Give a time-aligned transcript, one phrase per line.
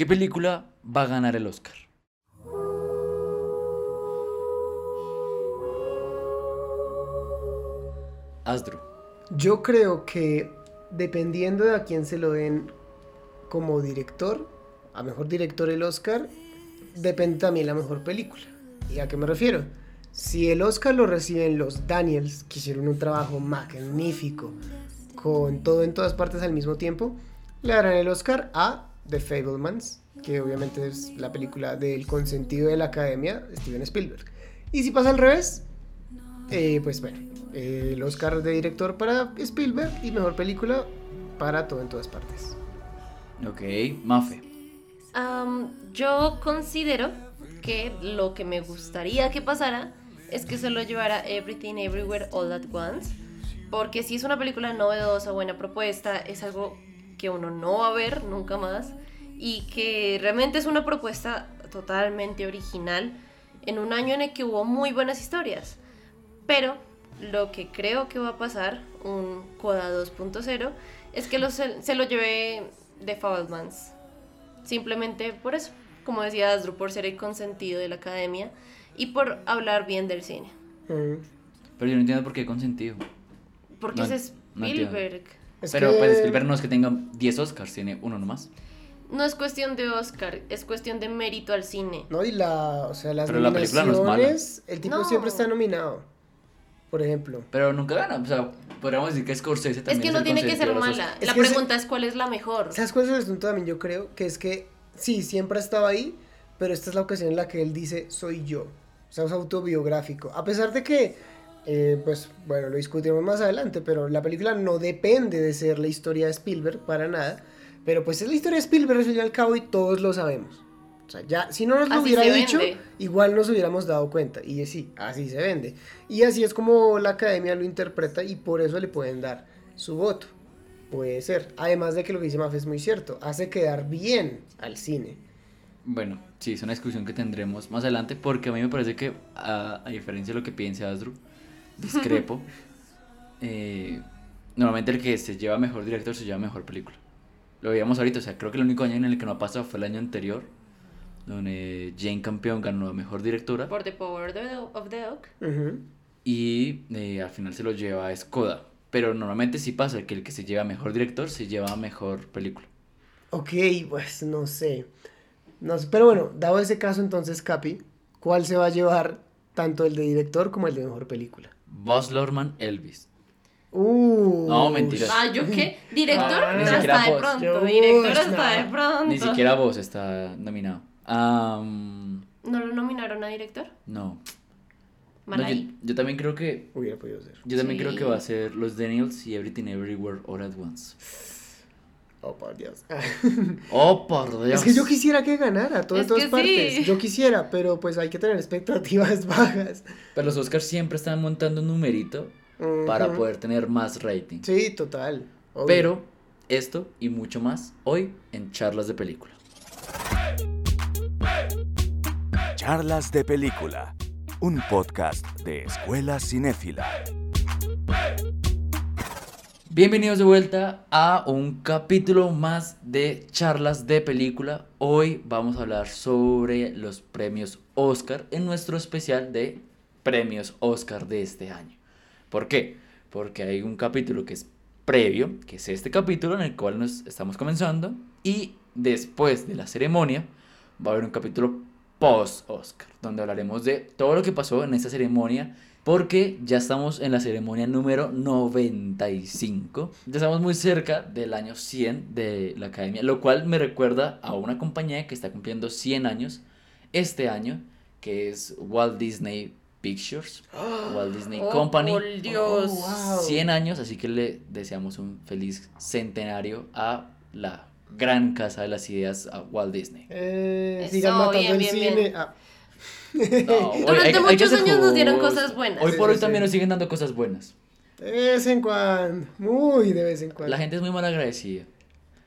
[0.00, 0.64] ¿Qué película
[0.96, 1.74] va a ganar el Oscar?
[8.46, 8.78] Asdru.
[9.36, 10.50] Yo creo que
[10.90, 12.72] dependiendo de a quién se lo den
[13.50, 14.48] como director,
[14.94, 16.30] a mejor director el Oscar,
[16.96, 18.44] depende también la mejor película.
[18.88, 19.64] ¿Y a qué me refiero?
[20.12, 24.50] Si el Oscar lo reciben los Daniels, que hicieron un trabajo magnífico,
[25.14, 27.14] con todo en todas partes al mismo tiempo,
[27.60, 32.76] le darán el Oscar a The Fablemans, que obviamente es la película del consentido de
[32.76, 34.24] la academia, Steven Spielberg.
[34.72, 35.64] Y si pasa al revés,
[36.50, 37.18] eh, pues bueno,
[37.52, 40.84] eh, el Oscar de director para Spielberg y mejor película
[41.38, 42.56] para todo en todas partes.
[43.46, 43.62] Ok,
[44.04, 44.42] Mafe.
[45.14, 47.10] Am, yo considero
[47.62, 49.92] que lo que me gustaría que pasara
[50.30, 53.10] es que se lo llevara Everything Everywhere All at Once.
[53.70, 56.76] Porque si es una película novedosa, buena propuesta, es algo
[57.20, 58.94] que uno no va a ver nunca más.
[59.38, 63.12] Y que realmente es una propuesta totalmente original
[63.66, 65.76] en un año en el que hubo muy buenas historias.
[66.46, 66.76] Pero
[67.20, 70.70] lo que creo que va a pasar, un Coda 2.0,
[71.12, 72.62] es que lo- se, se lo lleve
[73.04, 73.92] The Fablemans.
[74.64, 75.72] Simplemente por eso,
[76.04, 78.50] como decía Asdru, por ser el consentido de la academia
[78.96, 80.48] y por hablar bien del cine.
[80.88, 81.22] Mm.
[81.78, 82.96] Pero yo no entiendo por qué consentido.
[83.80, 84.66] Porque No- es no.
[84.66, 85.24] Spielberg.
[85.62, 88.48] Es Pero que- pues Spielberg no es que tenga 10 Oscars, tiene uno nomás.
[89.10, 92.06] No es cuestión de Oscar, es cuestión de mérito al cine.
[92.10, 94.10] No, y la, o sea, las Pero la película no es mala.
[94.12, 95.04] nominaciones, el tipo No.
[95.04, 96.02] siempre está nominado.
[96.90, 97.42] Por ejemplo.
[97.50, 98.16] Pero nunca gana.
[98.16, 101.16] O sea, podríamos decir que Scorsese Es también que no el tiene que ser mala.
[101.20, 102.72] Es La pregunta es cuál es la mejor.
[102.72, 103.66] ¿Sabes cuál es el asunto también?
[103.66, 106.16] Yo creo que es que sí, siempre ha estado ahí,
[106.58, 108.62] pero esta es la ocasión en la que él dice soy yo.
[108.62, 110.30] O sea, es autobiográfico.
[110.34, 111.16] A pesar de que,
[111.66, 115.88] eh, pues bueno, lo discutiremos más adelante, pero la película no depende de ser la
[115.88, 117.42] historia de Spielberg para nada.
[117.84, 120.12] Pero pues es la historia de Spielberg al fin y al cabo y todos lo
[120.12, 120.62] sabemos.
[121.06, 122.76] O sea, ya, si no nos lo Así hubiera dicho, vende.
[122.98, 124.40] igual nos hubiéramos dado cuenta.
[124.44, 125.74] Y sí, así se vende.
[126.08, 129.96] Y así es como la academia lo interpreta y por eso le pueden dar su
[129.96, 130.28] voto.
[130.90, 131.52] Puede ser.
[131.56, 133.18] Además de que lo que dice Maf es muy cierto.
[133.22, 135.16] Hace quedar bien al cine.
[135.84, 139.14] Bueno, sí, es una discusión que tendremos más adelante porque a mí me parece que,
[139.34, 141.14] a, a diferencia de lo que piensa Asdru,
[141.80, 142.40] discrepo.
[143.40, 144.00] eh,
[144.56, 146.96] normalmente el que se lleva mejor director se lleva mejor película.
[147.62, 149.38] Lo veíamos ahorita, o sea, creo que el único año en el que no ha
[149.38, 150.42] pasado fue el año anterior,
[151.26, 154.30] donde Jane Campion ganó a mejor directora Por The Power
[154.72, 155.20] of the- Dog.
[156.24, 158.64] Y eh, al final se lo lleva a Skoda.
[158.90, 162.66] Pero normalmente sí pasa que el que se lleva mejor director se lleva mejor película.
[163.30, 163.50] Ok,
[163.88, 164.86] pues no sé.
[165.60, 165.86] No sé.
[165.90, 167.78] Pero bueno, dado ese caso entonces, Capi,
[168.18, 169.20] ¿cuál se va a llevar
[169.54, 171.50] tanto el de director como el de mejor película?
[171.70, 173.08] Buzz Lorman, Elvis.
[173.72, 175.08] Uh, No, mentiras.
[175.12, 175.78] Ah, ¿yo qué?
[175.92, 176.42] ¿Director?
[176.44, 177.44] Ah, ni hasta siquiera de pronto.
[177.44, 179.06] Yo, Director hasta de pronto.
[179.06, 180.80] Ni siquiera vos está nominado.
[181.04, 183.66] Am, ¿No lo nominaron a director?
[183.86, 184.18] no.
[185.84, 187.34] Yo, también creo que Hubiera podido ser.
[187.44, 187.84] yo también Sí.
[187.84, 190.96] creo que va a ser los Daniels y Everything Everywhere All at Once.
[192.22, 192.84] Oh, por Dios.
[193.72, 194.60] Oh, por Dios.
[194.60, 196.74] Es que yo quisiera que ganara, todo en Es todas que partes.
[196.76, 196.84] sí.
[196.84, 199.84] Yo quisiera, pero pues hay que tener expectativas bajas.
[200.14, 202.28] Pero los Oscars siempre están montando un numerito
[202.86, 204.40] para poder tener más rating.
[204.42, 205.24] Sí, total.
[205.54, 205.66] obvio.
[205.66, 206.02] Pero
[206.50, 209.32] esto y mucho más hoy en Charlas de Película.
[212.56, 213.94] Charlas de Película,
[214.40, 216.86] un podcast de Escuela Cinéfila.
[219.80, 224.66] Bienvenidos de vuelta a un capítulo más de charlas de película.
[224.76, 229.62] Hoy vamos a hablar sobre los premios Oscar en nuestro especial de
[230.02, 231.78] premios Oscar de este año.
[232.28, 232.76] ¿Por qué?
[233.08, 234.46] Porque hay un capítulo que es
[234.84, 239.66] previo, que es este capítulo en el cual nos estamos comenzando, y después de la
[239.66, 240.26] ceremonia
[240.84, 241.62] va a haber un capítulo
[241.98, 247.12] post-Oscar, donde hablaremos de todo lo que pasó en esta ceremonia porque ya estamos en
[247.12, 249.90] la ceremonia número 95.
[250.06, 254.34] Ya estamos muy cerca del año 100 de la academia, lo cual me recuerda a
[254.34, 256.40] una compañía que está cumpliendo 100 años
[256.92, 257.60] este año,
[258.00, 260.42] que es Walt Disney Pictures,
[260.94, 261.92] Walt Disney Oh, Company.
[261.92, 262.70] por Dios.
[262.72, 263.22] Oh, wow.
[263.22, 267.66] 100 años, así que le deseamos un feliz centenario a la
[267.96, 270.06] gran casa de las ideas, a Walt Disney.
[270.10, 271.94] Eh, sigan matando bien, el bien, cine.
[271.94, 272.12] bien.
[272.16, 272.34] Ah,
[273.14, 275.82] No, hoy Durante hay hay muchos años nos dieron cosas buenas.
[275.82, 277.54] Hoy por sí, hoy también nos siguen dando cosas buenas.
[277.98, 279.26] de vez en cuando.
[279.38, 280.48] Muy de vez en cuando.
[280.50, 281.64] La gente es muy mal agradecida.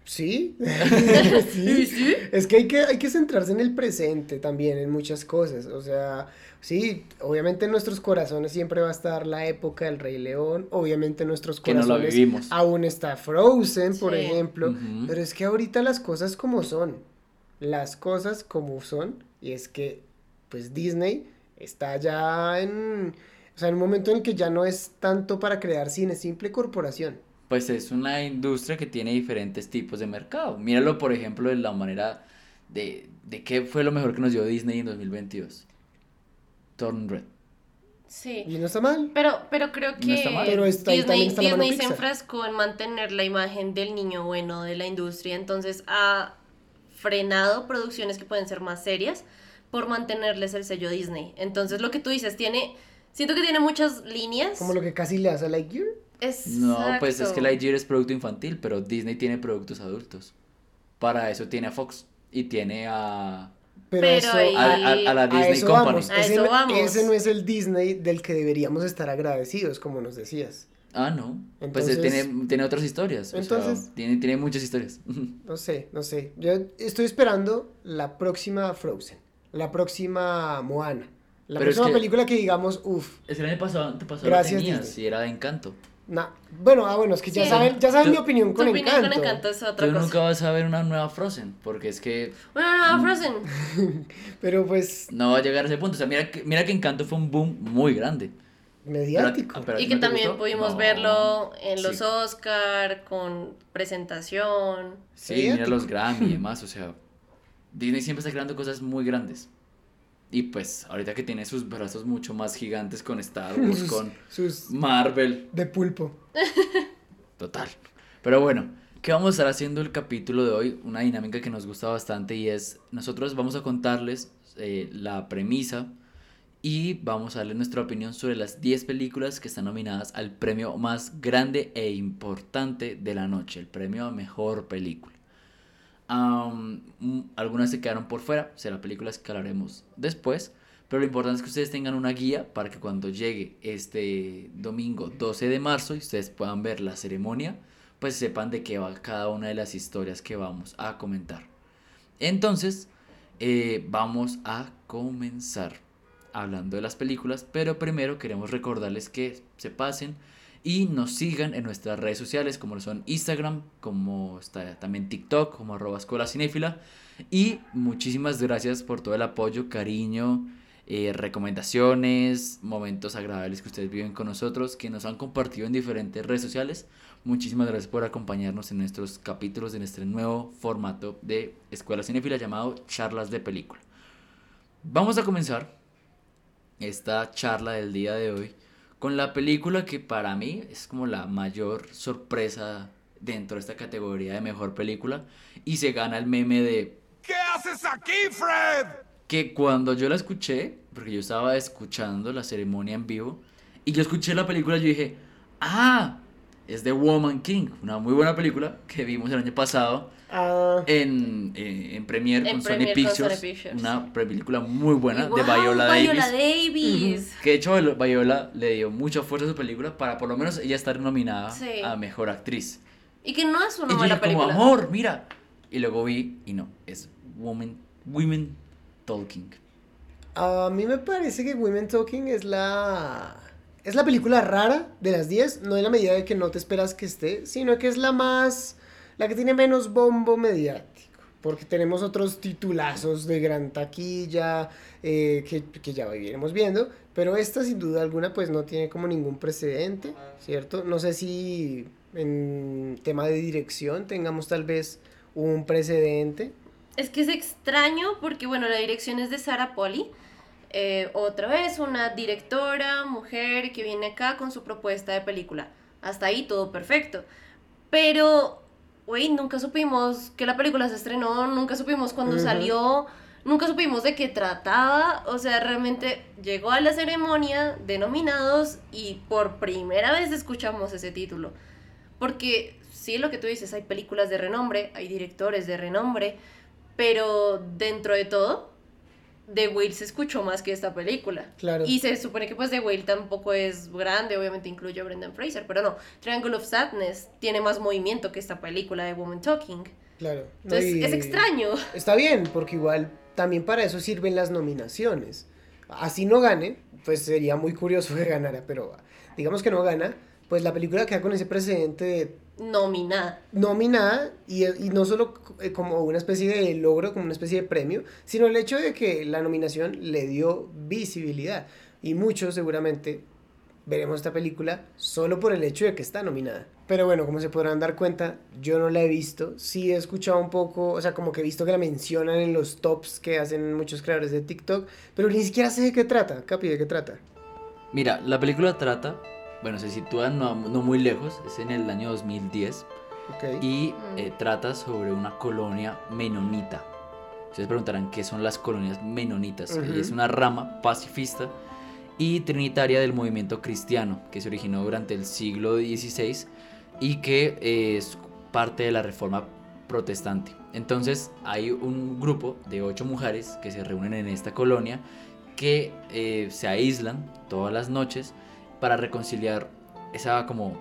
[0.05, 0.57] ¿Sí?
[1.53, 2.15] Sí, sí.
[2.31, 5.65] Es que hay, que hay que centrarse en el presente también, en muchas cosas.
[5.67, 6.27] O sea,
[6.59, 10.67] sí, obviamente en nuestros corazones siempre va a estar la época del Rey León.
[10.71, 12.47] Obviamente en nuestros Que no la corazones vivimos.
[12.49, 14.75] aún está Frozen, por ejemplo.
[15.07, 16.97] Pero es que ahorita las cosas como son.
[17.59, 20.01] las cosas como son y es que
[20.53, 21.25] pues Disney
[21.57, 23.15] está ya en,
[23.55, 26.15] o sea, en un momento en el que ya no es tanto para crear cine,
[26.15, 27.17] simple corporación.
[27.47, 30.59] Pues es una industria que tiene diferentes tipos de mercado.
[30.59, 32.23] Míralo, por ejemplo, de la manera
[32.69, 35.65] de, de qué fue lo mejor que nos dio Disney en 2022.
[36.75, 37.23] Turn Red.
[38.07, 38.43] Sí.
[38.47, 39.09] Y no está mal.
[39.11, 40.45] Pero, pero creo que No está mal.
[40.45, 44.75] Pero está- Disney, está Disney se enfrascó en mantener la imagen del niño bueno de
[44.75, 46.35] la industria, entonces ha
[46.95, 49.25] frenado producciones que pueden ser más serias
[49.73, 51.33] por mantenerles el sello Disney.
[51.35, 52.75] Entonces lo que tú dices tiene,
[53.11, 54.59] siento que tiene muchas líneas.
[54.59, 55.87] Como lo que casi le hace a Lightyear.
[56.47, 57.41] No, pues es que Exacto.
[57.41, 60.35] Lightyear es producto infantil, pero Disney tiene productos adultos.
[60.99, 63.51] Para eso tiene a Fox y tiene a...
[63.89, 65.85] Pero, Pero eso, ahí- a, a- a la a Disney eso Company.
[65.87, 66.09] vamos.
[66.11, 66.77] A ese, eso no, vamos.
[66.79, 70.67] ese no es el Disney del que deberíamos estar agradecidos, como nos decías.
[70.93, 71.41] Ah, no.
[71.61, 73.27] Entonces- pues tiene, tiene otras historias.
[73.29, 74.99] o sea, Entonces- tiene, tiene muchas historias.
[75.45, 76.31] No sé, no sé.
[76.37, 79.17] Yo estoy esperando la próxima Frozen,
[79.53, 81.07] la próxima Moana,
[81.47, 84.27] la Pero es próxima que- película que digamos, uff, es que el año pasado, antepasado
[84.27, 85.73] Gracias, lo tenías y era de encanto.
[86.07, 86.27] nah.
[86.59, 87.49] Bueno, ah, bueno, es que ya Sí.
[87.49, 89.09] saben, ya saben mi opinión con opinión encanto.
[89.15, 90.05] con encanto es otra Tú cosa.
[90.05, 93.33] nunca vas a ver una nueva Frozen, porque es que Bueno, no, Frozen.
[94.41, 95.95] Pero pues, no va a llegar a ese punto.
[95.95, 98.29] O sea, mira que, mira que Encanto fue un boom muy grande.
[98.85, 99.55] Pero- mediático.
[99.57, 100.39] ah, pero ¿a Y que te también gustó?
[100.43, 100.77] pudimos No.
[100.77, 102.03] verlo en los Sí.
[102.03, 104.95] Oscar con presentación.
[105.15, 105.69] Sí, mira Mediático.
[105.69, 106.93] los Grammy y demás, o sea,
[107.73, 109.49] Disney siempre está creando cosas muy grandes.
[110.31, 114.13] Y pues, ahorita que tiene sus brazos mucho más gigantes con Star Wars, sus, con
[114.29, 116.11] sus Marvel, de pulpo.
[117.37, 117.69] total.
[118.21, 118.69] Pero bueno,
[119.01, 120.79] ¿qué vamos a estar haciendo el capítulo de hoy?
[120.83, 125.87] Una dinámica que nos gusta bastante y es, nosotros vamos a contarles eh, la premisa
[126.63, 130.77] y vamos a darles nuestra opinión sobre las 10 películas que están nominadas al premio
[130.77, 135.12] más grande e importante de la noche, el premio a mejor película.
[136.07, 140.53] Algunas se quedaron por fuera, serán películas que hablaremos después,
[140.89, 145.09] pero lo importante es que ustedes tengan una guía para que cuando llegue este domingo
[145.09, 147.57] 12 de marzo y ustedes puedan ver la ceremonia,
[147.99, 151.47] pues sepan de qué va cada una de las historias que vamos a comentar.
[152.19, 152.87] Entonces,
[153.39, 155.73] eh, vamos a comenzar
[156.33, 160.15] hablando de las películas, pero primero queremos recordarles que se pasen
[160.63, 165.75] y nos sigan en nuestras redes sociales como son Instagram, como está también TikTok, como
[165.75, 166.79] arroba escuela cinéfila.
[167.29, 170.47] Y muchísimas gracias por todo el apoyo, cariño,
[170.87, 176.25] eh, recomendaciones, momentos agradables que ustedes viven con nosotros, que nos han compartido en diferentes
[176.25, 176.87] redes sociales.
[177.25, 182.75] Muchísimas gracias por acompañarnos en nuestros capítulos de nuestro nuevo formato de Escuela Cinéfila llamado
[182.87, 183.81] Charlas de Película.
[184.83, 185.77] Vamos a comenzar
[186.79, 188.55] esta charla del día de hoy
[189.03, 192.89] con la película que para mí es como la mayor sorpresa
[193.19, 195.25] dentro de esta categoría de mejor película
[195.65, 198.87] y se gana el meme de ¿Qué haces aquí, Fred?
[199.27, 203.41] que cuando yo la escuché, porque yo estaba escuchando la ceremonia en vivo,
[203.83, 205.17] y yo escuché la película, yo dije,
[205.59, 206.19] ah,
[206.67, 211.51] es The Woman King, una muy buena película que vimos el año pasado Ah, en,
[211.55, 213.79] eh, en Premiere En con Premiere Sony con Pictures, Sony Pictures.
[213.79, 215.61] una película muy buena Y de ¡guau!
[215.61, 216.03] Viola Davis.
[216.03, 217.33] Viola Davis.
[217.43, 220.57] Que de hecho Viola le dio mucha fuerza a su película para por lo menos
[220.57, 221.81] ella estar nominada Sí.
[221.83, 222.79] a Mejor Actriz.
[223.23, 224.53] Y que no es una y yo mala como, película.
[224.55, 225.27] amor, mira.
[225.69, 227.77] Y luego vi, y no, es Woman,
[228.07, 228.55] Women
[229.05, 229.51] Talking.
[230.35, 233.35] a mí me parece que Women Talking es la...
[233.83, 236.57] Es la película rara de las 10, no en la medida de que no te
[236.57, 238.77] esperas que esté, sino que es la más...
[239.17, 241.19] La que tiene menos bombo mediático.
[241.41, 244.69] Porque tenemos otros titulazos de gran taquilla
[245.03, 246.89] eh, que, que ya iremos viendo.
[247.13, 250.83] Pero esta sin duda alguna pues no tiene como ningún precedente, ¿cierto?
[250.85, 254.99] No sé si en tema de dirección tengamos tal vez
[255.35, 256.53] un precedente.
[256.95, 260.09] Es que es extraño porque, bueno, la dirección es de Sarah Polly.
[260.75, 265.67] Eh, otra vez, una directora, mujer, que viene acá con su propuesta de película.
[266.01, 267.23] Hasta ahí todo perfecto.
[267.91, 268.63] Pero,
[269.05, 273.05] güey, nunca supimos que la película se estrenó, nunca supimos cuándo salió,
[273.45, 275.23] nunca supimos de qué trataba.
[275.27, 281.11] O sea, realmente llegó a la ceremonia de nominados y por primera vez escuchamos ese
[281.11, 281.53] título.
[282.17, 286.37] Porque sí, lo que tú dices, hay películas de renombre, hay directores de renombre,
[286.95, 288.72] pero dentro de todo,
[289.53, 291.45] The Whale se escuchó más que esta película.
[291.57, 291.85] Claro.
[291.87, 295.65] Y se supone que pues The Whale tampoco es grande, obviamente incluye a Brendan Fraser,
[295.67, 299.83] pero no, Triangle of Sadness tiene más movimiento que esta película de Woman Talking.
[300.19, 300.45] Claro.
[300.63, 301.69] Entonces es extraño.
[301.93, 305.47] Está bien, porque igual también para eso sirven las nominaciones.
[305.89, 308.95] Así no gane, pues sería muy curioso que ganara, pero
[309.37, 310.15] digamos que no gana,
[310.49, 313.41] pues la película queda con ese precedente de Nominada.
[313.51, 317.67] nominada y, y no solo eh, como una especie de logro, como una especie de
[317.67, 321.67] premio, sino el hecho de que la nominación le dio visibilidad.
[322.01, 323.23] Y muchos seguramente
[323.85, 326.67] veremos esta película solo por el hecho de que está nominada.
[326.87, 329.57] Pero bueno, como se podrán dar cuenta, yo no la he visto.
[329.57, 332.53] Sí he escuchado un poco, o sea, como que he visto que la mencionan en
[332.53, 336.43] los tops que hacen muchos creadores de TikTok, pero ni siquiera sé de qué trata.
[336.45, 337.19] Capi, ¿de qué trata?
[337.93, 339.21] Mira, la película trata,
[339.63, 342.85] bueno, se sitúa no, no muy lejos, es en el año 2010
[343.35, 343.43] Ok.
[343.63, 344.17] y Mm.
[344.19, 346.83] eh, trata sobre una colonia menonita.
[347.49, 349.71] Ustedes preguntarán qué son las colonias menonitas.
[349.71, 349.93] Ujú.
[349.93, 351.47] Es una rama pacifista
[352.17, 356.47] y trinitaria del movimiento cristiano que se originó durante el siglo XVI
[356.99, 358.17] y que eh, es
[358.51, 359.45] parte de la reforma
[359.87, 360.51] protestante.
[360.73, 364.99] Entonces hay un grupo de ocho mujeres que se reúnen en esta colonia
[365.55, 368.33] que eh, se aíslan todas las noches
[368.83, 369.69] para reconciliar
[370.11, 370.73] esa como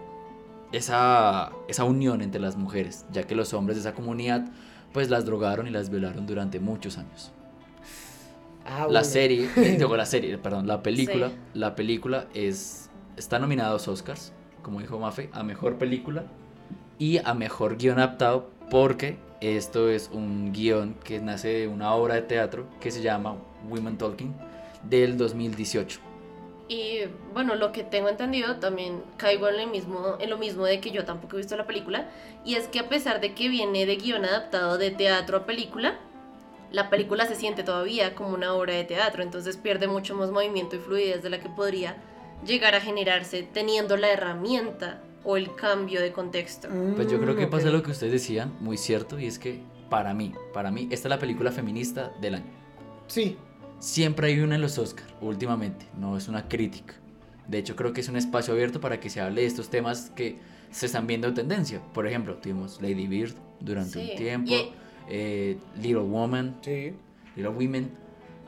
[0.72, 4.44] esa, esa unión entre las mujeres, ya que los hombres de esa comunidad
[4.92, 7.30] pues las drogaron y las violaron durante muchos años.
[8.64, 9.04] Ah, La bueno.
[9.04, 11.34] serie, digo la serie, perdón, la película, Sí.
[11.54, 14.32] la película es está nominada a dos Oscars,
[14.64, 16.24] como dijo Mafe, a mejor película
[16.98, 22.16] y a mejor guion adaptado porque esto es un guion que nace de una obra
[22.16, 23.36] de teatro que se llama
[23.70, 24.34] Women Talking
[24.90, 26.00] del 2018.
[26.72, 27.00] Y
[27.34, 30.90] bueno, lo que tengo entendido también caigo en lo mismo, en lo mismo de que
[30.90, 32.08] yo tampoco he visto la película.
[32.46, 35.98] Y es que a pesar de que viene de guion adaptado de teatro a película,
[36.70, 39.22] la película se siente todavía como una obra de teatro.
[39.22, 41.96] Entonces pierde mucho más movimiento y fluidez de la que podría
[42.46, 46.68] llegar a generarse teniendo la herramienta o el cambio de contexto.
[46.96, 49.60] Pues yo creo que Mm, pasa lo que ustedes decían, muy cierto, y es que
[49.90, 52.46] para mí, para mí, esta es la película feminista del año.
[53.08, 53.36] Sí,
[53.82, 56.94] Siempre hay una en los Oscar, últimamente, no es una crítica.
[57.48, 60.12] De hecho, creo que es un espacio abierto para que se hable de estos temas
[60.14, 60.38] que
[60.70, 61.80] se están viendo en tendencia.
[61.92, 64.72] Por ejemplo, tuvimos Lady Bird durante Sí, un tiempo, y-
[65.08, 66.92] eh, Little Woman, sí.
[67.34, 67.90] Little Women,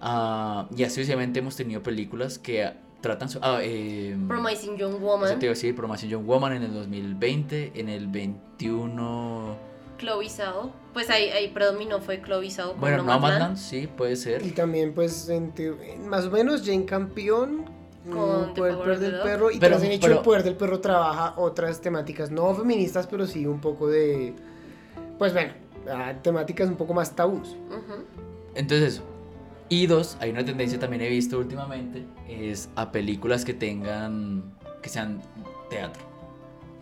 [0.00, 3.28] ah, y así sucesivamente hemos tenido películas que tratan...
[3.28, 6.62] so- ah, eh, Promising Young eso Woman, te iba a decir, Promising Young Woman en
[6.62, 9.73] el 2020, en el 21...
[10.04, 10.70] Chloe Zhao.
[10.92, 13.22] Pues ahí, ahí predominó fue Chloe Zhao con Bueno, Nomadland.
[13.32, 14.44] Nomadland, sí, puede ser.
[14.44, 15.52] Y también, pues, en
[16.08, 17.64] más o menos, Jane Campion
[18.10, 19.50] Con mm, el Power poder del perro.
[19.50, 23.06] Y Pero- tras el hecho pero- del poder del perro trabaja otras temáticas, no feministas,
[23.06, 24.34] pero sí un poco de.
[25.18, 25.52] Pues bueno,
[26.22, 27.56] temáticas un poco más tabús.
[27.70, 28.04] Ujú.
[28.54, 29.02] Entonces eso.
[29.70, 34.44] Y dos, hay una tendencia también he visto últimamente, es a películas que tengan,
[34.82, 35.20] que sean
[35.70, 36.02] teatro.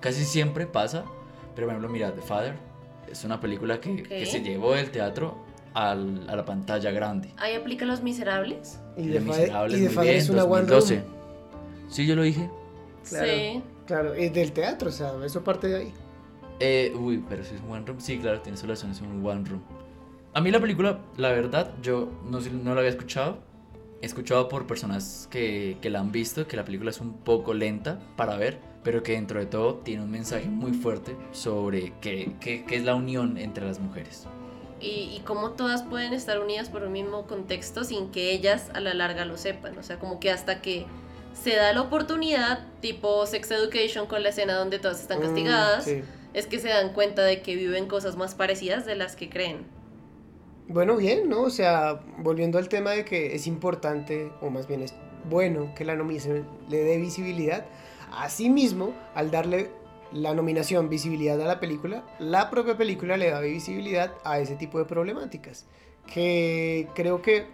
[0.01, 1.05] Casi siempre pasa,
[1.55, 2.55] pero por ejemplo, mira, The Father
[3.11, 4.29] es una película que, que Ok.
[4.29, 5.45] se llevó del teatro
[5.75, 7.31] al- a la pantalla grande.
[7.37, 8.81] Ahí aplica Los Miserables.
[8.97, 10.97] Y The de Miserables, y The muy bien, es una One 2012.
[10.97, 11.89] Room.
[11.89, 12.51] Sí, yo lo dije.
[13.09, 13.27] Claro.
[13.27, 13.63] Sí.
[13.87, 15.93] Claro, es del teatro, o sea, eso parte de ahí.
[16.61, 18.01] Eh, uy, pero si es un One Room.
[18.01, 19.63] Sí, claro, tienes razón, es un One Room.
[20.35, 23.39] A mí la película, la verdad, yo no, no la había escuchado.
[24.01, 27.55] He escuchado por personas que, que la han visto, que la película es un poco
[27.55, 32.33] lenta para ver, pero que dentro de todo tiene un mensaje muy fuerte sobre qué,
[32.41, 34.27] qué- qué es la unión entre las mujeres.
[34.81, 38.81] Y, y cómo todas pueden estar unidas por un mismo contexto sin que ellas a
[38.81, 39.79] la larga lo sepan.
[39.79, 40.87] O sea, como que hasta que
[41.35, 45.85] se da la oportunidad, tipo Sex Education con la escena donde todas están Mm, castigadas,
[45.85, 46.03] sí.
[46.35, 49.59] es que se dan cuenta de que viven cosas más parecidas de las que creen.
[50.69, 51.43] Bueno, bien, ¿no?
[51.43, 54.95] O sea, volviendo al tema de que es importante, o más bien es
[55.31, 57.65] bueno que la nominación le dé visibilidad.
[58.19, 59.71] Asimismo, al darle
[60.13, 64.79] la nominación visibilidad a la película, la propia película le da visibilidad a ese tipo
[64.79, 65.67] de problemáticas.
[66.07, 67.47] Que creo que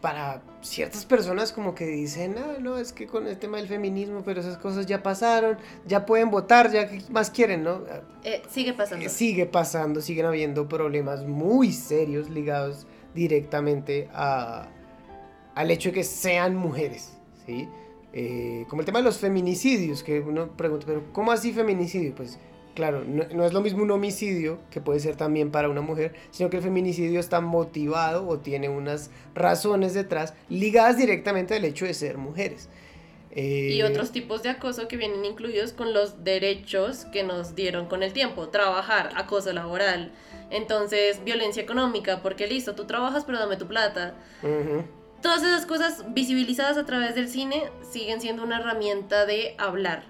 [0.00, 4.22] para ciertas personas como que dicen, ah, no, es que con el tema del feminismo,
[4.22, 5.56] pero esas cosas ya pasaron,
[5.86, 7.82] ya pueden votar, ya que más quieren, ¿no?
[8.22, 9.06] Eh, sigue pasando.
[9.06, 14.68] Eh, sigue pasando, siguen habiendo problemas muy serios ligados directamente a,
[15.54, 17.16] al hecho de que sean mujeres,
[17.46, 17.66] ¿sí?
[18.16, 22.14] Eh, como el tema de los feminicidios, que uno pregunta, pero ¿cómo así feminicidio?
[22.14, 22.38] Pues
[22.74, 26.14] claro, no, no es lo mismo un homicidio, que puede ser también para una mujer,
[26.30, 31.86] sino que el feminicidio está motivado o tiene unas razones detrás ligadas directamente al hecho
[31.86, 32.68] de ser mujeres.
[33.66, 37.86] Y Eh, otros tipos de acoso que vienen incluidos con los derechos que nos dieron
[37.88, 38.48] con el tiempo.
[38.48, 40.12] Trabajar, acoso laboral.
[40.50, 44.14] Entonces, violencia económica, porque listo, tú trabajas pero dame tu plata.
[44.42, 44.84] ujú.
[45.24, 50.04] Todas esas cosas visibilizadas a través del cine siguen siendo una herramienta de hablar.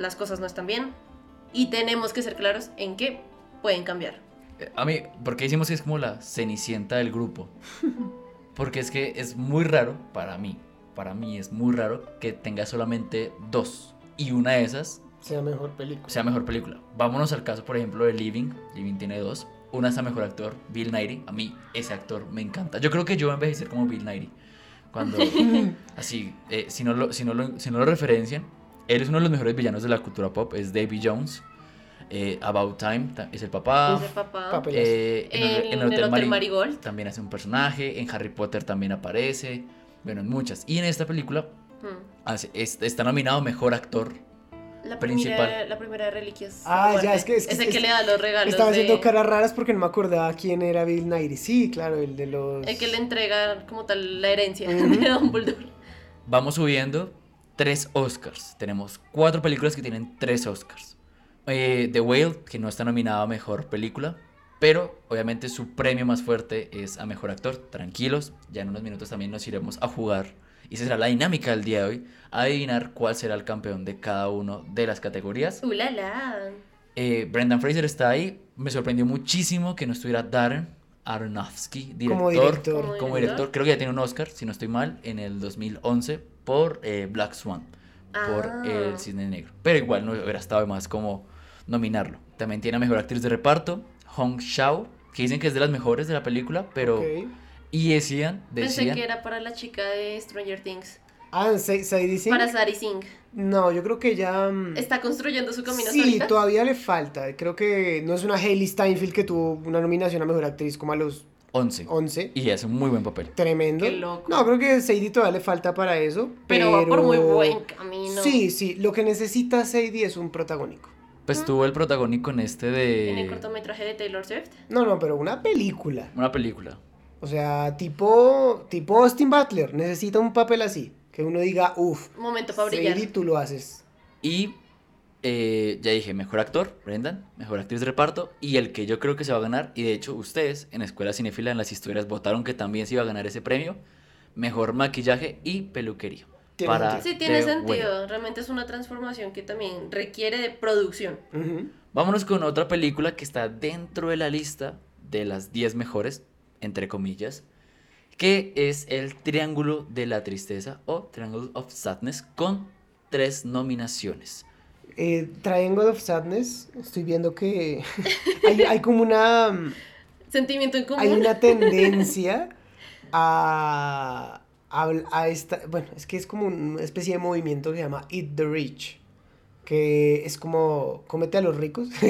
[0.00, 0.92] Las cosas no están bien
[1.52, 3.20] y tenemos que ser claros en que
[3.62, 4.18] pueden cambiar.
[4.58, 7.48] Eh, A mí, porque decimos que es como la cenicienta del grupo?
[8.56, 10.58] Porque es que es muy raro para mí,
[10.96, 13.94] para mí es muy raro que tenga solamente dos.
[14.16, 16.08] Y una de esas sea mejor película.
[16.08, 16.80] sea mejor película.
[16.96, 18.50] Vámonos al caso, por ejemplo, de Living.
[18.74, 19.46] Living tiene dos.
[19.76, 21.22] Una es a mejor actor, Bill Nighy.
[21.26, 22.78] A mí ese actor me encanta.
[22.78, 24.30] Yo creo que yo voy a envejecer como Bill Nighy.
[24.90, 25.18] Cuando,
[25.96, 28.44] así, eh, si, no lo, si, no lo, si no lo referencian,
[28.88, 30.54] él es uno de los mejores villanos de la cultura pop.
[30.54, 31.42] Es Davy Jones.
[32.08, 34.00] Eh, About Time es el papá.
[34.02, 34.50] Ese papá.
[34.50, 34.74] Papel.
[34.76, 36.78] Eh, en, el, En en el el Hotel, Hotel Mari- Marigold.
[36.80, 38.00] también hace un personaje.
[38.00, 39.64] En Harry Potter también aparece.
[40.04, 40.62] Bueno, en muchas.
[40.66, 41.46] Y en esta película
[41.82, 41.98] Hmm.
[42.24, 44.14] hace- es- está nominado mejor actor.
[44.86, 45.36] La Principal.
[45.36, 46.62] primera, la primera de Reliquias.
[46.64, 48.52] Ah, ya, es que- es que- el es- que le da los regalos.
[48.54, 51.36] Estaba de- haciendo caras raras porque no me acordaba quién era Bill Nighy.
[51.36, 52.66] Sí, claro, el de los.
[52.66, 54.76] El que le entrega como tal la herencia Ujú.
[55.00, 55.66] de Dumbledore.
[56.26, 57.12] Vamos subiendo
[57.56, 58.56] tres Oscars.
[58.58, 60.96] Tenemos cuatro películas que tienen tres Oscars.
[61.46, 64.16] Eh, The Whale, que no está nominada a mejor película,
[64.58, 67.56] pero obviamente su premio más fuerte es a mejor actor.
[67.56, 70.34] Tranquilos, ya en unos minutos también nos iremos a jugar.
[70.68, 72.06] Y esa será la dinámica del día de hoy.
[72.30, 75.60] Adivinar cuál será el campeón de cada uno de las categorías.
[75.62, 76.50] ¡Uh, la, la!
[76.96, 78.40] Eh, Brendan Fraser está ahí.
[78.56, 80.68] Me sorprendió muchísimo que no estuviera Darren
[81.04, 82.16] Aronofsky, director.
[82.18, 82.84] Como director.
[82.84, 85.38] Como Como director, creo que ya tiene un Oscar, si no estoy mal, en el
[85.40, 87.62] 2011 por eh, Black Swan,
[88.12, 88.62] por Ah.
[88.64, 89.52] El Cisne Negro.
[89.62, 91.26] Pero igual no hubiera estado de más como
[91.66, 92.18] nominarlo.
[92.36, 95.70] También tiene a Mejor Actriz de Reparto, Hong Shao, que dicen que es de las
[95.70, 97.02] mejores de la película, pero...
[97.70, 98.96] Y decían, Pensé decían...
[98.96, 101.00] que era para la chica de Stranger Things.
[101.32, 102.32] Ah, Sa- Sadie Sink.
[102.34, 103.04] Para Sari Singh.
[103.34, 104.48] No, yo creo que ya.
[104.48, 106.26] mm, ¿Está construyendo su camino Sí, solita?
[106.26, 107.36] todavía le falta.
[107.36, 110.92] Creo que no es una Hailey Steinfeld que tuvo una nominación a mejor actriz como
[110.92, 111.86] a los 11.
[111.88, 112.32] 11.
[112.34, 113.30] Y hace un muy buen papel.
[113.34, 113.84] Tremendo.
[113.84, 114.24] Qué loco.
[114.30, 116.30] No, creo que Sadie todavía le falta para eso.
[116.46, 118.22] Pero Pero, va por muy buen camino.
[118.22, 118.74] Sí, sí.
[118.76, 120.88] Lo que necesita Sadie es un protagónico.
[121.26, 122.68] Pues tuvo el protagónico en este
[123.10, 123.30] En el de...
[123.32, 124.44] cortometraje de Taylor Swift.
[124.68, 126.08] No, no, pero una película.
[126.14, 126.78] Una película.
[127.26, 129.74] O sea, tipo, tipo Austin Butler.
[129.74, 130.92] Necesita un papel así.
[131.10, 132.92] Que uno diga, uff, Momento para brillar.
[132.92, 133.84] Sadie, tú lo haces.
[134.22, 134.54] Y
[135.24, 139.16] eh, ya dije, mejor actor, Brendan, mejor actriz de reparto, y el que yo creo
[139.16, 142.06] que se va a ganar, y de hecho ustedes en Escuela Cinefila en las historias
[142.06, 143.76] votaron que también se iba a ganar ese premio,
[144.36, 146.28] mejor maquillaje y peluquería.
[146.54, 147.02] Tiene para.
[147.02, 148.06] Sí, tiene sentido.
[148.06, 151.18] Realmente es una transformación que también requiere de producción.
[151.92, 154.78] Vámonos con otra película que está dentro de la lista
[155.10, 156.22] de las 10 mejores,
[156.60, 157.42] entre comillas,
[158.16, 162.66] que es El Triángulo de la Tristeza o Triangle of Sadness con
[163.10, 164.46] tres nominaciones.
[164.96, 167.82] Eh, Triangle of Sadness, estoy viendo que
[168.48, 169.74] hay, hay como una, mm,
[170.30, 171.02] Sentimiento en común.
[171.02, 172.48] hay una tendencia
[173.12, 174.40] a,
[174.70, 178.06] a, a esta, bueno, es que es como una especie de movimiento que se llama
[178.10, 178.98] Eat the Rich,
[179.66, 181.88] que es como cómete a los ricos,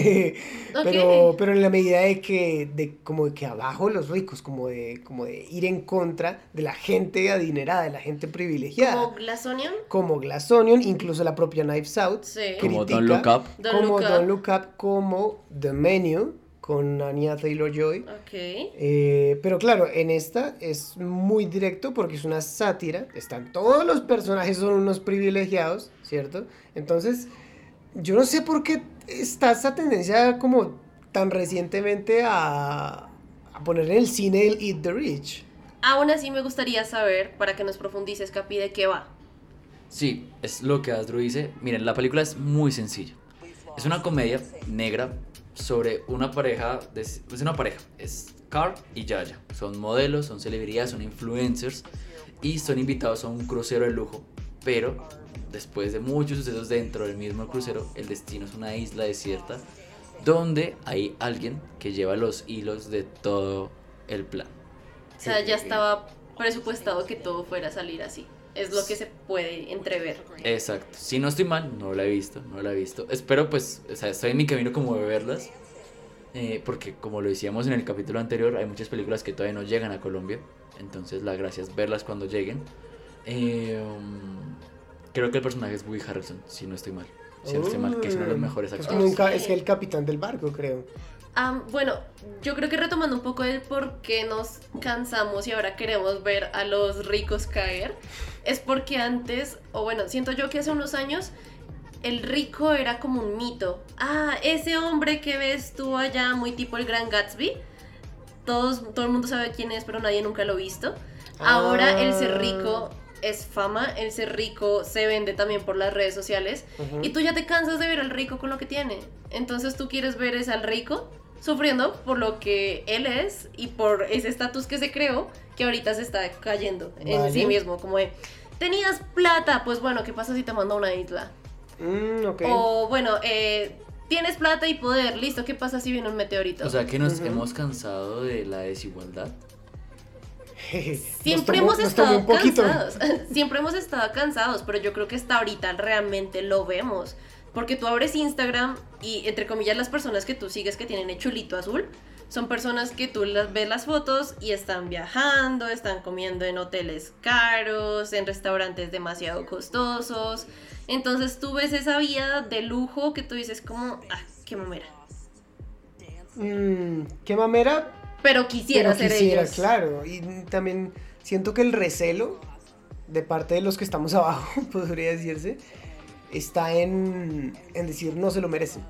[0.84, 4.68] pero, pero en la medida de que, de como de que abajo los ricos, como
[4.68, 9.02] de, como de ir en contra de la gente adinerada, de la gente privilegiada.
[9.02, 9.72] Como Glass Onion.
[9.88, 12.40] como Glass Onion, incluso la propia Knives Out, Sí.
[12.60, 13.44] Como Don't Look Up.
[13.58, 14.28] Don't como Look Don't.
[14.28, 18.00] Look Up, como The Menu, con Anya Taylor-Joy.
[18.00, 18.32] Ok.
[18.32, 24.02] Eh, pero claro, en esta es muy directo porque es una sátira, están todos los
[24.02, 26.44] personajes son unos privilegiados, ¿cierto?
[26.74, 27.28] Entonces,
[28.02, 30.78] yo no sé por qué está esa tendencia como
[31.12, 33.08] tan recientemente a,
[33.52, 35.44] a poner en el cine el Eat the Rich.
[35.82, 39.06] Aún así me gustaría saber, para que nos profundices, Capi, de qué va.
[39.88, 41.50] Sí, es lo que Astro dice.
[41.62, 43.14] Miren, la película es muy sencilla.
[43.76, 45.12] Es una comedia negra
[45.54, 49.38] sobre una pareja, de- es una pareja, es Carl y Yaya.
[49.54, 51.84] Son modelos, son celebridades, son influencers
[52.42, 54.22] y son invitados a un crucero de lujo.
[54.64, 55.06] Pero
[55.52, 59.58] después de muchos sucesos dentro del mismo crucero, el destino es una isla desierta
[60.24, 63.70] donde hay alguien que lleva los hilos de todo
[64.08, 64.48] el plan.
[65.16, 68.26] O sea, ya estaba presupuestado que todo fuera a salir así.
[68.54, 70.16] Es lo que se puede entrever.
[70.42, 70.96] Exacto.
[70.98, 73.06] Si no estoy mal, no la he visto, no la he visto.
[73.10, 75.50] Espero pues, o sea, estoy en mi camino como de verlas.
[76.34, 79.62] eh, porque como lo decíamos en el capítulo anterior, hay muchas películas que todavía no
[79.62, 80.38] llegan a Colombia.
[80.78, 82.62] Entonces la gracia es verlas cuando lleguen.
[83.26, 84.56] Eh, um,
[85.16, 87.06] creo que el personaje es Woody Harrelson, si no estoy mal.
[87.44, 88.96] Si no estoy mal, que es uno de los mejores Es, actores.
[88.96, 90.84] como un ca- es el capitán del barco, creo.
[91.34, 91.94] Ah, bueno,
[92.42, 96.44] yo creo que retomando un poco el por qué nos cansamos y ahora queremos ver
[96.54, 97.94] a los ricos caer,
[98.44, 101.30] es porque antes, o bueno, siento yo que hace unos años,
[102.02, 103.80] el rico era como un mito.
[103.98, 107.52] Ah, ese hombre que ves tú allá, muy tipo el Gran Gatsby,
[108.44, 110.94] todos, todo el mundo sabe quién es, pero nadie nunca lo ha visto.
[111.38, 112.90] Ahora el ser rico
[113.22, 116.64] es fama, el ser rico se vende también por las redes sociales
[117.02, 118.98] y tú ya te cansas de ver al rico con lo que tiene.
[119.30, 124.04] Entonces tú quieres ver es al rico sufriendo por lo que él es y por
[124.04, 127.78] ese estatus que se creó que ahorita se está cayendo en sí mismo.
[127.78, 128.10] Como de,
[128.58, 131.30] tenías plata, pues bueno, ¿qué pasa si te mando a una isla?
[131.78, 132.26] Mm.
[132.44, 133.76] O bueno, eh,
[134.08, 136.66] tienes plata y poder, listo, ¿qué pasa si viene un meteorito?
[136.66, 139.28] O sea que nos hemos cansado de la desigualdad.
[141.22, 142.98] Siempre tomó- hemos estado cansados.
[143.32, 147.16] Siempre hemos estado cansados, pero yo creo que hasta ahorita realmente lo vemos.
[147.54, 151.18] Porque tú abres Instagram y, entre comillas, las personas que tú sigues que tienen el
[151.18, 151.86] chulito azul
[152.28, 157.12] son personas que tú las ves las fotos y están viajando, están comiendo en hoteles
[157.22, 160.46] caros, en restaurantes demasiado costosos.
[160.88, 164.86] Entonces tú ves esa vida de lujo que tú dices como, ah, qué mamera.
[166.34, 167.90] Mm, qué mamera,
[168.26, 169.54] Pero quisiera pero ser quisiera, ellos.
[169.54, 170.04] claro.
[170.04, 172.40] Y también siento que el recelo
[173.08, 175.58] de parte de los que estamos abajo, podría decirse,
[176.32, 178.82] está en, en decir no se lo merecen.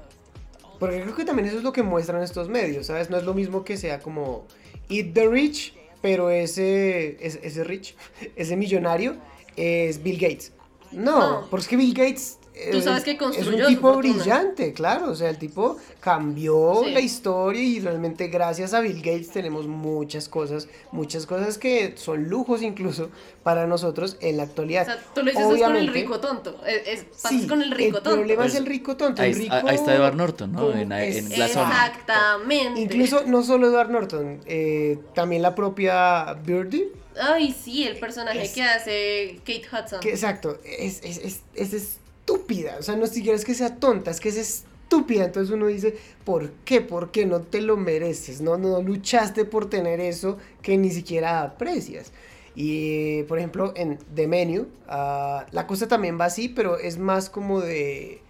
[0.79, 3.09] Porque creo que también eso es lo que muestran estos medios, ¿sabes?
[3.11, 4.47] No es lo mismo que sea como
[4.91, 7.95] Eat the Rich, pero ese, ese, ese rich,
[8.37, 9.17] ese millonario
[9.57, 10.53] es Bill Gates.
[10.93, 11.47] No, No.
[11.51, 12.39] porque es que Bill Gates
[12.71, 14.15] Tú es- sabes que es construyó un su tipo fortuna.
[14.15, 15.11] brillante, claro.
[15.11, 16.91] O sea, el tipo cambió Sí.
[16.93, 22.25] la historia y realmente gracias a Bill Gates tenemos muchas cosas, muchas cosas que son
[22.31, 23.11] lujos incluso
[23.43, 24.87] para nosotros en la O actualidad.
[24.87, 26.59] sea, tú lo dices es con el Obviamente- rico tonto.
[26.67, 28.17] Es, es- Sí, con el rico tonto.
[28.17, 29.21] problema es Pues, el rico tonto.
[29.21, 30.73] Ahí, el rico ahí está Edward Norton, ¿no?
[30.73, 31.71] En, es- en Glass Onion.
[31.71, 32.81] Exactamente.
[32.81, 36.89] Incluso no solo Edward Norton, eh, también la propia Birdie.
[37.21, 40.01] Ay, sí, el personaje Es- que hace Kate Hudson.
[40.01, 41.41] Que, exacto, es, es, es,
[41.75, 42.77] es estúpida.
[42.79, 45.25] O sea, no siquiera es que sea tonta, es que es estúpida.
[45.25, 46.81] Entonces uno dice, ¿por qué?
[46.81, 48.41] ¿Por qué no te lo mereces?
[48.41, 52.13] No, no luchaste por tener eso que ni siquiera aprecias.
[52.55, 57.31] Y, por ejemplo, en The Menu, ah, la cosa también va así, pero es más
[57.31, 58.23] como de.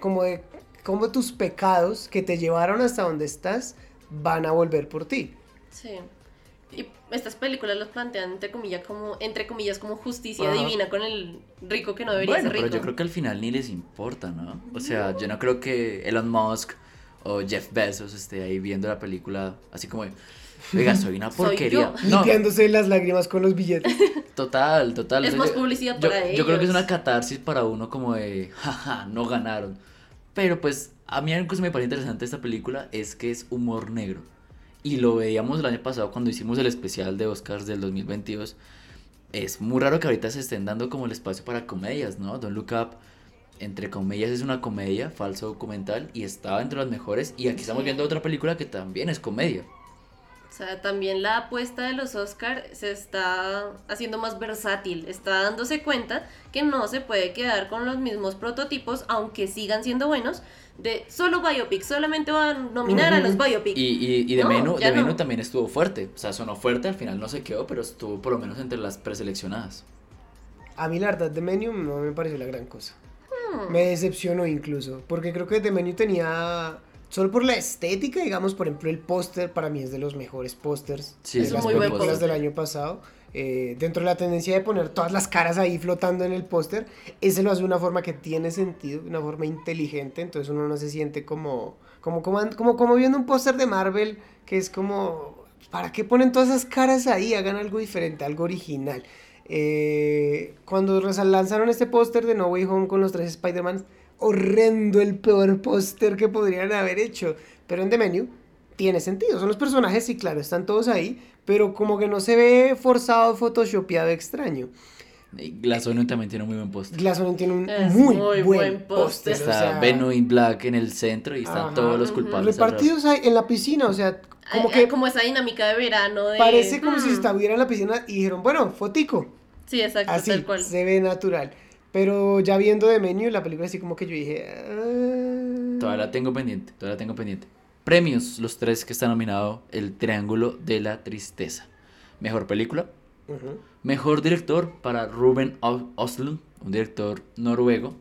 [0.00, 0.42] como de.
[0.82, 3.76] como tus pecados que te llevaron hasta donde estás
[4.10, 5.34] van a volver por ti.
[5.70, 6.00] Sí.
[6.76, 10.58] Y estas películas los plantean entre comillas como, entre comillas, como justicia Ajá.
[10.60, 12.76] divina con el rico que no debería Bueno, ser pero rico.
[12.76, 14.60] yo creo que al final ni les importa, ¿no?
[14.74, 16.72] O sea, yo no creo que Elon Musk
[17.22, 20.10] o Jeff Bezos esté ahí viendo la película así como, de,
[20.76, 21.80] oiga, soy una Soy porquería.
[21.80, 21.94] yo.
[22.08, 23.96] No, Limpiándose las lágrimas con los billetes.
[24.34, 25.24] total, total.
[25.24, 26.76] Es O sea, más yo- publicidad yo, para Yo creo que es ellos.
[26.76, 29.78] una catarsis para uno como de, jaja, no ganaron.
[30.34, 33.46] Pero pues, a mí algo que me parece interesante de esta película es que es
[33.50, 34.20] humor negro.
[34.86, 38.54] Y lo veíamos el año pasado cuando hicimos el especial de Oscars del 2022.
[39.32, 42.38] Es muy raro que ahorita se estén dando como el espacio para comedias, ¿no?
[42.38, 42.90] Don't Look Up,
[43.60, 47.32] entre comillas, es una comedia, falso documental, y estaba entre las mejores.
[47.38, 49.64] Y aquí estamos viendo otra película que también es comedia.
[50.50, 55.82] O sea, también la apuesta de los Oscar se está haciendo más versátil, está dándose
[55.82, 60.42] cuenta que no se puede quedar con los mismos prototipos, aunque sigan siendo buenos,
[60.78, 63.76] de solo biopic, solamente van a nominar a los biopic.
[63.76, 65.02] Y, y, y de No, menú, ya de no.
[65.02, 66.10] menú también estuvo fuerte.
[66.14, 68.78] O sea, sonó fuerte, al final no se quedó, pero estuvo por lo menos entre
[68.78, 69.84] las preseleccionadas.
[70.76, 72.94] A mí la verdad The Menu no me pareció la gran cosa.
[73.52, 73.70] Hmm.
[73.72, 78.66] Me decepcionó incluso, porque creo que The Menu tenía, solo por la estética, digamos, por
[78.66, 81.74] ejemplo, el póster para mí es de los mejores pósters Sí, de es las muy
[81.74, 82.28] buen películas póster.
[82.30, 83.00] del año pasado.
[83.36, 86.86] Eh, dentro de la tendencia de poner todas las caras ahí flotando en el póster,
[87.20, 90.68] ese lo hace de una forma que tiene sentido, de una forma inteligente, entonces uno
[90.68, 95.44] no se siente como, como, como, como, viendo un póster de Marvel, que es como,
[95.72, 97.34] ¿para qué ponen todas esas caras ahí?
[97.34, 99.02] Hagan algo diferente, algo original.
[99.46, 103.84] Eh, cuando lanzaron este póster de No Way Home con los tres Spider-Man,
[104.18, 107.34] horrendo el peor póster que podrían haber hecho.
[107.66, 108.28] Pero en The Menu
[108.76, 109.38] tiene sentido.
[109.38, 113.36] Son los personajes, sí, claro, están todos ahí, pero como que no se ve forzado,
[113.36, 114.68] photoshopeado, extraño.
[115.86, 116.98] Onion también tiene un muy buen póster.
[116.98, 119.32] Glass Onion tiene un Es muy, muy buen buen póster.
[119.32, 119.32] póster.
[119.32, 121.74] o Está sea, Benoit Black en el centro y están Ajá.
[121.74, 122.54] todos los culpables.
[122.56, 124.20] repartidos ahí en la piscina, o sea,
[124.52, 126.38] como que como esa dinámica de verano de...
[126.38, 129.26] parece como si hmm, estuviera en la piscina y dijeron, bueno, fotico.
[129.66, 130.62] Sí, exacto, Así, tal cual.
[130.62, 131.50] se ve natural.
[131.90, 134.46] Pero ya viendo de menú la película así como que yo dije...
[134.48, 135.78] "Ah".
[135.80, 137.46] Todavía la tengo pendiente, todavía la tengo pendiente.
[137.84, 141.66] Premios, los tres que están nominados, El Triángulo de la Tristeza.
[142.20, 142.86] Mejor película.
[143.82, 147.94] Mejor director para Ruben O- Östlund, un director noruego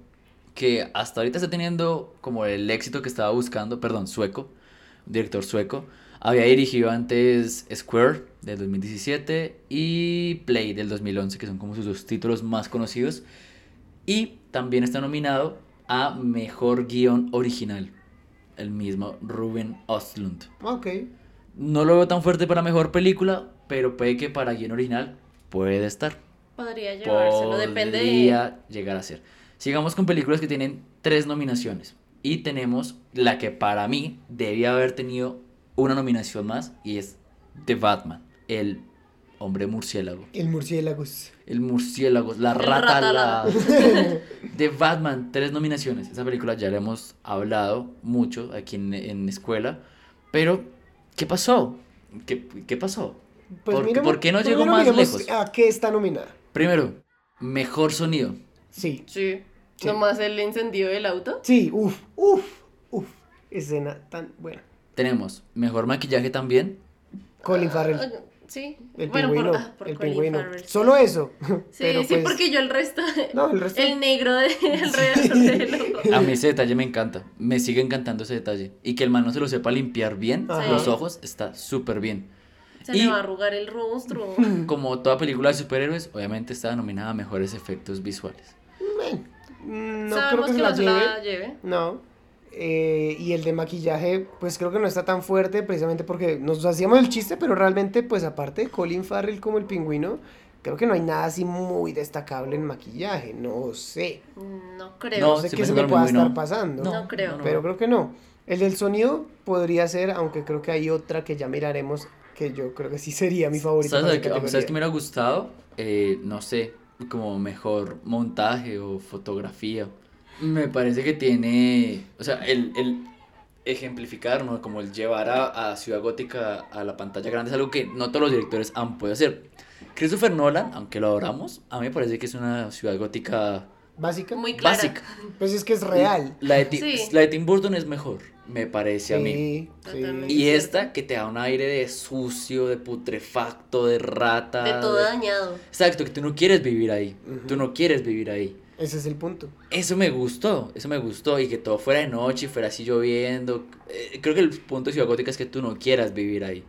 [0.55, 4.49] que hasta ahorita está teniendo como el éxito que estaba buscando, perdón, sueco,
[5.05, 5.85] un director sueco.
[6.19, 12.05] Había dirigido antes Square del 2017 y Play del 2011, que son como sus dos
[12.05, 13.23] títulos más conocidos.
[14.05, 17.91] Y también está nominado a Mejor Guión Original,
[18.57, 20.45] el mismo Ruben Östlund.
[20.61, 20.87] Ok.
[21.55, 25.17] No lo veo tan fuerte para Mejor Película, pero puede que para Guión Original
[25.49, 26.17] puede estar
[26.55, 28.05] Podría llevárselo, depende de...
[28.05, 29.21] podría llegar a ser.
[29.57, 31.95] Sigamos con películas que tienen tres nominaciones.
[32.21, 35.41] Y tenemos la que para mí debía haber tenido
[35.75, 37.17] una nominación más y es
[37.65, 38.81] The Batman, el
[39.43, 40.25] hombre murciélago.
[40.33, 41.03] El murciélago.
[41.45, 43.45] El murciélago, la El rata rata alada.
[44.57, 46.09] de Batman, tres nominaciones.
[46.09, 49.79] Esa película ya la hemos hablado mucho aquí en, en escuela.
[50.31, 50.63] Pero,
[51.15, 51.77] ¿qué pasó?
[52.25, 53.15] ¿Qué, qué pasó?
[53.63, 55.29] Pues ¿Por, miremos- ¿por qué no llegó primero más lejos?
[55.29, 56.27] ¿A qué está nominada?
[56.53, 56.93] Primero,
[57.39, 58.35] mejor sonido.
[58.71, 59.03] Sí.
[59.07, 59.41] Sí.
[59.75, 59.87] Sí.
[59.87, 61.41] Nomás el encendido del auto.
[61.43, 62.45] Sí, uff, uff,
[62.91, 63.07] uff.
[63.51, 64.61] Escena tan buena.
[64.95, 66.77] Tenemos mejor maquillaje también.
[67.41, 67.99] Colin Farrell.
[68.47, 68.77] Sí.
[68.97, 69.51] El bueno, pingüino.
[69.51, 70.39] por, ah, por el Colin pingüino.
[70.39, 70.65] Farrell, sí.
[70.67, 71.31] Solo eso.
[71.71, 73.01] Sí, pero sí, pues, porque yo el resto.
[73.33, 73.81] No, el resto.
[73.81, 74.45] El negro de
[74.83, 76.15] alrededor del ojo.
[76.15, 77.23] A mí ese detalle me encanta.
[77.39, 78.73] Me sigue encantando ese detalle.
[78.83, 80.71] Y que el man no se lo sepa limpiar bien, Ajá.
[80.71, 82.29] los ojos, está súper bien.
[82.83, 84.35] Se Y- le va a arrugar el rostro.
[84.65, 88.55] Como toda película de superhéroes, obviamente está nominada a mejores efectos visuales.
[89.65, 91.05] No creo Sabemos que que se la lleve.
[91.05, 91.57] la lleve.
[91.63, 92.01] No.
[92.55, 96.63] Eh, y el de maquillaje, pues creo que no está tan fuerte, precisamente porque nos
[96.65, 100.19] hacíamos el chiste, pero realmente, pues aparte de Colin Farrell como el pingüino,
[100.61, 103.33] creo que no hay nada así muy destacable en maquillaje.
[103.33, 104.21] No sé.
[104.77, 105.19] No creo.
[105.19, 106.33] No No, sé qué se no, me pueda estar no.
[106.33, 106.83] pasando.
[106.83, 107.39] No creo.
[107.41, 108.13] Pero creo que no.
[108.45, 112.73] El del sonido podría ser, aunque creo que hay otra que ya miraremos, que yo
[112.75, 113.99] creo que sí sería mi favorita.
[114.01, 115.49] ¿Sabes, qué- ¿Sabes qué me hubiera gustado?
[115.77, 116.73] Eh, no sé,
[117.09, 119.87] como mejor montaje o fotografía.
[120.41, 123.05] Me parece que tiene, o sea, el, el
[123.65, 124.61] ejemplificar, ¿no?
[124.61, 128.09] Como el llevar a, a Ciudad Gótica a la pantalla grande es algo que no
[128.09, 129.43] todos los directores han podido hacer.
[129.95, 133.65] Christopher Nolan, aunque lo adoramos, a mí me parece que es una Ciudad Gótica
[133.95, 134.35] ¿Básica?
[134.35, 134.75] Muy clara.
[134.75, 135.03] básica.
[135.37, 136.35] Pues es que es real.
[136.41, 137.09] La de, Sí.
[137.11, 139.69] la de Tim Burton es mejor, me parece a mí.
[139.91, 140.03] Sí.
[140.29, 144.63] Y Es esta que te da un aire de sucio, de putrefacto, de rata.
[144.63, 145.55] De todo de- dañado.
[145.67, 147.15] Exacto, que tú no quieres vivir ahí.
[147.47, 148.57] Tú no quieres vivir ahí.
[148.83, 149.47] Ese es el punto.
[149.69, 151.39] Eso me gustó, eso me gustó.
[151.39, 153.65] Y que todo fuera de noche y fuera así lloviendo.
[153.87, 156.63] Eh, creo que el punto de Ciudad Gótica es que tú no quieras vivir ahí.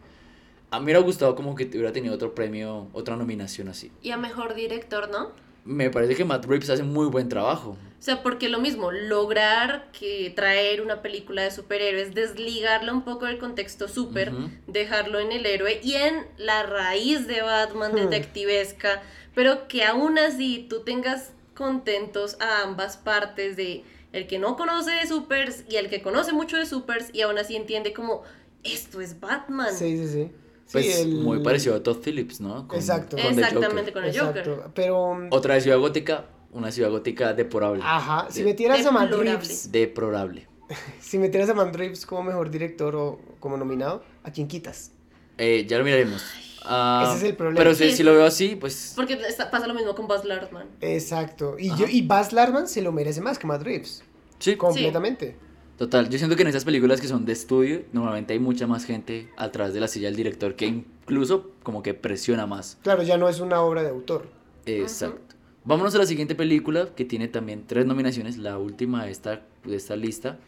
[0.70, 3.90] A mí me hubiera gustado como que hubiera tenido otro premio, otra nominación así.
[4.02, 5.32] Y a mejor director, ¿no?
[5.64, 7.70] Me parece que Matt Reeves hace muy buen trabajo.
[7.70, 13.24] O sea, porque lo mismo, lograr que traer una película de superhéroes, desligarla un poco
[13.24, 14.30] del contexto super,
[14.66, 17.96] dejarlo en el héroe y en la raíz de Batman Hmm.
[18.10, 19.02] detectivesca,
[19.34, 24.90] pero que aún así tú tengas contentos a ambas partes de el que no conoce
[24.92, 28.22] de supers y el que conoce mucho de supers y aún así entiende como
[28.62, 29.72] esto es Batman.
[29.74, 30.30] Sí, sí, sí.
[30.66, 32.66] Sí, Pues el- muy parecido a Todd Phillips, ¿no?
[32.66, 33.16] Con- Exacto.
[33.16, 33.92] con Exactamente Joker.
[33.92, 34.48] con el Joker.
[34.48, 34.72] Exacto.
[34.74, 37.82] Pero, um, Otra de Ciudad Gótica, una Ciudad Gótica deplorable.
[37.84, 39.32] ajá, si De- metieras a Matt Deplorable.
[39.40, 40.48] Reeves, Deplorable.
[41.00, 44.92] si metieras a Matt Reeves como mejor director o como nominado, ¿a quién quitas?
[45.36, 46.24] Eh, ya lo miraremos.
[46.64, 47.58] Ah, Ese es el problema.
[47.58, 47.96] Pero si, Sí.
[47.98, 50.66] si lo veo así, pues Porque está- pasa lo mismo con Buzz Lartman.
[50.80, 51.56] Exacto.
[51.58, 51.80] Y, Ajá.
[51.80, 54.02] yo, y Baz Luhrmann se lo merece más que Matt Reeves.
[54.38, 55.36] sí, Completamente.
[55.78, 56.08] total.
[56.10, 59.28] Yo siento que en esas películas que son de estudio, normalmente hay mucha más gente
[59.36, 62.78] atrás de la silla del director que incluso como que presiona más.
[62.82, 64.28] Claro, ya no es una obra de autor.
[64.66, 65.34] Exacto.
[65.64, 69.76] Vámonos a la siguiente película que tiene también tres nominaciones, la última de esta, de
[69.76, 70.38] esta lista.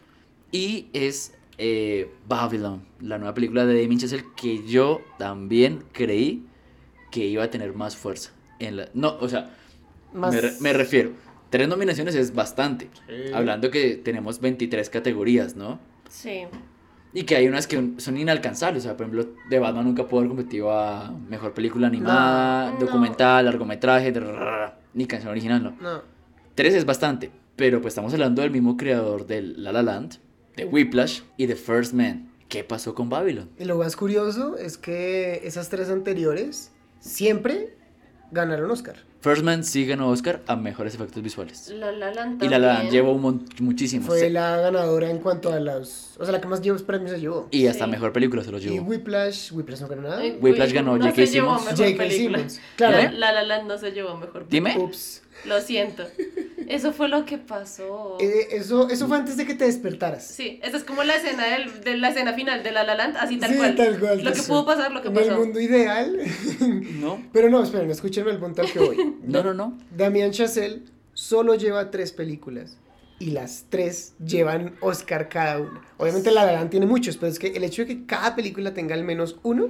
[0.51, 6.45] Y es eh, Babylon, la nueva película de Damien Chazelle que yo también creí
[7.11, 8.31] que iba a tener más fuerza.
[8.59, 9.51] En la, no, o sea,
[10.13, 10.33] Más...
[10.33, 11.11] me, re- me refiero,
[11.49, 12.89] tres nominaciones es bastante.
[13.33, 15.79] Hablando que tenemos 23 categorías, ¿no?
[16.09, 16.43] Sí.
[17.13, 18.83] Y que hay unas que son inalcanzables.
[18.83, 22.79] O sea, por ejemplo, de Batman nunca pudo haber competido a mejor película animada, No.
[22.79, 24.13] documental, largometraje,
[24.93, 25.71] ni canción original, no.
[25.81, 26.01] No.
[26.55, 30.17] Tres es bastante, pero pues estamos hablando del mismo creador de La La Land,
[30.57, 32.29] de Whiplash y de First Man.
[32.49, 33.49] ¿Qué pasó con Babylon?
[33.59, 37.75] Y lo más curioso es que esas tres anteriores siempre
[38.31, 38.95] ganaron Oscar.
[39.19, 41.69] First Man sí ganó Oscar a mejores efectos visuales.
[41.69, 44.05] La La Land Y La La Land llevó un muchísimos.
[44.07, 46.15] Fue la ganadora en cuanto a los...
[46.19, 47.47] O sea, la que más llevos premios se llevó.
[47.51, 47.91] Y hasta Sí.
[47.91, 48.85] mejor película se lo Y llevó.
[48.85, 50.21] Whiplash, Whiplash no ganó nada.
[50.39, 51.15] Whiplash ganó no J.K.
[51.15, 51.65] se llevó Simmons.
[51.65, 51.97] mejor J.K.
[51.97, 52.37] película.
[52.37, 52.61] Simmons.
[52.77, 52.97] Claro.
[52.97, 54.71] La, La La Land no se llevó mejor película.
[54.73, 54.85] Dime.
[54.85, 55.23] Ups.
[55.45, 56.03] Lo siento.
[56.67, 58.17] Eso fue lo que pasó.
[58.19, 60.25] Eh, eso, eso fue antes de que te despertaras.
[60.27, 63.15] Sí, esa es como la escena del, de la escena final de La La Land,
[63.17, 63.75] así tal Sí, cual.
[63.75, 65.31] tal cual, Lo que pudo pasar, lo que en pasó.
[65.31, 66.19] el mundo ideal.
[66.99, 69.15] No, Pero no, esperen, escúchenme el punto al que voy.
[69.23, 69.77] no, no, no.
[69.95, 70.81] Damien Chazelle
[71.13, 72.77] solo lleva tres películas
[73.19, 75.81] y las tres llevan Oscar cada una.
[75.97, 78.73] Obviamente La La Land tiene muchos, pero es que el hecho de que cada película
[78.73, 79.69] tenga al menos uno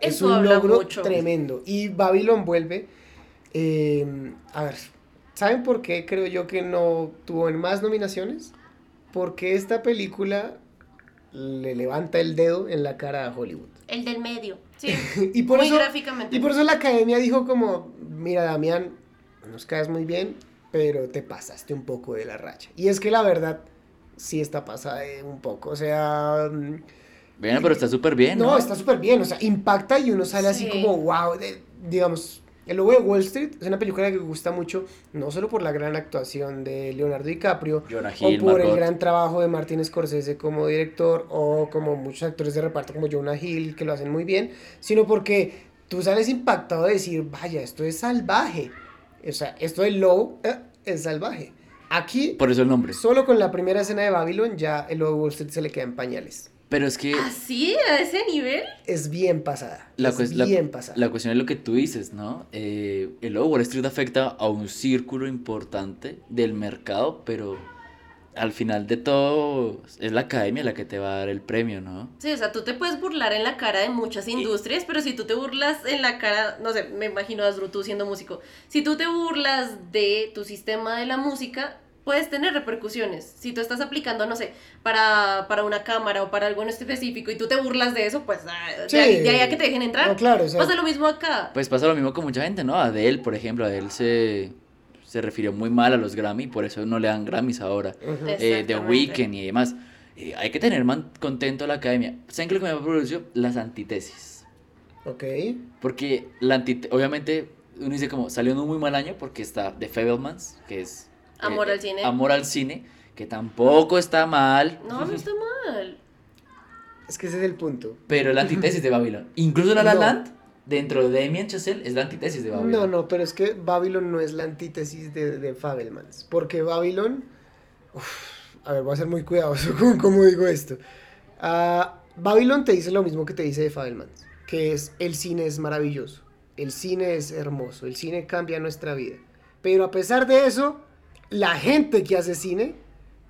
[0.00, 1.02] es un logro mucho.
[1.02, 1.62] tremendo.
[1.64, 2.86] Y Babylon vuelve.
[3.54, 4.04] eh,
[4.54, 4.74] a ver,
[5.42, 8.52] ¿saben por qué creo yo que no tuvo en más nominaciones?
[9.12, 10.56] Porque esta película
[11.32, 13.68] le levanta el dedo en la cara a Hollywood.
[13.88, 14.58] El del medio.
[14.76, 14.94] Sí.
[15.34, 16.36] y por Muy eso gráficamente.
[16.36, 18.90] y por eso la academia dijo como, mira Damián,
[19.50, 20.36] nos caes muy bien,
[20.70, 22.70] pero te pasaste un poco de la racha.
[22.76, 23.60] Y es que la verdad
[24.16, 26.48] sí está pasada un poco, o sea,
[27.38, 28.46] Bueno, pero está súper bien, ¿no?
[28.52, 30.70] no, está súper bien, o sea, impacta y uno sale así Sí.
[30.70, 34.52] como, wow, de- digamos, El Lobo de Wall Street es una película que me gusta
[34.52, 39.00] mucho, no solo por la gran actuación de Leonardo DiCaprio, Jonah o por el gran
[39.00, 43.74] trabajo de Martin Scorsese como director, o como muchos actores de reparto como Jonah Hill,
[43.74, 47.98] que lo hacen muy bien, sino porque tú sales impactado de decir, vaya, esto es
[47.98, 48.70] salvaje.
[49.28, 51.52] O sea, esto del lobo eh, es salvaje.
[51.90, 52.92] Aquí, Por eso el nombre.
[52.92, 55.70] solo con la primera escena de Babylon, ya el Lobo de Wall Street se le
[55.70, 56.51] queda en pañales.
[56.72, 57.76] Pero es que ¿Así?
[57.90, 58.62] ¿A ese nivel?
[58.86, 59.92] Es bien pasada.
[59.98, 60.96] la, es cues- la- bien pasada.
[60.98, 62.46] la cuestión es lo que tú dices, ¿no?
[62.52, 67.58] Eh, el Wall Street afecta a un círculo importante del mercado, pero
[68.34, 71.82] al final de todo es la academia la que te va a dar el premio,
[71.82, 72.08] ¿no?
[72.16, 75.12] Sí, o sea, tú te puedes burlar en la cara de muchas industrias, pero si
[75.12, 78.40] tú te burlas en la cara, no sé, me imagino a Asdru, tú siendo músico,
[78.68, 83.24] si tú te burlas de tu sistema de la música, puedes tener repercusiones.
[83.38, 87.30] Si tú estás aplicando, no sé, para, para una cámara o para algo en específico
[87.30, 88.96] y tú te burlas de eso, pues ah, de, Sí.
[88.96, 90.08] ahí, de ahí a que te dejen entrar.
[90.08, 91.50] No, claro, o sea, Pasa lo mismo acá.
[91.54, 92.74] Pues pasa lo mismo con mucha gente, ¿no?
[92.76, 94.52] Adele, por ejemplo, Adele se,
[95.04, 97.90] se refirió muy mal a los Grammy, por eso no le dan Grammys ahora.
[98.02, 98.26] Ujú.
[98.26, 98.90] eh, The Exactamente.
[98.90, 99.74] Weeknd y demás.
[100.16, 102.16] Eh, hay que tener man- contento a la academia.
[102.28, 103.22] ¿Saben qué es lo que me produjo?
[103.34, 104.44] Las antítesis.
[105.04, 105.24] Ok.
[105.80, 109.88] Porque la obviamente uno dice como salió en un muy mal año porque está The
[109.88, 111.08] Fablemans, que es...
[111.42, 112.04] eh, Amor al cine.
[112.04, 114.80] Amor al cine, que tampoco está mal.
[114.88, 115.30] No, no está
[115.66, 115.98] mal.
[117.08, 117.96] Es que ese es el punto.
[118.06, 119.28] Pero la antítesis de Babylon.
[119.34, 120.00] Incluso La La No.
[120.00, 120.28] Land,
[120.66, 122.70] dentro de Damien Chazelle, es la antítesis de Babylon.
[122.70, 126.26] No, no, pero es que Babylon no es la antítesis de, de Fabelmans.
[126.30, 127.24] Porque Babylon.
[127.92, 128.06] uf,
[128.64, 130.78] a ver, voy a ser muy cuidadoso con cómo digo esto.
[131.40, 135.46] Ah, Babylon te dice lo mismo que te dice de Fabelmans: que es el cine
[135.46, 136.22] es maravilloso,
[136.56, 139.16] el cine es hermoso, el cine cambia nuestra vida.
[139.60, 140.80] Pero a pesar de eso,
[141.32, 142.74] la gente que hace cine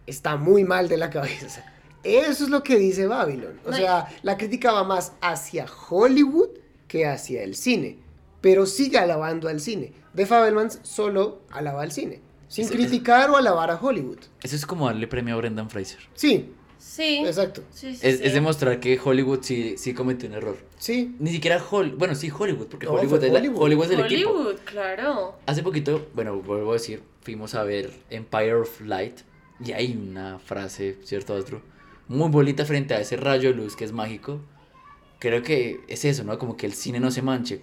[0.07, 1.65] está muy mal de la cabeza.
[2.05, 3.61] Eso es lo que dice Babylon.
[3.65, 6.49] O No, sea, la crítica va más hacia Hollywood
[6.89, 7.99] que hacia el cine.
[8.41, 9.93] Pero sigue alabando al cine.
[10.13, 12.21] De Fabelmans solo alaba al cine.
[12.49, 14.19] Sin Ese- criticar o alabar a Hollywood.
[14.43, 16.01] Eso es como darle premio a Brendan Fraser.
[16.15, 16.53] Sí,
[16.85, 17.23] Sí.
[17.25, 17.63] exacto.
[17.73, 18.25] Sí, sí, Es, sí.
[18.27, 20.57] es demostrar que Hollywood sí, sí cometió un error.
[20.79, 21.15] Sí.
[21.21, 23.63] Ni siquiera Hollywood, bueno, sí Hollywood, porque No, Hollywood, es la- Hollywood.
[23.63, 24.31] Hollywood es el equipo.
[24.31, 25.39] Hollywood, claro.
[25.47, 29.21] Hace poquito, bueno, vuelvo a decir, fuimos a ver Empire of Light
[29.65, 31.63] y hay una frase, ¿cierto, Astro?
[32.09, 34.41] Muy bonita frente a ese rayo de luz que es mágico.
[35.21, 36.37] Creo que es eso, ¿no?
[36.39, 37.61] Como que el cine no se manche.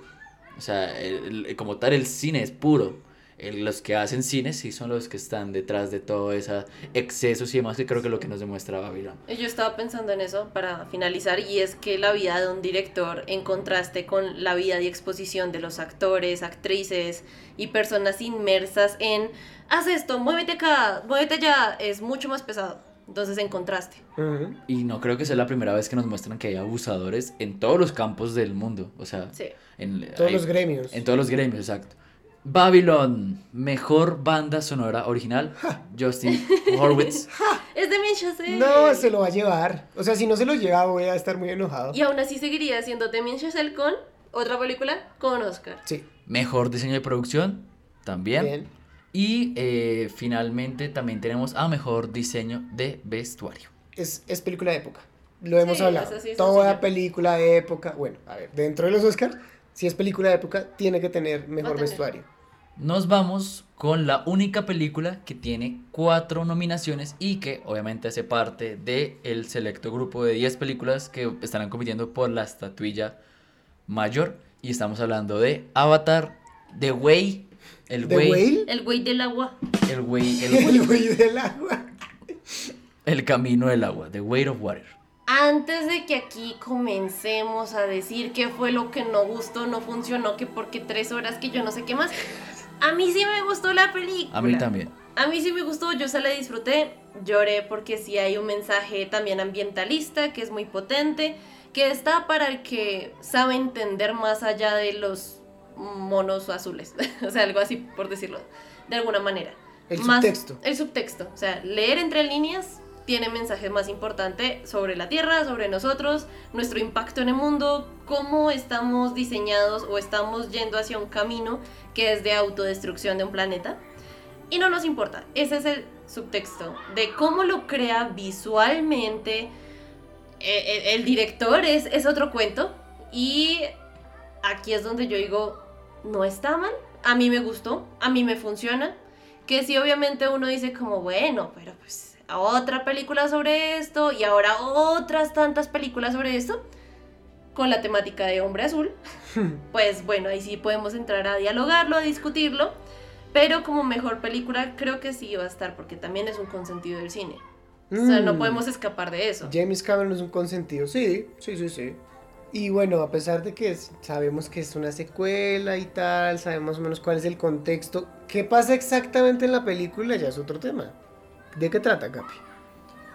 [0.58, 2.98] O sea, el- el- como tal, el cine es puro.
[3.40, 7.54] El- los que hacen cine sí son los que están detrás de todo ese excesos
[7.54, 9.16] y demás, que creo que es lo que nos demuestra Babylon.
[9.28, 13.24] Yo estaba pensando en eso para finalizar y es que la vida de un director
[13.28, 17.24] en contraste con la vida y exposición de los actores, actrices
[17.58, 19.30] y personas inmersas en
[19.70, 22.80] haz esto, muévete acá, muévete allá, es mucho más pesado.
[23.08, 23.98] Entonces en contraste.
[24.68, 27.60] Y no creo que sea la primera vez que nos muestran que hay abusadores en
[27.60, 28.92] todos los campos del mundo.
[29.00, 29.46] O sea, Sí.
[29.80, 30.94] en Todos hay- los gremios.
[30.94, 31.96] En todos los gremios, exacto.
[32.52, 35.56] Babylon, mejor banda sonora original,
[36.00, 36.46] Justin
[36.80, 37.28] Horwitz.
[37.76, 38.58] Es de Chazelle.
[38.58, 39.88] No, se lo va a llevar.
[39.96, 41.94] O sea, si no se lo lleva, voy a estar muy enojado.
[41.96, 43.94] Y aún así seguiría siendo Damien Chazelle con
[44.32, 45.78] otra película con Oscar.
[45.86, 46.04] Sí.
[46.26, 47.66] Mejor diseño de producción,
[48.04, 48.44] también.
[48.44, 48.68] Bien.
[49.14, 53.70] Y eh, finalmente también tenemos a mejor diseño de vestuario.
[53.96, 55.02] Es, es película de época.
[55.42, 56.12] Lo hemos Sí, hablado.
[56.12, 57.94] eso sí es Toda película de época.
[57.98, 59.38] Bueno, a ver, dentro de los Oscars,
[59.74, 61.90] si es película de época, tiene que tener mejor tener.
[61.90, 62.24] vestuario.
[62.80, 68.78] Nos vamos con la única película que tiene cuatro nominaciones y que obviamente hace parte
[68.78, 73.18] del el selecto grupo de 10 películas que estarán compitiendo por la estatuilla
[73.86, 74.38] mayor.
[74.62, 76.40] Y estamos hablando de Avatar,
[76.80, 77.50] The Way,
[77.90, 78.66] el ¿The Way, Whale?
[78.70, 79.58] El güey del agua.
[79.92, 81.86] el Way, el, El güey del agua.
[83.06, 85.00] el camino del agua, The Way of Water.
[85.32, 90.38] Antes de que aquí comencemos a decir qué fue lo que no gustó, no funcionó,
[90.38, 92.10] que porque tres horas, que yo no sé qué más.
[92.82, 94.38] A mí sí me gustó la película.
[94.38, 94.90] A mí también.
[95.16, 96.94] A mí sí me gustó, yo se la disfruté,
[97.26, 101.36] lloré porque sí hay un mensaje también ambientalista que es muy potente,
[101.74, 105.42] que está para el que sabe entender más allá de los
[105.76, 106.94] monos azules,
[107.26, 108.40] o sea, algo así por decirlo
[108.88, 109.54] de alguna manera.
[109.90, 110.58] El Más- subtexto.
[110.64, 115.68] El subtexto, o sea, leer entre líneas tiene mensajes más importantes sobre la Tierra, sobre
[115.68, 121.60] nosotros, nuestro impacto en el mundo, cómo estamos diseñados o estamos yendo hacia un camino
[122.00, 123.78] que es de autodestrucción de un planeta.
[124.50, 129.50] Y no nos importa, ese es el subtexto de cómo lo crea visualmente.
[130.40, 132.74] Eh, eh, el director es, es otro cuento
[133.12, 133.60] y
[134.44, 135.62] aquí es donde yo digo,
[136.06, 136.72] no está mal,
[137.04, 138.96] a mí me gustó, a mí me funciona,
[139.46, 144.62] que sí obviamente uno dice como, bueno, pero pues otra película sobre esto y ahora
[144.62, 146.64] otras tantas películas sobre esto.
[147.60, 148.92] Con la temática de hombre azul,
[149.74, 152.72] pues bueno, ahí sí podemos entrar a dialogarlo, a discutirlo.
[153.34, 157.00] Pero como mejor película creo que sí va a estar porque también es un consentido
[157.00, 157.36] del cine.
[157.92, 158.38] O sea, no Mm.
[158.38, 159.50] podemos escapar de eso.
[159.52, 161.96] James Cameron es un consentido, sí, sí, sí, sí.
[162.54, 166.78] Y bueno, a pesar de que sabemos que es una secuela y tal, sabemos más
[166.80, 170.16] o menos cuál es el contexto, ¿qué pasa exactamente en la película?
[170.16, 170.94] Ya es otro tema.
[171.58, 172.34] ¿De qué trata, Capi?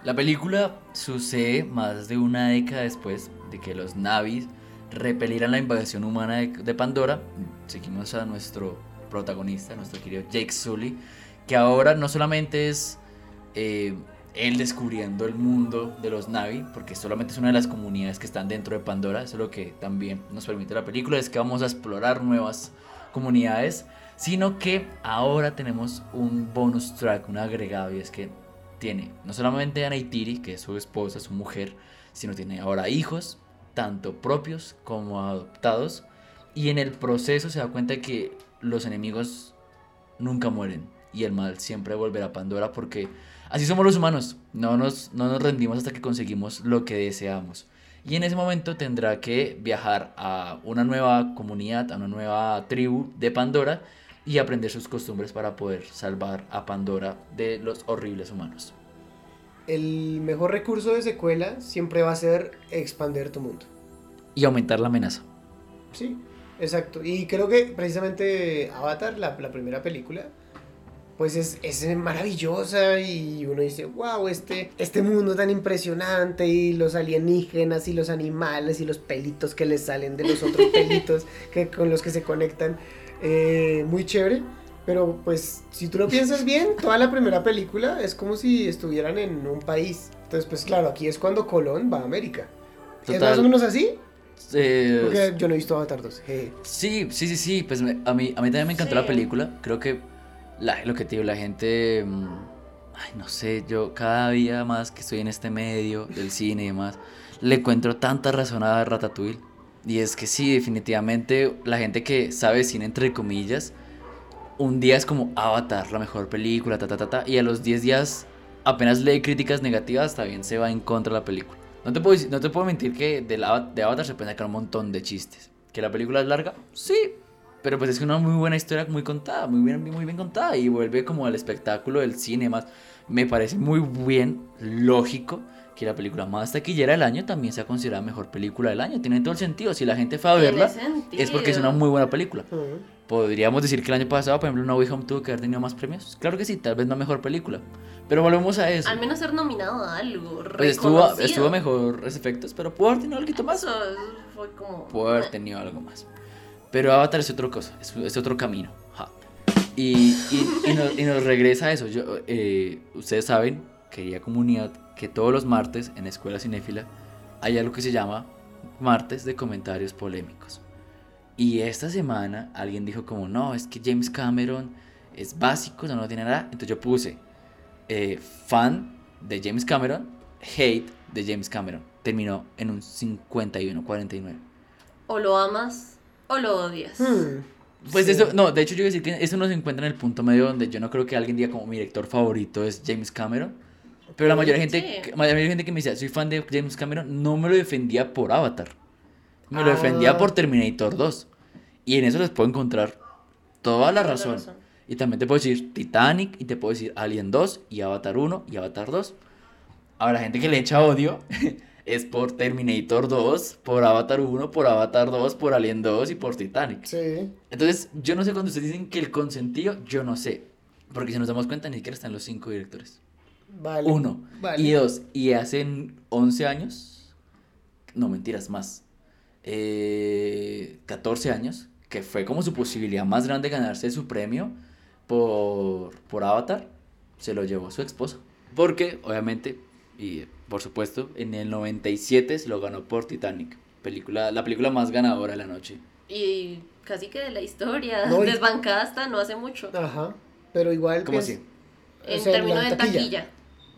[0.04, 4.46] La película sucede más de una década después de que los Navis
[4.90, 7.22] repelieran la invasión humana de, Pandora.
[7.68, 8.76] Seguimos a nuestro
[9.10, 10.98] protagonista, nuestro querido Jake Sully,
[11.46, 12.98] que ahora no solamente es
[13.54, 13.94] eh,
[14.34, 18.26] él descubriendo el mundo de los Navi, porque solamente es una de las comunidades que
[18.26, 21.38] están dentro de Pandora, eso es lo que también nos permite la película, es que
[21.38, 22.72] vamos a explorar nuevas
[23.12, 23.86] comunidades,
[24.16, 28.43] sino que ahora tenemos un bonus track, un agregado, y es que
[28.84, 31.74] tiene no solamente a Neytiri, que es su esposa, su mujer,
[32.12, 33.38] sino tiene ahora hijos,
[33.72, 36.04] tanto propios como adoptados,
[36.54, 39.54] y en el proceso se da cuenta que los enemigos
[40.18, 43.08] nunca mueren y el mal siempre volverá a Pandora porque
[43.48, 47.66] así somos los humanos, no nos, no nos rendimos hasta que conseguimos lo que deseamos.
[48.04, 53.14] Y en ese momento tendrá que viajar a una nueva comunidad, a una nueva tribu
[53.18, 53.82] de Pandora
[54.26, 58.72] y aprender sus costumbres para poder salvar a Pandora de los horribles humanos.
[59.66, 63.66] El mejor recurso de secuela siempre va a ser expander tu mundo.
[64.34, 65.22] Y aumentar la amenaza.
[65.92, 66.16] Sí,
[66.60, 67.02] exacto.
[67.02, 70.26] Y creo que precisamente Avatar, la, la primera película,
[71.16, 76.94] pues es, es maravillosa y uno dice, wow, este, este mundo tan impresionante y los
[76.96, 81.68] alienígenas y los animales y los pelitos que les salen de los otros pelitos que,
[81.68, 82.78] con los que se conectan,
[83.24, 84.42] eh, muy chévere.
[84.86, 89.16] Pero pues si tú lo piensas bien, toda la primera película es como si estuvieran
[89.18, 90.10] en un país.
[90.24, 92.46] Entonces pues claro, aquí es cuando Colón va a América.
[93.00, 93.30] ¿Es Total.
[93.30, 93.98] más o menos así?
[94.52, 96.20] Eh, Porque yo no he visto Avatar 2.
[96.26, 96.52] jeje.
[96.64, 99.06] Sí, sí, sí, sí, pues me- a mí, a mí también me encantó la Sí.
[99.08, 99.58] película.
[99.62, 100.00] Creo que
[100.60, 102.24] la, lo que te digo, la gente, mm,
[102.94, 106.66] ay, no sé, yo cada día más que estoy en este medio del cine y
[106.66, 106.98] demás,
[107.40, 109.38] le encuentro tanta razón a Ratatouille.
[109.86, 113.72] Y es que sí, definitivamente la gente que sabe cine entre comillas,
[114.56, 117.62] un día es como Avatar, la mejor película, ta, ta, ta, ta, y a los
[117.62, 118.26] 10 días
[118.64, 121.58] apenas lee críticas negativas, también se va en contra de la película.
[121.84, 124.52] No te puedo, no te puedo mentir que de, la, Avatar se pueden sacar un
[124.52, 125.50] montón de chistes.
[125.72, 126.54] ¿Que la película es larga?
[126.72, 126.94] Sí.
[127.62, 130.68] Pero pues es una muy buena historia, muy contada, muy bien, muy bien contada y
[130.68, 132.66] vuelve como al espectáculo del cine y demás.
[133.08, 135.42] Me parece muy bien, lógico,
[135.74, 139.00] que la película más taquillera del año también sea considerada mejor película del año.
[139.00, 139.74] Tiene todo el sentido.
[139.74, 141.22] Si la gente fue a Tiene verla, sentido.
[141.22, 142.44] es porque es una muy buena película.
[142.50, 142.78] Ujú.
[143.08, 145.60] Podríamos decir que el año pasado, por ejemplo, No Way Home tuvo que haber tenido
[145.60, 146.16] más premios.
[146.20, 147.60] Claro que sí, tal vez no mejor película.
[148.08, 148.88] Pero volvemos a eso.
[148.88, 150.42] Al menos ser nominado a algo.
[150.56, 153.62] Pues estuvo, estuvo mejores efectos, pero pudo haber tenido algo más.
[153.62, 153.72] Eso
[154.34, 154.86] fue como.
[154.88, 156.06] Pudo haber tenido algo más.
[156.70, 158.70] Pero Avatar es otra cosa, es, es otro camino.
[158.94, 159.08] ja.
[159.76, 161.86] Y, y, y nos, y nos regresa a eso.
[161.86, 166.86] Yo, eh, ustedes saben, querida comunidad, que todos los martes en Escuela Cinéfila
[167.40, 168.26] hay algo que se llama
[168.80, 170.60] martes de comentarios polémicos.
[171.36, 174.74] Y esta semana alguien dijo como, no, es que James Cameron
[175.16, 176.42] es básico, no, no tiene nada.
[176.44, 177.18] Entonces yo puse
[177.88, 180.08] eh, fan de James Cameron,
[180.56, 181.82] hate de James Cameron.
[182.02, 184.40] Terminó en un 51-49.
[185.06, 186.98] O lo amas o lo odias.
[186.98, 187.44] Hmm,
[187.90, 188.12] Pues sí.
[188.12, 189.98] eso, no, de hecho yo iba a decir que eso no se encuentra en el
[189.98, 193.12] punto medio donde yo no creo que alguien diga como mi director favorito es James
[193.12, 193.54] Cameron.
[194.16, 197.22] Pero la mayoría de gente, la gente que me decía soy fan de James Cameron
[197.22, 198.68] no me lo defendía por Avatar.
[199.50, 200.18] Me lo defendía Ah.
[200.18, 201.26] por Terminator 2.
[201.84, 202.98] Y en eso les puedo encontrar
[203.62, 204.36] toda la razón.
[204.88, 208.44] Y también te puedo decir Titanic y te puedo decir Alien 2 y Avatar 1
[208.50, 209.14] y Avatar 2.
[209.98, 211.20] Ahora, la gente que le echa odio
[211.86, 216.36] es por Terminator 2, por Avatar 1, por Avatar 2, por Alien 2 y por
[216.36, 216.84] Titanic.
[216.84, 217.30] Sí.
[217.50, 220.44] Entonces, yo no sé cuando ustedes dicen que el consentido, yo no sé.
[220.92, 223.00] Porque si nos damos cuenta, ni siquiera están los cinco directores.
[223.60, 223.90] Vale.
[223.90, 224.22] Uno.
[224.40, 224.62] Vale.
[224.62, 225.02] Y dos.
[225.12, 225.66] Y hace
[226.08, 227.14] 11 años,
[227.94, 228.82] no mentiras, más.
[229.42, 234.50] eh, 14 años, que fue como su posibilidad más grande de ganarse su premio
[235.06, 236.68] por, por Avatar,
[237.18, 238.18] se lo llevó su esposa.
[238.56, 239.58] Porque, obviamente,
[239.98, 243.56] y por supuesto, en el 97 se lo ganó por Titanic.
[243.82, 245.78] Película, la película más ganadora de la noche.
[246.08, 248.06] Y casi que de la historia.
[248.06, 249.70] No, y- Desbancada hasta no hace mucho.
[249.74, 250.14] Ajá.
[250.52, 251.04] Pero igual.
[251.04, 251.42] ¿Cómo pues, así?
[252.06, 252.98] En sea, términos de taquilla.
[252.98, 253.30] taquilla.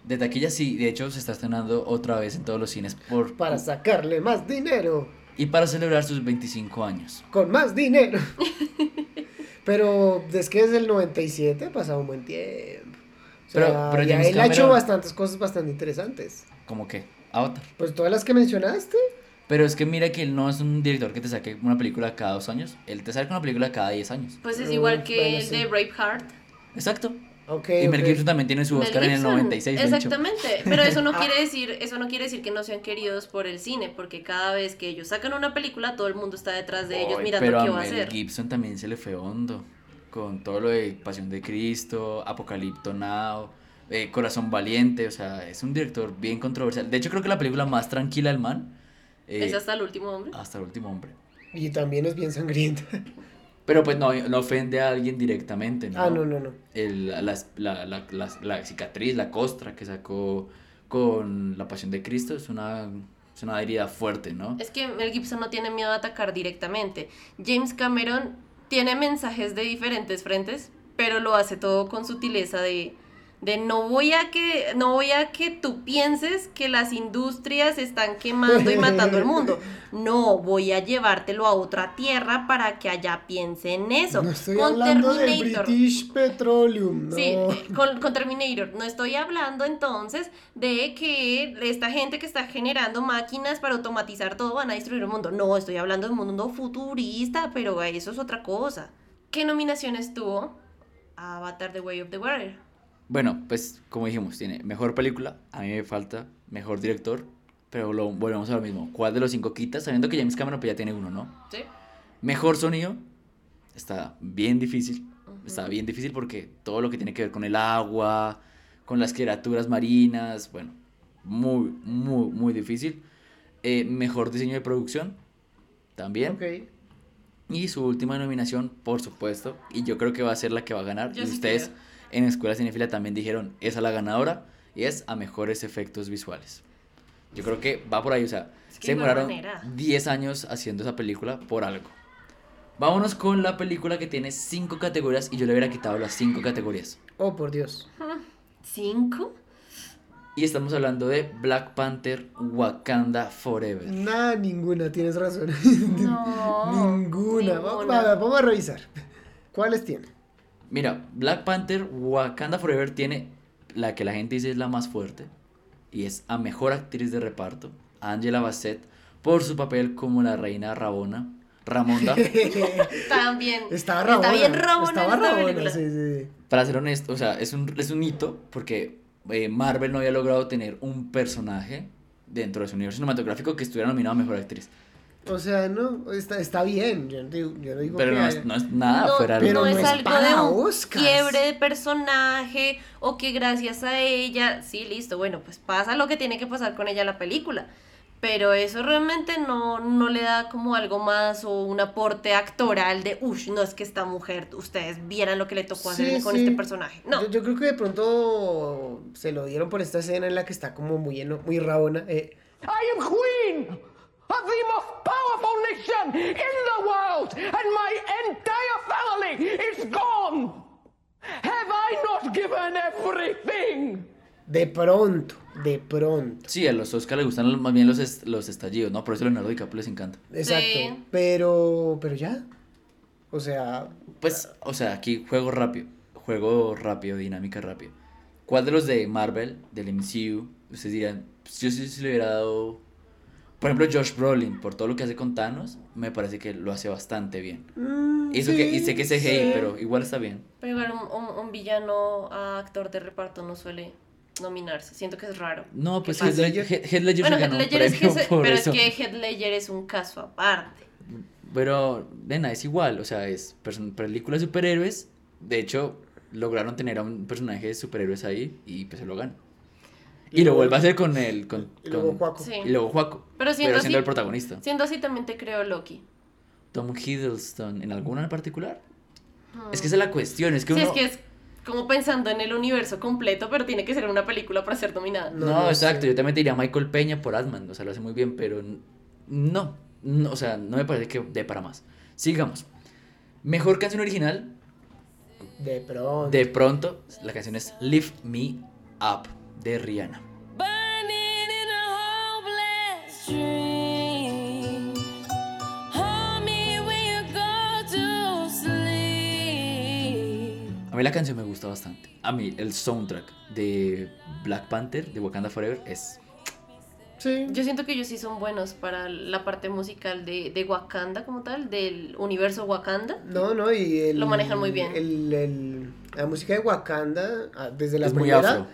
[0.07, 3.37] De taquilla sí, de hecho se está estrenando otra vez en todos los cines por
[3.37, 5.09] Para sacarle más dinero.
[5.37, 7.25] y para celebrar sus 25 años.
[7.31, 8.19] Con más dinero.
[9.65, 12.97] Pero es que desde el 97 ha pasado un buen tiempo.
[13.49, 16.45] O sea, Pero- pero ya él ha hecho bastantes cosas bastante interesantes.
[16.67, 17.63] Como que Avatar.
[17.77, 18.97] Pues todas las que mencionaste.
[19.49, 22.17] Pero es que mira que él no es un director que te saque una película
[22.17, 22.77] cada dos años.
[22.87, 24.39] Él te saca una película cada 10 años.
[24.43, 25.57] Pues es Mm, igual que bueno, el sí.
[25.57, 26.25] de Braveheart.
[26.75, 27.13] Exacto.
[27.49, 28.07] Ok, y Mel ok.
[28.09, 29.33] Gibson también tiene su Oscar en el Gibson.
[29.37, 29.77] 96.
[29.79, 29.97] de hecho.
[29.97, 31.19] Exactamente, pero eso no Ah.
[31.21, 34.55] quiere decir, eso no quiere decir que no sean queridos por el cine, porque cada
[34.55, 37.59] vez que ellos sacan una película, todo el mundo está detrás de ellos mirando pero
[37.63, 38.11] qué a va a Mel hacer.
[38.11, 39.65] Gibson también se le fue hondo.
[40.11, 43.51] Con todo lo de Pasión de Cristo, Apocalipto Now,
[43.91, 45.07] eh, Corazón Valiente.
[45.07, 46.91] O sea, es un director bien controversial.
[46.91, 48.77] De hecho, creo que la película más tranquila del man.
[49.29, 50.31] eh, Es hasta el último hombre.
[50.35, 51.11] hasta el último hombre.
[51.53, 52.83] Y también es bien sangrienta.
[53.67, 56.03] Pero pues no, no ofende a alguien directamente, ¿no?
[56.03, 56.53] Ah, no, no, no.
[56.73, 57.21] El- la,
[57.57, 60.49] la, la, la- la cicatriz, la costra que sacó
[60.89, 62.89] con la Pasión de Cristo es una,
[63.35, 64.57] es una herida fuerte, ¿no?
[64.61, 67.09] Es que Mel Gibson no tiene miedo a atacar directamente.
[67.45, 68.37] James Cameron
[68.69, 72.95] tiene mensajes de diferentes frentes, pero lo hace todo con sutileza de,
[73.47, 78.17] de no voy a que no voy a que tú pienses que las industrias están
[78.17, 79.61] quemando y matando al mundo.
[79.93, 84.21] No, voy a llevártelo a otra tierra para que allá piense en eso.
[84.25, 85.65] No estoy con hablando de Terminator.
[85.65, 87.15] British Petroleum, no.
[87.15, 87.37] Sí,
[87.73, 88.75] con, con Terminator.
[88.77, 94.55] No estoy hablando entonces de que esta gente que está generando máquinas para automatizar todo
[94.55, 95.31] van a destruir el mundo.
[95.31, 98.91] No, estoy hablando de un mundo futurista, pero eso es otra cosa.
[99.31, 100.59] ¿Qué nominaciones tuvo
[101.15, 102.66] Avatar The Way of the Water?
[103.09, 107.25] Bueno, pues como dijimos, tiene mejor película, a mí me falta mejor director,
[107.71, 108.91] pero lo, volvemos a lo mismo.
[108.93, 109.85] ¿Cuál de los cinco quitas?
[109.85, 111.33] Sabiendo que James Cameron pues, ya tiene uno, ¿no?
[111.51, 111.59] ¿Sí?
[112.23, 112.97] Mejor sonido,
[113.75, 115.07] está bien difícil.
[115.47, 118.41] Está bien difícil porque todo lo que tiene que ver con el agua,
[118.85, 120.73] con las criaturas marinas, bueno,
[121.23, 123.03] muy, muy, muy difícil.
[123.63, 125.15] Eh, mejor diseño de producción,
[125.95, 126.33] también.
[126.33, 126.43] Ok.
[127.49, 130.75] Y su última nominación, por supuesto, y yo creo que va a ser la que
[130.75, 131.13] va a ganar.
[131.13, 131.79] Yo y sí ustedes creo.
[132.11, 136.63] En Escuela Cinefila también dijeron, esa es la ganadora, y es a mejores efectos visuales.
[137.35, 139.63] Yo creo que va por ahí, o sea, Es que se demoraron manera.
[139.75, 141.89] 10 años haciendo esa película por algo.
[142.79, 146.43] Vámonos con la película que tiene 5 categorías y yo le hubiera quitado las 5
[146.43, 146.99] categorías.
[147.17, 147.89] Oh, por Dios.
[148.63, 149.33] ¿Cinco?
[150.37, 153.91] Y estamos hablando de Black Panther Wakanda Forever.
[153.91, 155.51] Nada, ninguna, tienes razón.
[155.99, 156.97] No.
[156.99, 157.59] ninguna.
[157.61, 158.01] Vamos, ninguna.
[158.01, 158.81] a- vamos a revisar.
[159.53, 160.09] ¿Cuáles tiene?
[160.71, 163.29] Mira, Black Panther Wakanda Forever tiene
[163.75, 165.27] la que la gente dice es la más fuerte
[165.93, 168.81] y es a mejor actriz de reparto, Angela Bassett,
[169.23, 171.29] por su papel como la reina Rabona,
[171.65, 172.15] Ramonda.
[173.09, 173.65] También.
[173.71, 174.33] Estaba Rabona.
[174.33, 176.29] Está bien Rabona Estaba Rabona, sí, sí.
[176.49, 178.99] Para ser honesto, o sea, es un, es un hito porque
[179.31, 181.89] eh, Marvel no había logrado tener un personaje
[182.27, 184.69] dentro de su universo cinematográfico que estuviera nominado a mejor actriz.
[185.29, 187.09] O sea, no, está, está bien.
[187.11, 189.17] Yo no digo, yo no digo Pero que no es, haya- no es nada no,
[189.17, 191.05] fuera de pero no es es algo para de un Oscars.
[191.05, 196.17] quiebre de personaje o que gracias a ella, sí, listo, bueno, pues pasa lo que
[196.17, 197.67] tiene que pasar con ella en la película.
[198.19, 203.19] Pero eso realmente no, no le da como algo más o un aporte actoral de,
[203.21, 206.35] uff, no es que esta mujer, ustedes vieran lo que le tocó Sí, hacer con
[206.35, 206.45] sí.
[206.45, 207.03] este personaje.
[207.07, 210.45] No, Yo, yo creo que de pronto se lo dieron por esta escena en la
[210.47, 212.05] que está como muy, eno- muy rabona.
[212.09, 213.79] eh, I am queen
[214.29, 217.93] of the most powerful nation in the world, and my
[218.29, 220.63] entire family is gone.
[221.21, 224.05] Have I not given everything?
[224.47, 226.49] de pronto, de pronto.
[226.49, 229.03] Sí, a los Oscar les gustan más bien los, est- los estallidos, ¿no?
[229.03, 230.21] Por eso Leonardo DiCaprio les encanta.
[230.33, 230.65] Exacto.
[230.73, 231.05] Sí.
[231.11, 232.45] Pero, pero ya.
[233.33, 233.89] O sea,
[234.21, 235.89] Pues, o sea, aquí juego rápido.
[236.15, 237.91] Juego rápido, dinámica rápido.
[238.47, 242.31] ¿Cuál de los de Marvel, del MCU, ustedes dirán, pues yo sí, sí le hubiera
[242.31, 242.81] dado...
[243.59, 246.73] Por ejemplo, Josh Brolin, por todo lo que hace con Thanos, me parece que lo
[246.73, 247.65] hace bastante bien.
[247.75, 249.51] mm, Y, eso sí, que, y sé que es CGI, sí.
[249.55, 250.43] pero igual está bien.
[250.61, 253.93] pero igual un, un- un villano a actor de reparto no suele
[254.43, 254.95] nominarse.
[254.95, 255.65] Siento que es raro.
[255.73, 256.37] No, pues ¿Qué Heath?
[256.37, 258.43] Ledger, Heath- Heath Ledger Bueno, se Heath ganó un Ledger es que, premio se- por
[258.43, 258.71] pero eso.
[258.73, 260.83] es que Heath Ledger es un caso aparte.
[261.55, 263.57] Pero, nena, es igual, o sea, es
[263.95, 265.09] película de superhéroes.
[265.41, 265.99] De hecho,
[266.33, 269.37] lograron tener a un personaje de superhéroes ahí y pues se lo ganan.
[270.37, 271.47] Y, Y lo vuelve a hacer con el...
[271.49, 272.45] Con, Y luego con- Juaco.
[272.45, 272.53] Sí.
[272.65, 273.27] Y luego Juaco.
[273.39, 274.59] Pero siendo así- el protagonista.
[274.61, 276.03] Siendo así, también te creo Loki.
[276.73, 278.81] Tom Hiddleston, ¿en alguna en particular?
[279.73, 280.89] Es que esa es la cuestión, es que Sí, uno...
[280.91, 281.19] es que es
[281.65, 285.31] como pensando en el universo completo, pero tiene que ser una película para ser nominada.
[285.31, 286.09] No, No, no exacto, sé.
[286.09, 288.63] yo también te diría Michael Peña por Ant-Man, o sea, lo hace muy bien, pero
[289.27, 291.83] no, no, o sea, no me parece que dé para más.
[292.15, 292.67] Sigamos.
[293.43, 294.53] Mejor canción original,
[295.59, 296.29] De pronto.
[296.31, 298.57] de pronto, la canción es Lift Me
[299.01, 299.27] Up,
[299.65, 300.21] de Rihanna.
[310.93, 312.09] A mí la canción me gusta bastante.
[312.23, 313.25] A mí el soundtrack
[313.55, 314.11] de
[314.45, 316.21] Black Panther, de Wakanda Forever, es...
[317.19, 317.47] Sí.
[317.51, 321.43] Yo siento que ellos sí son buenos para la parte musical de, de Wakanda como
[321.43, 323.19] tal, del universo Wakanda.
[323.27, 324.93] No, no, y el, Lo manejan muy bien.
[324.95, 328.51] el- el- la música de Wakanda, ah, desde la Es muy primera.
[328.51, 328.67] afro.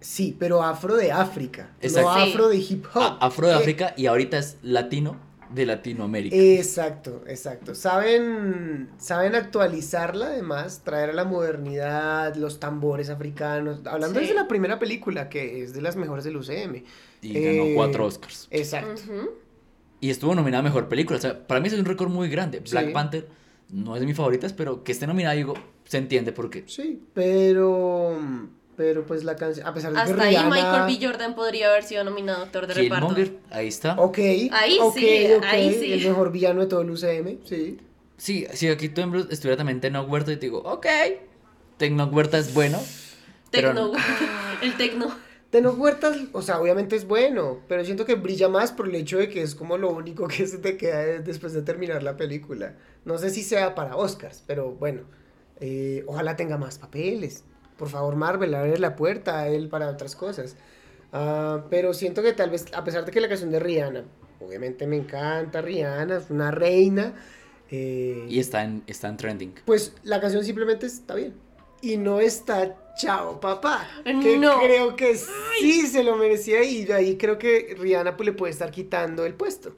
[0.00, 1.70] Sí, pero afro de África.
[1.80, 2.08] Exacto.
[2.10, 3.02] No afro de hip hop.
[3.02, 5.16] A- Afro de Eh, África y ahorita es latino
[5.50, 6.34] de Latinoamérica.
[6.36, 7.74] Exacto, exacto.
[7.74, 13.80] Saben, saben actualizarla además, traer a la modernidad, los tambores africanos.
[13.86, 14.26] Hablando Sí.
[14.26, 16.84] desde la primera película, que es de las mejores del UCM.
[17.22, 18.46] y ganó eh, cuatro Oscars.
[18.50, 19.00] Exacto.
[20.00, 21.18] Y estuvo nominada a Mejor Película.
[21.18, 22.60] O sea, para mí es un récord muy grande.
[22.70, 22.92] Black Sí.
[22.92, 23.28] Panther
[23.70, 26.64] no es de mis favoritas, pero que esté nominada, digo, se entiende por qué.
[26.66, 28.18] Sí, pero.
[28.76, 29.66] Pero pues la canción.
[29.66, 31.06] A pesar de que Hasta ahí Rihanna- Michael B.
[31.06, 33.06] Jordan podría haber sido nominado actor de reparto.
[33.50, 33.94] Ahí está.
[33.98, 34.18] Ok.
[34.52, 35.92] Ahí ok, sí, ok, ahí sí.
[35.94, 37.78] El mejor villano de todo el UCM, sí.
[38.18, 40.86] Sí, si aquí tú en- estuviera también Tecno Huerta y te digo, ok,
[41.78, 42.78] Tecno Huerta es bueno.
[43.50, 43.92] Tecno, no.
[44.62, 45.14] el tecno.
[45.50, 49.16] Teno Huertas, o sea, obviamente es bueno, pero siento que brilla más por el hecho
[49.16, 52.16] de que es como lo único que se te queda de- después de terminar la
[52.16, 52.74] película.
[53.04, 55.02] No sé si sea para Oscars, pero bueno,
[55.60, 57.44] eh, ojalá tenga más papeles.
[57.76, 60.56] Por favor, Marvel, abre la puerta a él para otras cosas.
[61.12, 64.04] Ah, pero siento que tal vez, a pesar de que la canción de Rihanna,
[64.40, 67.14] obviamente me encanta Rihanna, es una reina.
[67.70, 69.54] eh, Y está en, está en trending.
[69.64, 71.34] pues la canción simplemente está bien.
[71.82, 73.86] Y no está Chao Papá.
[74.04, 74.58] Que No.
[74.60, 75.14] creo que
[75.60, 79.26] sí se lo merecía y de ahí creo que Rihanna pues, le puede estar quitando
[79.26, 79.76] el puesto.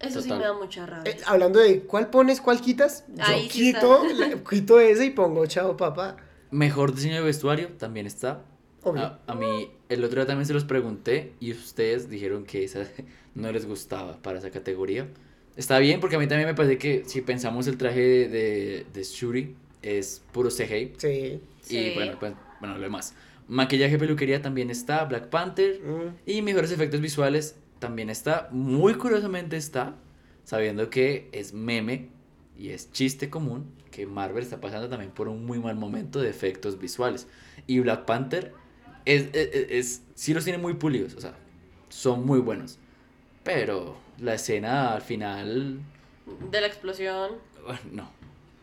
[0.00, 1.12] Eso sí me da mucha rabia.
[1.12, 5.44] Eh, hablando de cuál pones, cuál quitas, yo sí quito, la- quito ese y pongo
[5.46, 6.16] Chao Papá.
[6.50, 8.44] Mejor diseño de vestuario también está.
[8.82, 9.02] Obvio.
[9.02, 12.86] A, a mí, el otro día también se los pregunté y ustedes dijeron que esa
[13.34, 15.08] no les gustaba para esa categoría.
[15.56, 18.86] Está bien, porque a mí también me parece que si pensamos el traje de, de,
[18.92, 20.94] de Shuri es puro CGI.
[20.98, 21.40] Sí.
[21.62, 21.78] Sí.
[21.78, 23.14] Y bueno, pues, bueno, lo demás.
[23.46, 25.04] Maquillaje, peluquería también está.
[25.04, 25.80] Black Panther.
[25.80, 26.16] Mm.
[26.26, 28.48] Y mejores efectos visuales también está.
[28.50, 29.96] Muy curiosamente está.
[30.44, 32.08] Sabiendo que es meme
[32.58, 33.66] y es chiste común.
[33.94, 37.26] Que Marvel está pasando también por un muy mal momento de efectos visuales.
[37.66, 38.52] Y Black Panther
[39.04, 41.14] es, es, es- es- sí los tiene muy pulidos.
[41.14, 41.34] O sea,
[41.90, 42.78] son muy buenos.
[43.44, 45.78] Pero la escena al final.
[46.50, 47.32] De la explosión.
[47.92, 48.10] No.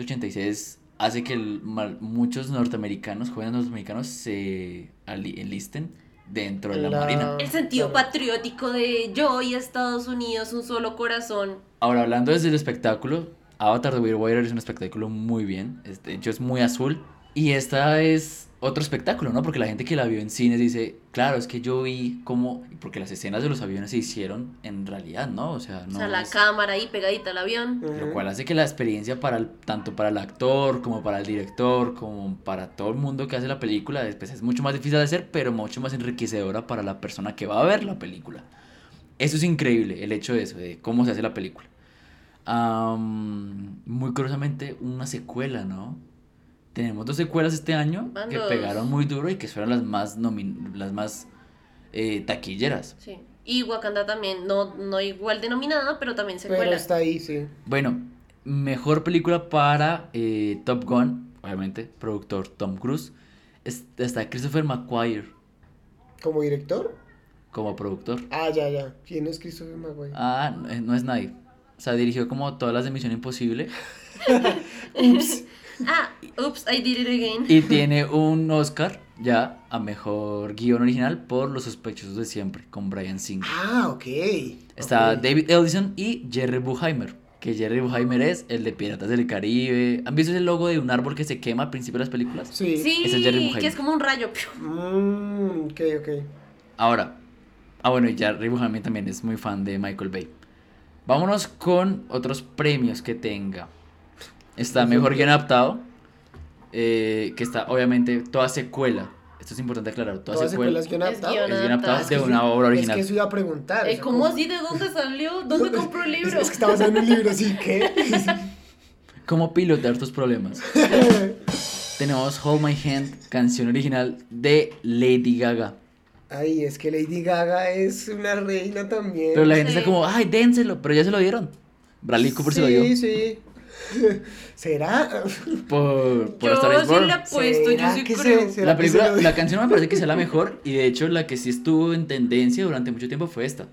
[0.00, 5.90] 1986 hace que el- mal- muchos norteamericanos, jóvenes norteamericanos, se enlisten
[6.30, 7.36] dentro de la, La- marina.
[7.38, 8.06] El sentido Claro.
[8.06, 11.56] patriótico de yo y Estados Unidos, un solo corazón.
[11.80, 13.28] Ahora, hablando desde el espectáculo,
[13.58, 15.80] Avatar The Way of Water es un espectáculo muy bien.
[15.84, 17.02] es- De hecho, es muy azul.
[17.34, 19.42] Y esta es otro espectáculo, ¿no?
[19.42, 22.64] Porque la gente que la vio en cines dice, claro, es que yo vi cómo...
[22.80, 25.52] Porque las escenas de los aviones se hicieron en realidad, ¿no?
[25.52, 27.82] O sea, no o sea, la es- cámara ahí pegadita al avión.
[27.82, 31.26] Lo cual hace que la experiencia para el- tanto para el actor como para el
[31.26, 34.98] director como para todo el mundo que hace la película después es mucho más difícil
[34.98, 38.42] de hacer pero mucho más enriquecedora para la persona que va a ver la película
[39.18, 41.66] Eso es increíble, el hecho de eso, de cómo se hace la película.
[42.96, 45.96] Muy curiosamente, una secuela, ¿no?
[46.76, 48.48] Tenemos dos secuelas este año Van que dos.
[48.48, 51.26] pegaron muy duro y que fueron las más, nomin- las más
[51.94, 52.96] eh, taquilleras.
[52.98, 53.18] Sí.
[53.46, 57.46] Y Wakanda también, no, no igual denominada, pero también se Pero está ahí, sí.
[57.64, 57.98] Bueno,
[58.44, 63.12] mejor película para eh, Top Gun, obviamente, productor Tom Cruise.
[63.64, 65.24] Es- está Christopher McQuarrie
[66.22, 66.94] ¿Como director?
[67.52, 68.20] como productor.
[68.30, 68.94] Ah, ya, ya.
[69.06, 70.12] ¿Quién es Christopher Maguire?
[70.14, 71.32] Ah, no, eh, no es nadie.
[71.78, 73.68] O sea, dirigió como todas las de Misión Imposible
[75.86, 77.44] Ah, oops, I did it again.
[77.48, 82.90] y tiene un Oscar ya a mejor guion original por Los sospechosos de siempre con
[82.90, 83.48] Brian Singer.
[83.50, 84.04] Ah, ok.
[84.76, 85.16] Está.
[85.16, 90.02] David Ellison y Jerry Bruckheimer, que Jerry Bruckheimer es el de Piratas del Caribe.
[90.04, 92.48] ¿Han visto ese logo de un árbol que se quema al principio de las películas?
[92.52, 92.76] Sí.
[92.76, 94.30] Sí, Ese es Jerry que es como un rayo.
[94.60, 96.08] Mm, ok, ok.
[96.76, 97.16] Ahora,
[97.82, 100.28] ah bueno, y Jerry Bruckheimer también es muy fan de Michael Bay.
[101.06, 103.68] Vámonos con otros premios que tenga.
[104.56, 105.78] Está Mejor Guión Adaptado,
[106.72, 109.10] eh, que está obviamente toda secuela.
[109.40, 111.34] Esto es importante aclarar, toda ¿Todas secuela secuelas guion Es adaptado?
[111.34, 112.00] guion es guion adaptado adaptado.
[112.00, 112.96] Es que de una obra Es original.
[112.96, 113.84] que eso iba a preguntar.
[113.84, 114.46] o Eh, sea, ¿Cómo así?
[114.46, 115.42] ¿De dónde salió?
[115.42, 116.40] ¿Dónde compró el Es, libro?
[116.40, 117.90] es que está basado en un libro, así que.
[119.26, 120.60] ¿Cómo pilotear tus problemas?
[121.98, 125.74] Tenemos Hold My Hand, canción original de Lady Gaga.
[126.28, 129.30] Ay, es que Lady Gaga es una reina también.
[129.34, 129.78] Pero la gente Sí.
[129.78, 131.50] está como, ay, dénselo, pero ya se lo dieron.
[132.02, 133.38] Bradley Cooper se lo dio Sí, sí.
[134.54, 135.22] ¿Será?
[135.68, 137.06] por, por Yo Star is sí Born.
[137.06, 138.50] le apuesto, yo ¿Será sí creo.
[138.52, 141.08] se- La se película, la canción me parece que sea la mejor y de hecho
[141.08, 143.66] la que sí estuvo en tendencia durante mucho tiempo fue esta.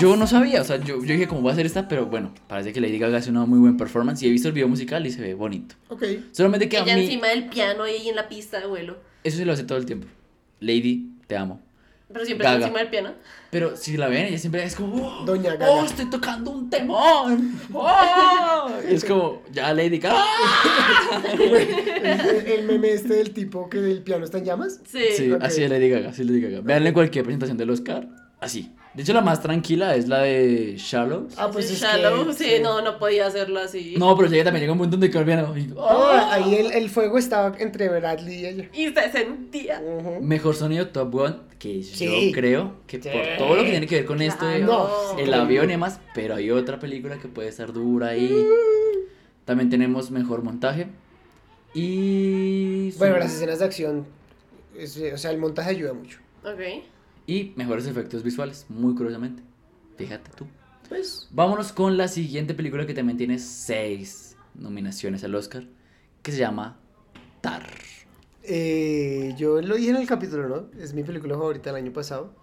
[0.00, 2.32] Yo no sabía, o sea, yo, yo dije cómo va a ser esta, pero bueno,
[2.48, 5.06] parece que Lady Gaga hace una muy buena performance y he visto el video musical
[5.06, 5.74] y se ve bonito.
[5.88, 6.02] Ok.
[6.32, 8.96] Solamente que a Ella mí encima del piano y ahí en la pista, abuelo.
[9.24, 10.06] eso se lo hace todo el tiempo.
[10.60, 11.60] Lady, te amo.
[12.12, 12.56] Pero siempre Gaga.
[12.56, 13.10] está encima del piano.
[13.50, 15.70] Pero si la ven, ella siempre es como, oh, Doña Gaga.
[15.70, 17.60] oh, estoy tocando un temón.
[17.72, 18.68] Oh.
[18.90, 20.24] Y es como, ya Lady Gaga.
[21.32, 24.80] el, el meme este del tipo que el piano está en llamas.
[24.86, 25.04] Sí.
[25.16, 25.42] Sí, ok.
[25.42, 26.60] así es Lady Gaga, así es Lady Gaga.
[26.62, 28.08] Veanle cualquier presentación del Oscar,
[28.40, 28.72] así.
[28.92, 31.34] De hecho, la más tranquila es la de Shallows.
[31.36, 33.94] Ah, pues es Shallow, que, sí, no, no podía hacerlo así.
[33.96, 35.56] No, pero ella también llega un punto donde piano.
[35.56, 36.10] y- ¡oh!
[36.30, 38.68] ahí el, el fuego estaba entre Bradley y ella.
[38.72, 39.80] Y se sentía.
[40.20, 42.30] Mejor sonido Top Gun, que Sí.
[42.30, 43.08] yo creo que Sí.
[43.12, 44.90] por todo lo que tiene que ver con esto, de Claro.
[45.14, 48.44] No, el avión y demás, pero hay otra película que puede estar dura ahí.
[49.44, 50.88] También tenemos mejor montaje.
[51.74, 52.90] Y.
[52.98, 54.06] Bueno, las escenas de acción,
[54.76, 56.18] es- o sea, el montaje ayuda mucho.
[56.44, 56.82] Ok.
[57.30, 59.42] Y mejores efectos visuales, muy curiosamente.
[59.96, 60.46] Fíjate tú.
[60.88, 65.62] Pues, Vámonos con la siguiente película que también tiene seis nominaciones al Oscar,
[66.22, 66.78] que se llama
[67.40, 67.68] Tar.
[68.42, 70.82] eh, yo lo dije en el capítulo, ¿no?
[70.82, 72.34] Es mi película favorita del año pasado.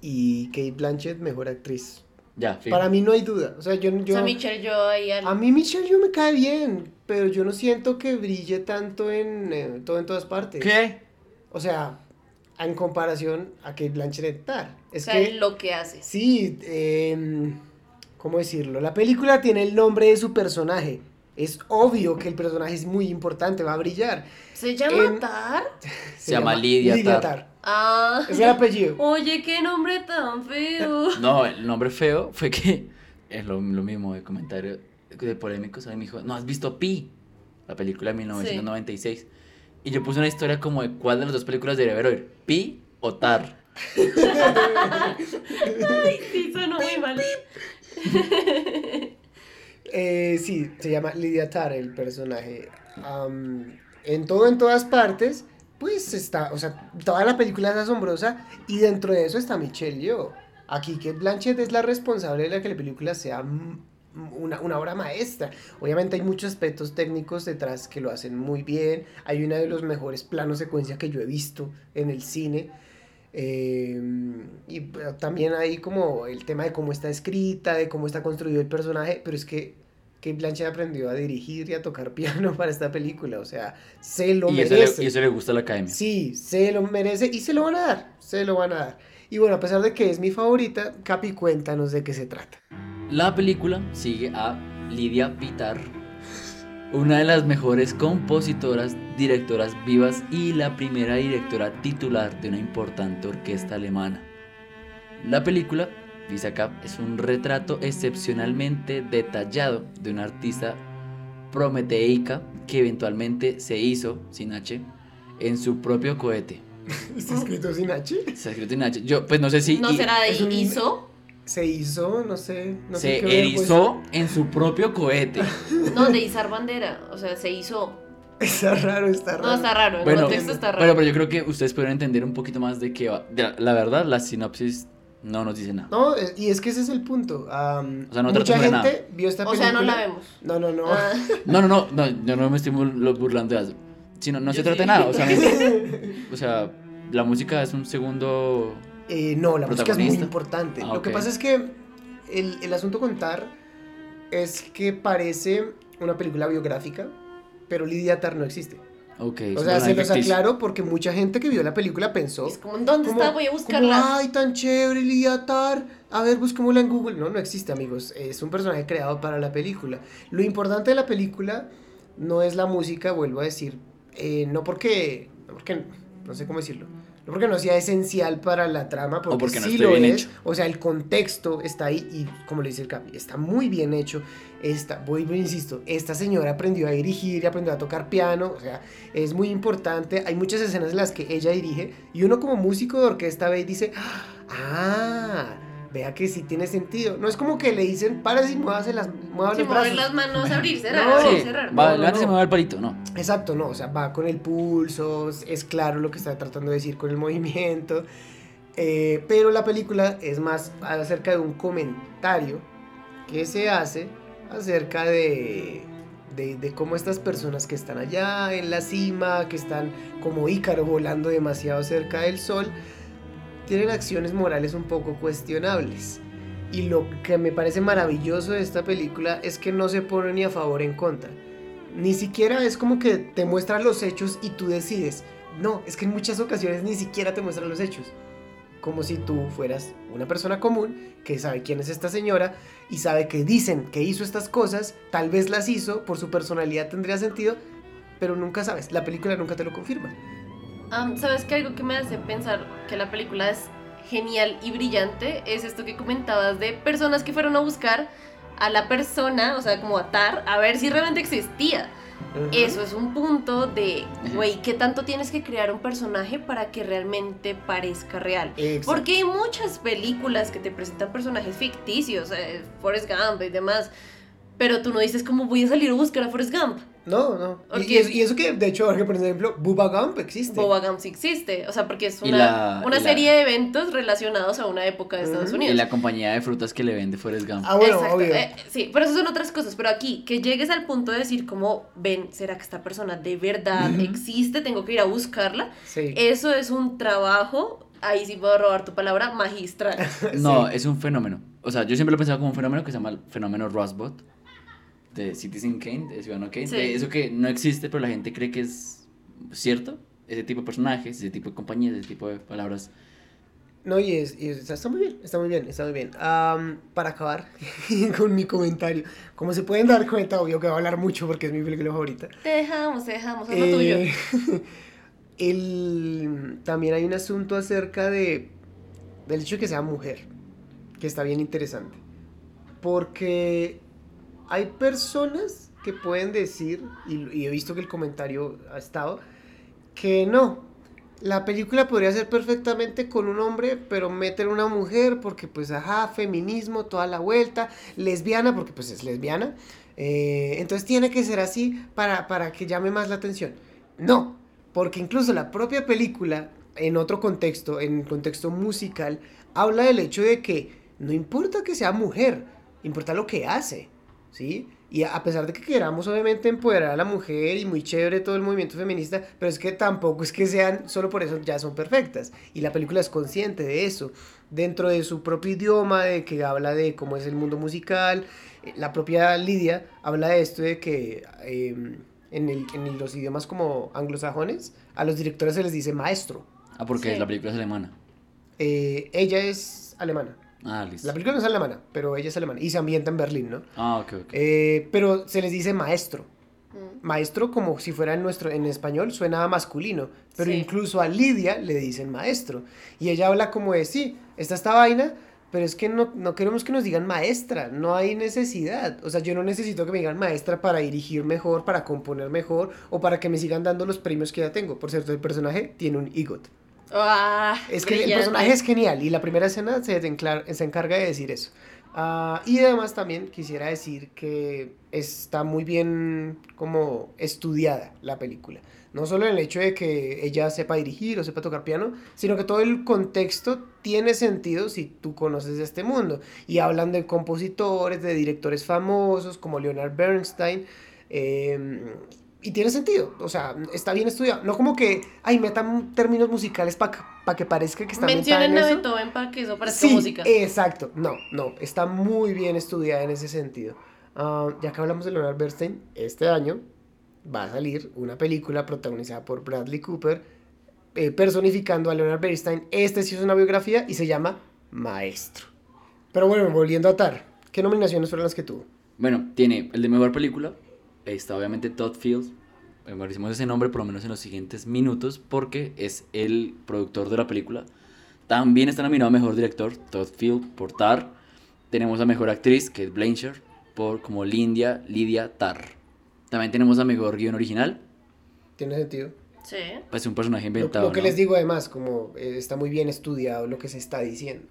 [0.00, 2.04] Y Kate Blanchett, mejor actriz.
[2.36, 2.76] Ya, fijo.
[2.76, 3.56] Para mí no hay duda.
[3.58, 3.90] O sea, yo...
[3.92, 7.26] O yo sea, Michelle, yo ahí al- A mí Michelle yo me cae bien, pero
[7.26, 10.60] yo no siento que brille tanto en eh, todo en todas partes.
[10.62, 11.00] ¿Qué?
[11.50, 11.98] O sea,
[12.58, 14.74] en comparación a Kate Blanchett Tar.
[14.92, 16.02] O Es sea, que lo que hace.
[16.02, 17.52] sí, eh,
[18.18, 18.80] ¿cómo decirlo?
[18.80, 21.00] La película tiene el nombre de su personaje.
[21.36, 24.24] Es obvio que el personaje es muy importante, va a brillar.
[24.54, 25.64] ¿Se llama En- Tar?
[26.18, 27.48] Se llama Lydia Tar.
[27.62, 28.24] Ah.
[28.28, 28.94] Es el apellido.
[28.98, 31.08] Oye, qué nombre tan feo.
[31.20, 32.86] No, el nombre feo fue que
[33.28, 34.78] es lo, lo mismo de comentario
[35.10, 35.80] de polémico.
[35.82, 35.98] ¿sabes?
[35.98, 37.10] Me dijo, ¿no has visto Pi?
[37.68, 39.26] La película de 1996.
[39.86, 42.28] Y yo puse una historia como de cuál de las dos películas debería haber hoy,
[42.44, 43.56] Pi o Tar.
[43.96, 44.04] Ay,
[46.32, 47.22] sí, sonó muy mal.
[49.84, 52.68] Eh, sí, se llama Lydia Tarr el personaje.
[54.02, 55.44] En todo, en todas partes,
[55.78, 60.00] pues está, o sea, toda la película es asombrosa y dentro de eso está Michelle
[60.00, 60.32] Yeoh.
[60.66, 63.44] Aquí Kate Blanchett es la responsable de la que la película sea
[64.16, 65.50] una, una obra maestra.
[65.80, 69.04] Obviamente hay muchos aspectos técnicos detrás que lo hacen muy bien.
[69.24, 72.70] Hay uno de los mejores planos secuencia que yo he visto en el cine.
[73.32, 74.00] Eh,
[74.66, 78.60] y pero también hay como el tema de cómo está escrita, de cómo está construido
[78.60, 79.74] el personaje, pero es que
[80.20, 84.34] Kate Blanchett aprendió a dirigir y a tocar piano para esta película, o sea, se
[84.34, 84.94] lo Y eso, merece.
[84.98, 85.94] le, y eso le gusta a la academia.
[85.94, 88.98] Sí, se lo merece y se lo van a dar, se lo van a dar.
[89.30, 92.58] Y bueno, a pesar de que es mi favorita, Capi, cuéntanos de qué se trata.
[93.10, 94.58] La película sigue a
[94.90, 95.80] Lidia Pitar,
[96.92, 103.28] una de las mejores compositoras, directoras vivas y la primera directora titular de una importante
[103.28, 104.22] orquesta alemana.
[105.24, 105.88] La película
[106.28, 110.74] dice acá, es un retrato excepcionalmente detallado de una artista
[111.52, 114.80] prometeica que eventualmente se hizo, sin H,
[115.38, 116.60] en su propio cohete.
[117.16, 118.16] ¿Está escrito sin H?
[118.26, 119.02] Ha escrito en H.
[119.04, 119.78] Yo, pues no sé si...
[119.78, 121.05] ¿No y- será de ISO?
[121.46, 122.76] Se hizo, no sé.
[122.90, 125.40] No sé se qué hubiera erizó en su propio cohete.
[125.94, 127.00] No, de izar bandera.
[127.10, 127.92] O sea, se hizo.
[128.40, 129.46] Está raro, está raro.
[129.46, 129.98] No, está raro.
[130.00, 130.80] El Bueno, contexto está raro.
[130.82, 133.24] pero, pero yo creo que ustedes pueden entender un poquito más de qué va.
[133.30, 134.88] de la, la verdad, la sinopsis
[135.22, 135.88] no nos dice nada.
[135.90, 137.46] No, eh, y es que ese es el punto.
[137.50, 138.90] am, O sea, no mucha gente nada.
[139.14, 140.22] vio esta o sea, no la vemos.
[140.42, 140.84] No, no, no.
[140.92, 141.12] Ah,
[141.46, 143.72] No, no, no, no, yo no me estoy bur- burlando de eso.
[144.20, 144.86] Sino, no se Yo trata de sí.
[144.88, 145.06] nada.
[145.06, 145.28] O sea,
[146.32, 146.70] o sea,
[147.12, 148.74] la música es un segundo.
[149.08, 150.82] Eh, no, la música es muy importante.
[150.84, 151.54] Ah, Lo que pasa es que
[152.32, 153.46] el, el asunto con Tar
[154.30, 157.08] es que parece una película biográfica,
[157.68, 158.80] pero Lydia Tar no existe.
[159.18, 162.46] Ok, O sea, se los aclaro porque mucha gente que vio la película pensó.
[162.48, 163.32] es como, ¿dónde como- está?
[163.32, 164.16] Voy a como, buscarla.
[164.18, 165.86] Ay, tan chévere, Lydia Tar.
[166.10, 167.16] A ver, busquémosla en Google.
[167.16, 168.12] No, no existe, amigos.
[168.14, 170.00] Es un personaje creado para la película.
[170.30, 171.70] Lo importante de la película
[172.18, 173.78] no es la música, vuelvo a decir.
[174.16, 175.30] eh, no porque.
[175.46, 175.82] No porque.
[176.26, 176.86] No sé cómo decirlo.
[177.26, 180.22] No porque no sea esencial para la trama, porque, sí lo bien es.
[180.22, 180.30] hecho.
[180.44, 183.94] O sea, el contexto está ahí y, como le dice el Capi, está muy bien
[183.94, 184.22] hecho.
[184.62, 188.54] Esta, voy, voy, insisto, esta señora aprendió a dirigir y aprendió a tocar piano.
[188.56, 188.80] O sea,
[189.12, 190.22] es muy importante.
[190.24, 193.60] Hay muchas escenas en las que ella dirige y uno como músico de orquesta ve
[193.60, 193.90] y dice,
[194.48, 195.56] ah,
[195.96, 197.16] vea que sí tiene sentido.
[197.18, 199.94] No es como que le dicen, para y muévase las, mueva Si los brazos.
[199.96, 201.14] las manos, abrir, cerrar, No.
[201.16, 201.68] abrir, Sí, cerrar.
[201.78, 202.30] va, No, no, levántese y no.
[202.32, 202.96] mueva el palito, no.
[203.16, 206.76] Exacto, no, o sea, va con el pulso, es claro lo que está tratando de
[206.76, 208.04] decir con el movimiento,
[208.76, 212.60] eh, pero la película es más acerca de un comentario
[213.26, 214.08] que se hace
[214.50, 215.82] acerca de,
[216.36, 219.90] de, de cómo estas personas que están allá en la cima, que están
[220.22, 222.66] como Ícaro volando demasiado cerca del sol,
[223.66, 226.20] tienen acciones morales un poco cuestionables.
[226.72, 230.44] Y lo que me parece maravilloso de esta película es que no se pone ni
[230.44, 231.30] a favor ni en contra.
[231.96, 235.24] Ni siquiera es como que te muestra los hechos y tú decides.
[235.60, 238.12] No, es que en muchas ocasiones ni siquiera te muestra los hechos.
[238.80, 242.56] Como si tú fueras una persona común que sabe quién es esta señora
[242.90, 246.88] y sabe que dicen que hizo estas cosas, tal vez las hizo, por su personalidad
[246.88, 247.56] tendría sentido,
[248.20, 248.92] pero nunca sabes.
[248.92, 250.14] La película nunca te lo confirma.
[251.16, 251.56] ¿Sabes qué?
[251.56, 253.68] Algo que me hace pensar que la película es
[254.08, 258.08] genial y brillante es esto que comentabas de personas que fueron a buscar
[258.58, 261.90] a la persona, o sea, como atar, a ver si realmente existía.
[262.52, 266.84] Eso es un punto de, güey, ¿qué tanto tienes que crear un personaje para que
[266.84, 268.52] realmente parezca real?
[268.58, 268.92] Exacto.
[268.92, 273.90] Porque hay muchas películas que te presentan personajes ficticios, eh, Forrest Gump y demás,
[274.58, 276.78] pero tú no dices cómo voy a salir a buscar a Forrest Gump.
[277.06, 277.60] No, no.
[277.80, 280.60] Y- eso, y eso que, de hecho, ahora que por ejemplo, Bubba Gump existe.
[280.60, 283.92] Boba Gump sí existe, o sea, porque es una, la- una la- serie de eventos
[283.92, 285.52] relacionados a una época de Estados.
[285.52, 285.72] Unidos.
[285.72, 287.64] Y la compañía de frutas que le vende Forrest Gump.
[287.66, 288.34] Ah, bueno, Exacto, obvio.
[288.34, 289.76] eh, sí, pero eso son otras cosas.
[289.76, 293.36] Pero aquí, que llegues al punto de decir, como, ven, ¿será que esta persona de
[293.36, 294.60] verdad existe?
[294.60, 295.70] Tengo que ir a buscarla.
[295.84, 296.12] sí.
[296.16, 299.96] Eso es un trabajo, ahí sí puedo robar tu palabra, magistral.
[300.34, 301.40] No, es un fenómeno.
[301.62, 303.68] O sea, yo siempre lo he pensado como un fenómeno que se llama el fenómeno
[303.68, 304.22] Rosbot
[305.16, 306.66] de Citizen Kane, de Ciudadano Kane.
[306.68, 306.76] Sí.
[306.76, 309.06] de eso que no existe, pero la gente cree que es
[309.52, 309.98] cierto.
[310.28, 312.90] Ese tipo de personajes, ese tipo de compañías, ese tipo de palabras.
[313.84, 316.10] No, y, es, y es- está muy bien, está muy bien, está muy bien.
[316.18, 317.48] Am, para acabar
[318.18, 319.04] con mi comentario,
[319.36, 321.92] como se pueden dar cuenta, obvio que voy a hablar mucho porque es mi película
[321.92, 322.28] favorita.
[322.42, 323.96] te dejamos, te dejamos, haz lo tuyo.
[323.98, 324.12] Eh,
[325.38, 328.50] el, también hay un asunto acerca de
[329.28, 330.20] del hecho de que sea mujer,
[331.00, 331.96] que está bien interesante.
[332.80, 333.80] Porque
[334.48, 339.20] hay personas que pueden decir, y, he visto que el comentario ha estado,
[339.94, 340.64] que no.
[341.20, 346.08] La película podría ser perfectamente con un hombre, pero meter una mujer porque pues ajá,
[346.08, 349.54] feminismo, toda la vuelta, lesbiana porque pues es lesbiana.
[349.96, 353.54] eh, entonces tiene que ser así para, para que llame más la atención.
[353.96, 354.36] No,
[354.72, 359.20] porque incluso la propia película, en otro contexto, en contexto musical,
[359.54, 362.44] habla del hecho de que no importa que sea mujer,
[362.82, 363.88] importa lo que hace,
[364.36, 364.68] ¿sí?
[364.90, 368.36] Y a pesar de que queramos obviamente empoderar a la mujer y muy chévere todo
[368.36, 371.74] el movimiento feminista, pero es que tampoco es que sean, solo por eso ya son
[371.74, 372.32] perfectas.
[372.54, 374.12] Y la película es consciente de eso,
[374.50, 378.24] dentro de su propio idioma, de que habla de cómo es el mundo musical.
[378.62, 381.74] Eh, La propia Lidia habla de esto de que eh,
[382.30, 386.44] en, el- en los idiomas como anglosajones, a los directores se les dice maestro.
[386.78, 387.18] Ah, porque Sí.
[387.18, 387.90] la película es alemana.
[388.58, 390.36] Eh, ella es alemana.
[390.64, 391.06] Ah, listo.
[391.06, 393.62] La película no es alemana, pero ella es alemana y se ambienta en Berlín, ¿no?
[393.76, 394.28] Ah, ok, ok.
[394.32, 396.24] Eh, pero se les dice maestro.
[396.72, 397.06] Mm.
[397.06, 400.56] Maestro como si fuera en nuestro en español suena a masculino, pero Sí.
[400.56, 402.64] incluso a Lidia le dicen maestro
[402.98, 405.14] y ella habla como de sí, está esta vaina,
[405.52, 408.98] pero es que no, no queremos que nos digan maestra, no hay necesidad.
[409.04, 412.70] O sea, yo no necesito que me digan maestra para dirigir mejor, para componer mejor
[412.90, 414.78] o para que me sigan dando los premios que ya tengo.
[414.78, 416.48] Por cierto, el personaje tiene un EGOT.
[416.92, 421.06] Ah, Es que el personaje es genial y la primera escena se, se encarga de
[421.06, 421.50] decir eso.
[421.98, 428.60] Ah, y además también quisiera decir que está muy bien como estudiada la película.
[428.92, 432.44] No solo el hecho de que ella sepa dirigir o sepa tocar piano, sino que
[432.44, 436.20] todo el contexto tiene sentido si tú conoces este mundo.
[436.46, 440.66] Y hablan de compositores, de directores famosos como Leonard Bernstein.
[441.10, 441.58] eh,
[442.46, 444.44] y tiene sentido, o sea, está bien estudiado.
[444.44, 448.66] No como que, ay, metan términos musicales para que parezca que está Mencionen a.
[448.66, 450.22] Beethoven para que eso parezca Sí, música.
[450.24, 450.92] exacto.
[450.94, 453.76] No, no, está muy bien estudiada en ese sentido.
[454.14, 456.60] Ah, ya que hablamos de Leonard Bernstein, este año
[457.34, 460.22] va a salir una película protagonizada por Bradley Cooper,
[460.94, 462.68] eh, personificando a Leonard Bernstein.
[462.70, 464.38] Este sí es una biografía y se llama
[464.70, 465.46] Maestro.
[466.12, 468.64] Pero bueno, volviendo a Tar, ¿qué nominaciones fueron las que tuvo?
[468.98, 470.52] Bueno, tiene el de mejor película.
[471.06, 472.32] Está obviamente Todd Fields.
[472.86, 477.16] Memorizamos ese nombre por lo menos en los siguientes minutos porque es el productor de
[477.16, 477.64] la película.
[478.26, 481.12] También está nominado a mejor director, Todd Field por Tar.
[481.70, 483.36] Tenemos a mejor actriz, que es Blanchard,
[483.74, 485.70] por como Lindia, Lidia Tar.
[486.30, 487.80] También tenemos a mejor guion original,
[488.56, 489.10] ¿Tiene sentido?
[489.44, 489.56] Sí.
[489.90, 490.86] pues un personaje Lo, inventado.
[490.88, 491.06] lo que ¿no?
[491.06, 494.44] les digo además, como eh, está muy bien estudiado lo que se está diciendo.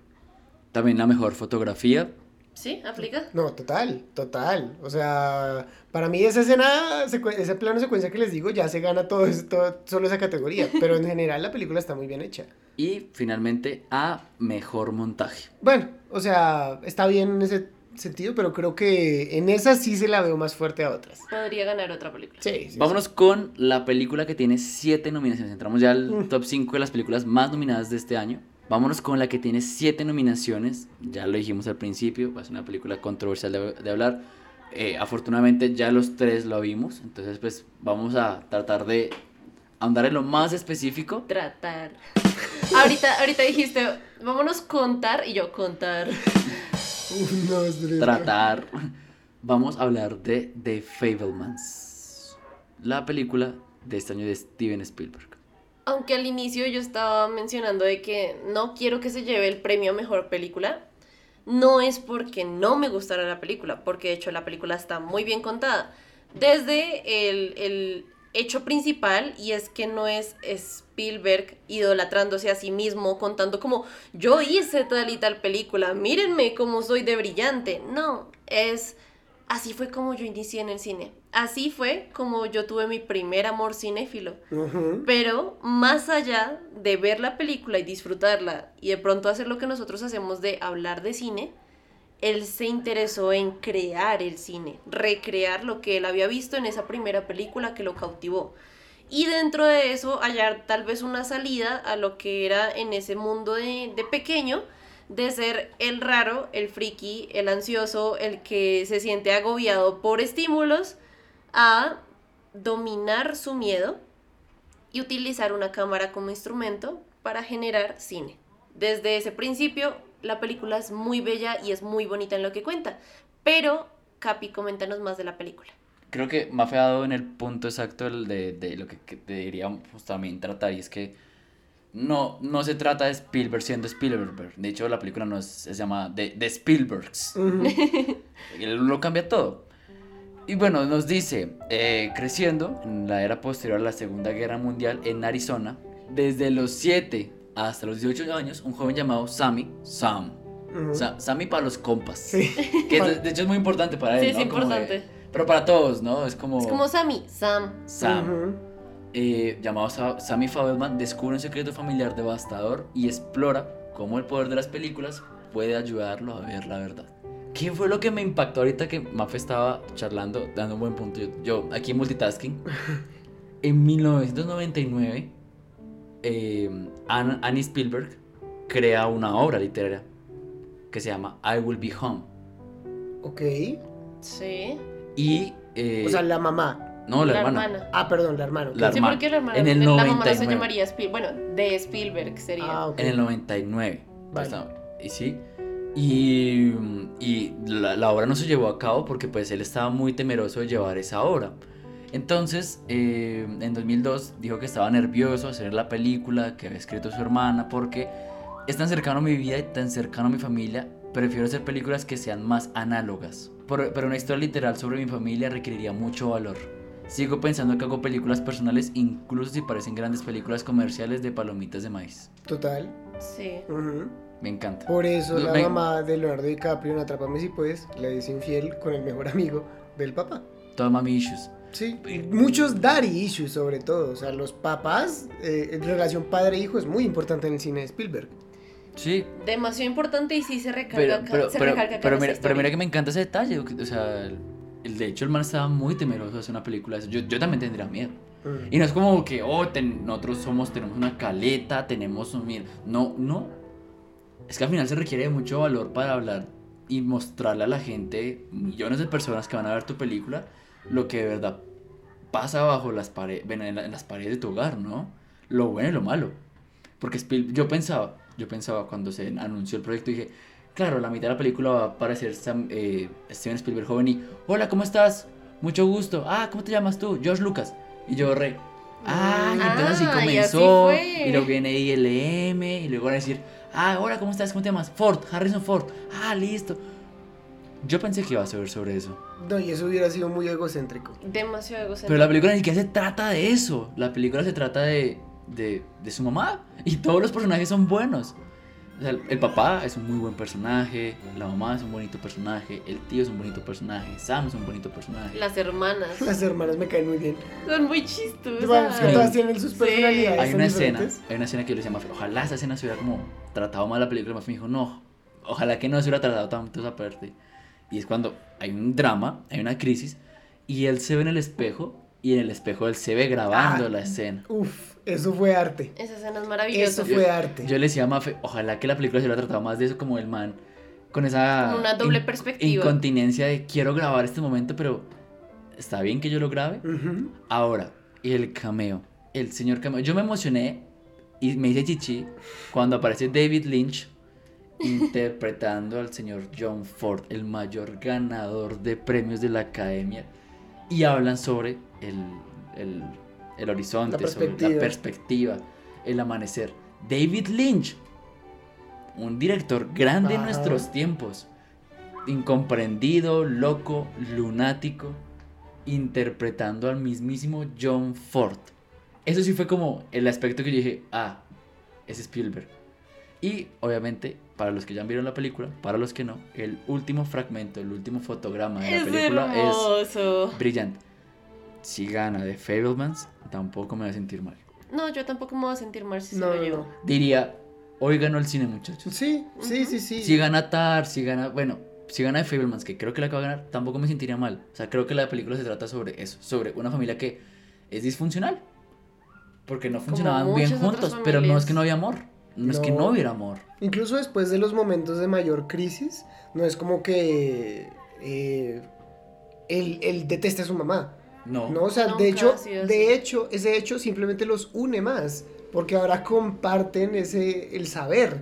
[0.71, 2.11] También la mejor fotografía.
[2.55, 3.29] Sí, aplica.
[3.33, 4.75] No, total, total.
[4.81, 9.07] O sea, para mí esa escena, ese plano secuencia que les digo, ya se gana
[9.07, 10.67] todo, eso- todo- solo esa categoría.
[10.79, 12.45] Pero en general la película está muy bien hecha.
[12.77, 15.49] Y finalmente a mejor montaje.
[15.61, 20.09] Bueno, o sea, está bien en ese sentido, pero creo que en esa sí se
[20.09, 21.21] la veo más fuerte a otras.
[21.29, 22.41] Podría ganar otra película.
[22.41, 22.77] Sí, sí.
[22.77, 25.53] Vámonos con la película que tiene siete nominaciones.
[25.53, 26.27] Entramos ya al Mm.
[26.27, 28.41] top 5 de las películas más nominadas de este año.
[28.69, 30.87] Vámonos con la que tiene siete nominaciones.
[31.01, 34.21] Ya lo dijimos al principio, es una película controversial de, de hablar.
[34.71, 37.01] Eh, afortunadamente ya los tres lo vimos.
[37.03, 39.11] Entonces pues vamos a tratar de
[39.79, 41.23] ahondar en lo más específico.
[41.27, 41.91] Tratar.
[42.75, 46.09] ahorita, ahorita dijiste, vámonos contar, y yo contar.
[47.47, 48.65] Tres, Tratar.
[49.41, 52.35] Vamos a hablar de The Fablemans.
[52.81, 53.53] La película
[53.85, 55.34] de este año de Steven Spielberg.
[55.85, 59.91] Aunque al inicio yo estaba mencionando de que no quiero que se lleve el premio
[59.91, 60.83] a mejor película,
[61.45, 65.23] no es porque no me gustara la película, porque de hecho la película está muy
[65.23, 65.95] bien contada.
[66.33, 73.17] Desde el, el hecho principal, y es que no es Spielberg idolatrándose a sí mismo,
[73.17, 77.81] contando como yo hice tal y tal película, mírenme cómo soy de brillante.
[77.91, 78.97] No, es
[79.47, 81.11] así fue como yo inicié en el cine.
[81.35, 84.35] Así fue como yo tuve mi primer amor cinéfilo.
[85.05, 89.67] Pero más allá de ver la película y disfrutarla y de pronto hacer lo que
[89.67, 91.51] nosotros hacemos de hablar de cine,
[92.21, 96.87] él se interesó en crear el cine, recrear lo que él había visto en esa
[96.87, 98.53] primera película que lo cautivó.
[99.09, 103.17] Y dentro de eso hallar tal vez una salida a lo que era en ese
[103.17, 104.63] mundo de, de pequeño,
[105.09, 110.95] de ser el raro, el friki, el ansioso, el que se siente agobiado por estímulos,
[111.55, 112.01] a
[112.53, 113.97] dominar su miedo
[114.91, 118.37] y utilizar una cámara como instrumento para generar cine.
[118.75, 122.61] Desde ese principio, la película es muy bella y es muy bonita en lo que
[122.61, 122.99] cuenta.
[123.43, 123.87] Pero,
[124.19, 125.71] Capi, coméntanos más de la película.
[126.09, 129.15] Creo que me ha dado en el punto exacto el de, de lo que, que
[129.15, 131.15] deberíamos también tratar y es que
[131.93, 134.53] no, no se trata de Spielberg siendo Spielberg.
[134.57, 137.35] De hecho, la película no es, se llama de, de Spielbergs.
[138.59, 139.65] Él lo cambia todo.
[140.47, 144.99] Y bueno, nos dice, eh, creciendo en la era posterior a la Segunda Guerra Mundial
[145.03, 145.77] en Arizona,
[146.09, 150.33] desde los 7 hasta los 18 años, un joven llamado Sammy, Sam.
[150.91, 152.53] Sa- Sammy para los compas, Sí.
[152.89, 154.49] que de, de hecho es muy importante para Sí, él, es ¿no?
[154.51, 155.03] Como de- importante.
[155.31, 156.25] pero para todos, ¿no?
[156.27, 157.71] Es como, Es como Sammy, Sam.
[157.85, 158.55] Sam,
[159.13, 164.49] eh, llamado Sa- Sammy Fabelman, descubre un secreto familiar devastador y explora cómo el poder
[164.49, 165.23] de las películas
[165.53, 167.05] puede ayudarlo a ver la verdad.
[167.57, 171.19] ¿Qué fue lo que me impactó ahorita que Mafe estaba charlando, dando un buen punto?
[171.21, 172.57] Yo, yo aquí en multitasking.
[173.61, 175.29] En 1999,
[176.21, 176.69] eh,
[177.07, 178.09] Ann- Annie Spielberg
[178.67, 180.03] crea una obra literaria
[180.91, 182.21] que se llama I Will Be Home.
[183.23, 183.41] Ok.
[184.19, 184.77] Sí.
[185.15, 185.51] Y.
[185.73, 187.05] eh, O sea, la mamá.
[187.07, 187.65] no, la, la hermana.
[187.65, 187.89] hermana.
[187.91, 188.71] Ah, perdón, la hermana.
[188.75, 189.13] La Sí, hermana.
[189.15, 190.53] porque la hermana En el la mamá no se 99.
[190.53, 191.11] llamaría Spielberg.
[191.33, 192.65] Bueno, de Spielberg sería.
[192.67, 192.99] Ah, ok.
[192.99, 194.01] En el 99.
[194.31, 194.49] Vale.
[195.01, 195.37] Y sí.
[195.95, 196.73] Y,
[197.19, 200.59] y la, la obra no se llevó a cabo porque pues él estaba muy temeroso
[200.59, 201.53] de llevar esa obra.
[202.11, 207.11] Entonces, eh, en 2002 dijo que estaba nervioso de hacer la película que había escrito
[207.11, 208.07] su hermana porque
[208.67, 212.05] es tan cercano a mi vida y tan cercano a mi familia, prefiero hacer películas
[212.05, 213.51] que sean más análogas.
[213.67, 216.57] Por- pero una historia literal sobre mi familia requeriría mucho valor.
[217.07, 221.89] Sigo pensando que hago películas personales incluso si parecen grandes películas comerciales de palomitas de
[221.89, 222.31] maíz.
[222.47, 222.89] Total.
[223.19, 223.59] Sí.
[223.69, 224.05] Ujú.
[224.41, 224.85] Me encanta.
[224.85, 228.77] Por eso la me- mamá de Leonardo DiCaprio en Atrápame si puedes le dice infiel
[228.79, 229.63] con el mejor amigo
[229.97, 230.41] del papá.
[230.75, 231.49] Todas mami issues.
[231.71, 231.99] Sí,
[232.31, 234.11] muchos daddy issues sobre todo.
[234.11, 237.85] O sea, los papás, eh, en relación padre-hijo es muy importante en el cine de
[237.87, 238.27] Spielberg.
[238.95, 242.17] Sí, Demasiado importante y sí se recarga pero, acá- pero, se pero, recalca acá pero
[242.19, 243.59] mira, pero mira que me encanta ese detalle.
[243.59, 244.37] O sea, el,
[244.85, 246.99] el- de hecho el man estaba muy temeroso de hacer una película.
[246.99, 248.11] Yo, yo también tendría miedo.
[248.45, 248.67] Mm.
[248.73, 252.45] Y no es como que, oh, ten- nosotros somos, tenemos una caleta, tenemos un...
[252.45, 252.63] mir-".
[252.85, 253.47] No, no.
[254.47, 256.45] Es que al final se requiere de mucho valor para hablar
[256.87, 260.45] y mostrarle a la gente, millones de personas que van a ver tu película,
[260.89, 261.59] lo que de verdad
[262.31, 265.09] pasa bajo las paredes, en, la- en las paredes de tu hogar, ¿no?
[265.49, 266.31] Lo bueno y lo malo.
[266.99, 270.29] Porque Spiel- yo pensaba, yo pensaba cuando se anunció el proyecto, dije,
[270.75, 274.23] claro, la mitad de la película va a aparecer Sam- eh, Steven Spielberg joven y,
[274.47, 275.27] hola, ¿cómo estás?
[275.61, 276.23] Mucho gusto.
[276.27, 277.19] Ah, ¿cómo te llamas tú?
[277.21, 277.73] George Lucas.
[278.07, 278.57] Y yo re,
[279.07, 280.83] ah, y entonces así Ah, y así comenzó.
[280.85, 281.23] fue.
[281.27, 283.39] Y luego viene ILM, y luego van a decir,
[283.75, 284.51] ah, hola, ¿cómo estás?
[284.51, 284.91] ¿Cómo te llamas?
[284.95, 285.85] Ford, Harrison Ford.
[286.23, 286.77] Ah, listo.
[287.87, 289.17] Yo pensé que iba a saber sobre eso.
[289.47, 291.13] No, y eso hubiera sido muy egocéntrico.
[291.23, 292.07] Demasiado egocéntrico.
[292.07, 293.91] Pero la película ni siquiera se trata de eso.
[293.95, 296.63] La película se trata de, de, de su mamá.
[296.83, 298.35] Y todos los personajes son buenos.
[298.97, 301.17] O sea, el, papá es un muy buen personaje.
[301.37, 302.81] La mamá es un bonito personaje.
[302.87, 304.17] El tío es un bonito personaje.
[304.17, 305.37] Sam es un bonito personaje.
[305.37, 307.35] Las hermanas Las hermanas me caen muy bien.
[307.67, 308.99] son muy chistosas.
[308.99, 309.79] que todas tienen sus Sí.
[309.79, 310.39] personalidades.
[310.39, 311.21] Hay una escena, diferentes.
[311.29, 313.19] hay una escena que yo le decía ojalá esa escena se hubiera como
[313.53, 314.33] tratado mal la película.
[314.35, 315.01] Mafe me dijo, no,
[315.45, 317.33] ojalá que no se hubiera tratado tanto esa parte.
[317.91, 320.17] Y es cuando hay un drama, hay una crisis,
[320.67, 323.85] y él se ve en el espejo, y en el espejo él se ve grabando
[323.85, 323.89] Ah.
[323.89, 324.43] la escena.
[324.47, 325.91] Uf, eso fue arte.
[325.97, 326.83] Esa escena es maravillosa.
[327.03, 327.65] Eso fue arte.
[327.67, 329.97] Yo le decía a Mafe, ojalá que la película se hubiera tratado más de eso
[329.97, 330.55] como el man,
[331.11, 332.83] con esa Con una doble perspectiva.
[332.83, 335.01] incontinencia de quiero grabar este momento, pero
[335.77, 336.81] está bien que yo lo grabe.
[337.49, 337.91] Ahora,
[338.23, 339.01] el cameo,
[339.33, 339.99] el señor cameo.
[339.99, 340.83] Yo me emocioné
[341.39, 342.25] y me hice chichi
[342.71, 344.07] cuando aparece David Lynch
[344.79, 350.25] interpretando al señor John Ford, el mayor ganador de premios de la academia.
[350.89, 352.15] Y hablan sobre el,
[352.77, 353.03] el-
[353.57, 354.79] el horizonte, La sobre la perspectiva.
[354.79, 355.57] perspectiva,
[356.05, 356.73] el amanecer.
[357.09, 357.95] David Lynch,
[359.17, 360.49] un director grande en Ajá.
[360.51, 361.47] nuestros tiempos,
[362.27, 365.11] incomprendido, loco, lunático,
[365.85, 368.57] interpretando al mismísimo John Ford.
[369.25, 371.39] Eso sí fue como el aspecto que yo dije, ah,
[372.07, 372.67] es Spielberg.
[373.41, 377.25] Y obviamente, para los que ya vieron la película, para los que no, el último
[377.25, 380.51] fragmento, el último fotograma de la Es película hermoso.
[380.51, 380.99] es brillante.
[381.85, 384.55] Si gana de Fablemans, tampoco me voy a sentir mal.
[384.91, 386.77] No, yo tampoco me voy a sentir mal si No, se lo llevo.
[386.77, 386.87] no.
[387.03, 387.55] Diría,
[387.99, 389.13] hoy ganó el cine, muchachos.
[389.13, 390.23] Sí, sí, sí, sí.
[390.23, 393.43] Si gana Tar, si gana, bueno, si gana de Fablemans, que creo que la acaba
[393.43, 394.63] de ganar, tampoco me sentiría mal.
[394.73, 397.39] O sea, creo que la película se trata sobre eso, sobre una familia que
[397.91, 398.59] es disfuncional.
[399.67, 402.15] Porque no funcionaban bien juntos, pero no es que no había amor.
[402.55, 402.97] No, es que No.
[402.99, 403.59] no hubiera amor.
[403.81, 406.25] Incluso después de los momentos de mayor crisis,
[406.55, 407.89] no es como que
[408.21, 408.81] eh,
[409.69, 411.13] él, él deteste a su mamá.
[411.45, 411.69] No.
[411.69, 412.55] No, o sea, Nunca de hecho,
[412.87, 418.41] de hecho, ese hecho simplemente los une más, porque ahora comparten ese el saber.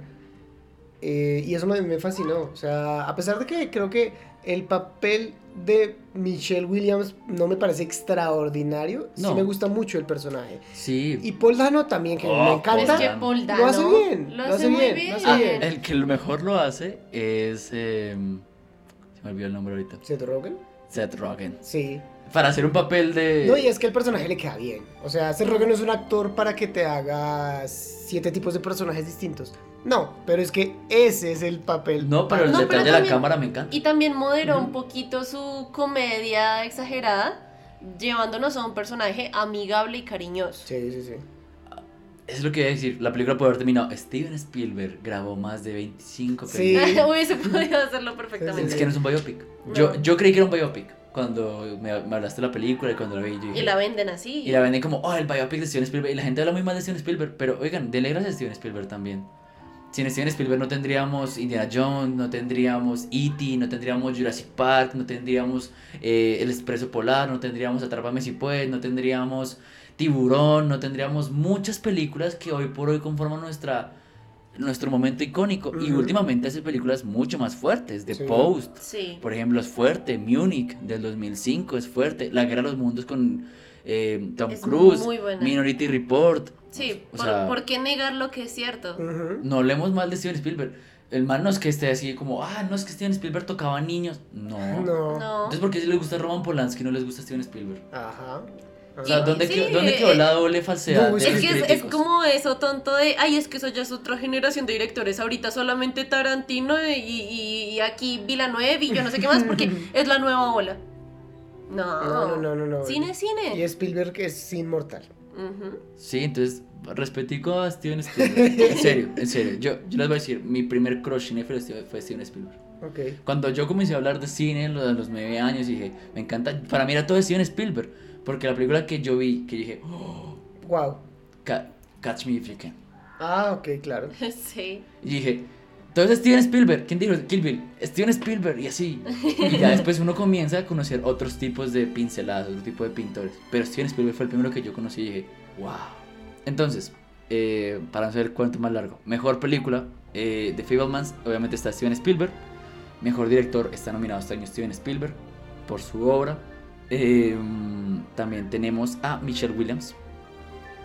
[1.02, 2.50] Eh, y eso me, me fascinó.
[2.54, 4.14] O sea, a pesar de que creo que
[4.46, 5.34] el papel
[5.66, 9.36] de Michelle Williams no me parece extraordinario, sí No.
[9.36, 10.60] me gusta mucho el personaje.
[10.74, 11.20] Sí.
[11.22, 12.98] Y Paul Dano también, que Oh, me Es encanta.
[12.98, 15.10] que Paul Dano Lo hace bien, Lo hace, muy bien.
[15.12, 15.64] lo hace Ah, bien.
[15.64, 17.70] el que lo mejor lo hace es.
[17.74, 18.16] eh,
[19.16, 19.98] se me olvidó el nombre ahorita.
[20.02, 20.58] ¿Seth Rogen?
[20.90, 21.58] Seth Rogen.
[21.62, 22.02] Sí.
[22.34, 23.46] Para hacer un papel de.
[23.48, 24.82] No, y es que el personaje le queda bien.
[25.04, 28.60] O sea, Seth Rogen no es un actor para que te haga siete tipos de
[28.60, 29.54] personajes distintos.
[29.86, 32.10] No, pero es que ese es el papel.
[32.10, 33.76] No, pero el No, detalle pero de la también- cámara me encanta.
[33.76, 37.40] Y también moderó un poquito su comedia exagerada,
[38.00, 40.62] llevándonos a un personaje amigable y cariñoso.
[40.66, 41.14] Sí, sí, sí.
[42.26, 42.98] Es lo que iba a decir.
[43.02, 43.92] La película puede haber terminado.
[43.92, 46.58] Steven Spielberg grabó más de 25 Sí.
[46.78, 47.06] películas.
[47.10, 48.72] Hubiese podido hacerlo perfectamente.
[48.72, 49.44] Es que no es un biopic.
[49.68, 49.74] No.
[49.74, 52.96] Yo, yo creí que era un biopic cuando me, me hablaste de la película y
[52.96, 53.34] cuando la vi.
[53.34, 54.42] Yo dije, Y la venden así.
[54.46, 56.12] y la venden como, oh, el biopic de Steven Spielberg.
[56.14, 57.36] Y la gente habla muy mal de Steven Spielberg.
[57.38, 59.24] Pero oigan, denle gracias a Steven Spielberg también.
[59.92, 65.06] Sin Steven Spielberg no tendríamos Indiana Jones, no tendríamos E.T., no tendríamos Jurassic Park, no
[65.06, 65.70] tendríamos
[66.02, 69.60] eh, El Expreso Polar, no tendríamos Atrápame si puedes, no tendríamos
[69.96, 73.94] Tiburón, no tendríamos muchas películas que hoy por hoy conforman nuestra,
[74.58, 75.72] nuestro momento icónico.
[75.80, 78.06] Y últimamente hace películas mucho más fuertes.
[78.06, 78.24] The Sí.
[78.28, 79.18] Post, Sí.
[79.22, 80.18] por ejemplo, es fuerte.
[80.18, 82.32] Munich del 2005 es fuerte.
[82.32, 83.46] La Guerra de los Mundos con
[83.86, 85.42] eh, Tom Es Cruise, muy buena.
[85.42, 86.50] Minority Report.
[86.72, 88.98] Sí, O por, sea- ¿por qué negar lo que es cierto?
[89.44, 90.74] No hablemos mal de Steven Spielberg.
[91.12, 93.80] El man no es que esté así como, ah, no es que Steven Spielberg tocaba
[93.82, 94.22] niños.
[94.34, 94.58] No.
[94.82, 95.20] No.
[95.20, 95.34] No.
[95.44, 97.82] Entonces, ¿por qué si les gusta Roman Polanski y no les gusta Steven Spielberg?
[97.92, 98.42] Ajá.
[98.96, 101.50] O sea, ¿dónde, sí, quedó, ¿dónde eh, quedó la doble falsedad no, de es que
[101.50, 104.74] es, es como eso tonto de, ay, es que eso ya es otra generación de
[104.74, 105.20] directores.
[105.20, 109.72] Ahorita solamente Tarantino y, y, y aquí Villanueva y yo no sé qué más, porque
[109.94, 110.78] es la nueva ola.
[111.72, 112.86] No, No, no, no, no, no.
[112.86, 113.58] Cine, cine.
[113.58, 115.04] Y Spielberg es inmortal.
[115.34, 115.80] Ujú.
[115.96, 118.62] Sí, entonces, respetico a Steven Spielberg.
[118.62, 119.54] en serio, en serio.
[119.60, 121.60] Yo, yo les voy a decir, mi primer crush cinéfilo
[121.90, 122.60] fue Steven Spielberg.
[122.84, 123.00] Ok.
[123.24, 126.62] Cuando yo comencé a hablar de cine a los, nueve años, dije, me encanta.
[126.70, 127.90] Para mí era todo Steven Spielberg.
[128.26, 130.36] Porque la película que yo vi, que dije, oh,
[130.68, 130.98] Wow.
[131.44, 131.70] Ca-
[132.02, 132.74] Catch Me If You Can.
[133.20, 134.10] Ah, ok, claro.
[134.46, 134.82] Sí.
[135.04, 135.44] Y dije,
[135.90, 137.14] entonces Steven Spielberg, ¿quién dijo?
[137.28, 139.02] Kill Bill, Steven Spielberg, y así.
[139.40, 143.34] Y ya después uno comienza a conocer otros tipos de pinceladas, otro tipo de pintores.
[143.52, 145.26] Pero Steven Spielberg fue el primero que yo conocí y dije,
[145.60, 145.70] wow.
[146.46, 146.92] Entonces,
[147.30, 151.72] eh, para no hacer el cuento más largo, mejor película, eh, The Fablemans, obviamente está
[151.72, 152.32] Steven Spielberg.
[153.02, 155.14] Mejor director está nominado este año Steven Spielberg
[155.68, 156.38] por su obra.
[156.90, 157.36] Eh,
[158.16, 159.96] también tenemos a Michelle Williams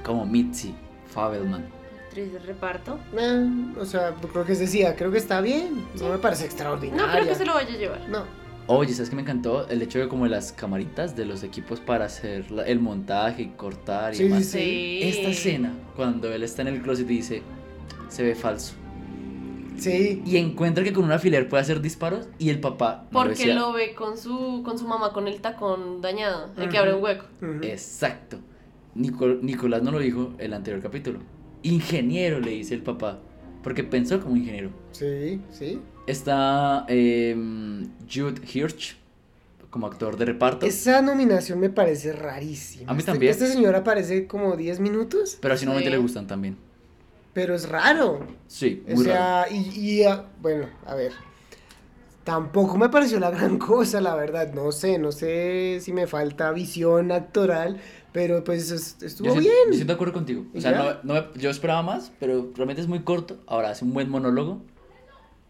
[0.04, 0.74] como Mitzi
[1.08, 1.64] Fabelman.
[2.06, 2.98] Actriz de reparto.
[3.18, 3.48] Eh,
[3.78, 5.84] o sea, creo que decía, creo que está bien.
[6.00, 7.12] No me parece No extraordinaria.
[7.12, 8.08] creo que se lo vaya a llevar.
[8.08, 8.24] No.
[8.70, 9.66] Oye, ¿sabes qué me encantó?
[9.68, 13.46] El hecho de como las camaritas de los equipos para hacer la- el montaje y
[13.48, 14.44] cortar y Sí, demás.
[14.44, 15.00] sí, Sí.
[15.04, 17.42] Esta escena, cuando él está en el closet y dice,
[18.08, 18.74] se ve falso.
[19.78, 20.22] Sí.
[20.26, 23.04] Y encuentra que con un alfiler puede hacer disparos y el papá...
[23.04, 26.78] no Porque lo ve con su, con su mamá con el tacón dañado, el que
[26.78, 27.24] abre un hueco.
[27.62, 28.38] Exacto.
[28.94, 31.20] Nico- Nicolás no lo dijo el anterior capítulo.
[31.62, 33.18] Ingeniero, le dice el papá.
[33.62, 34.70] Porque pensó como ingeniero.
[34.92, 35.80] Sí, sí.
[36.06, 38.96] Está em, Jude Hirsch
[39.70, 40.64] como actor de reparto.
[40.64, 42.90] Esa nominación me parece rarísima.
[42.90, 43.30] A mí Este- también.
[43.32, 45.96] Este señor aparece como 10 minutos, Pero así normalmente Sí.
[45.96, 46.56] le gustan también.
[47.32, 48.20] Pero es raro.
[48.46, 49.48] Sí, O muy raro.
[49.48, 51.12] sea, y, y, ah, bueno, a ver.
[52.24, 54.52] Tampoco me pareció la gran cosa, la verdad.
[54.52, 57.80] No sé, no sé si me falta visión actoral,
[58.12, 59.52] pero pues es- estuvo Yo, bien.
[59.66, 60.44] yo estoy de acuerdo contigo.
[60.54, 63.38] O ¿Y sea, no, no me- yo esperaba más, pero realmente es muy corto.
[63.46, 64.60] Ahora hace un buen monólogo.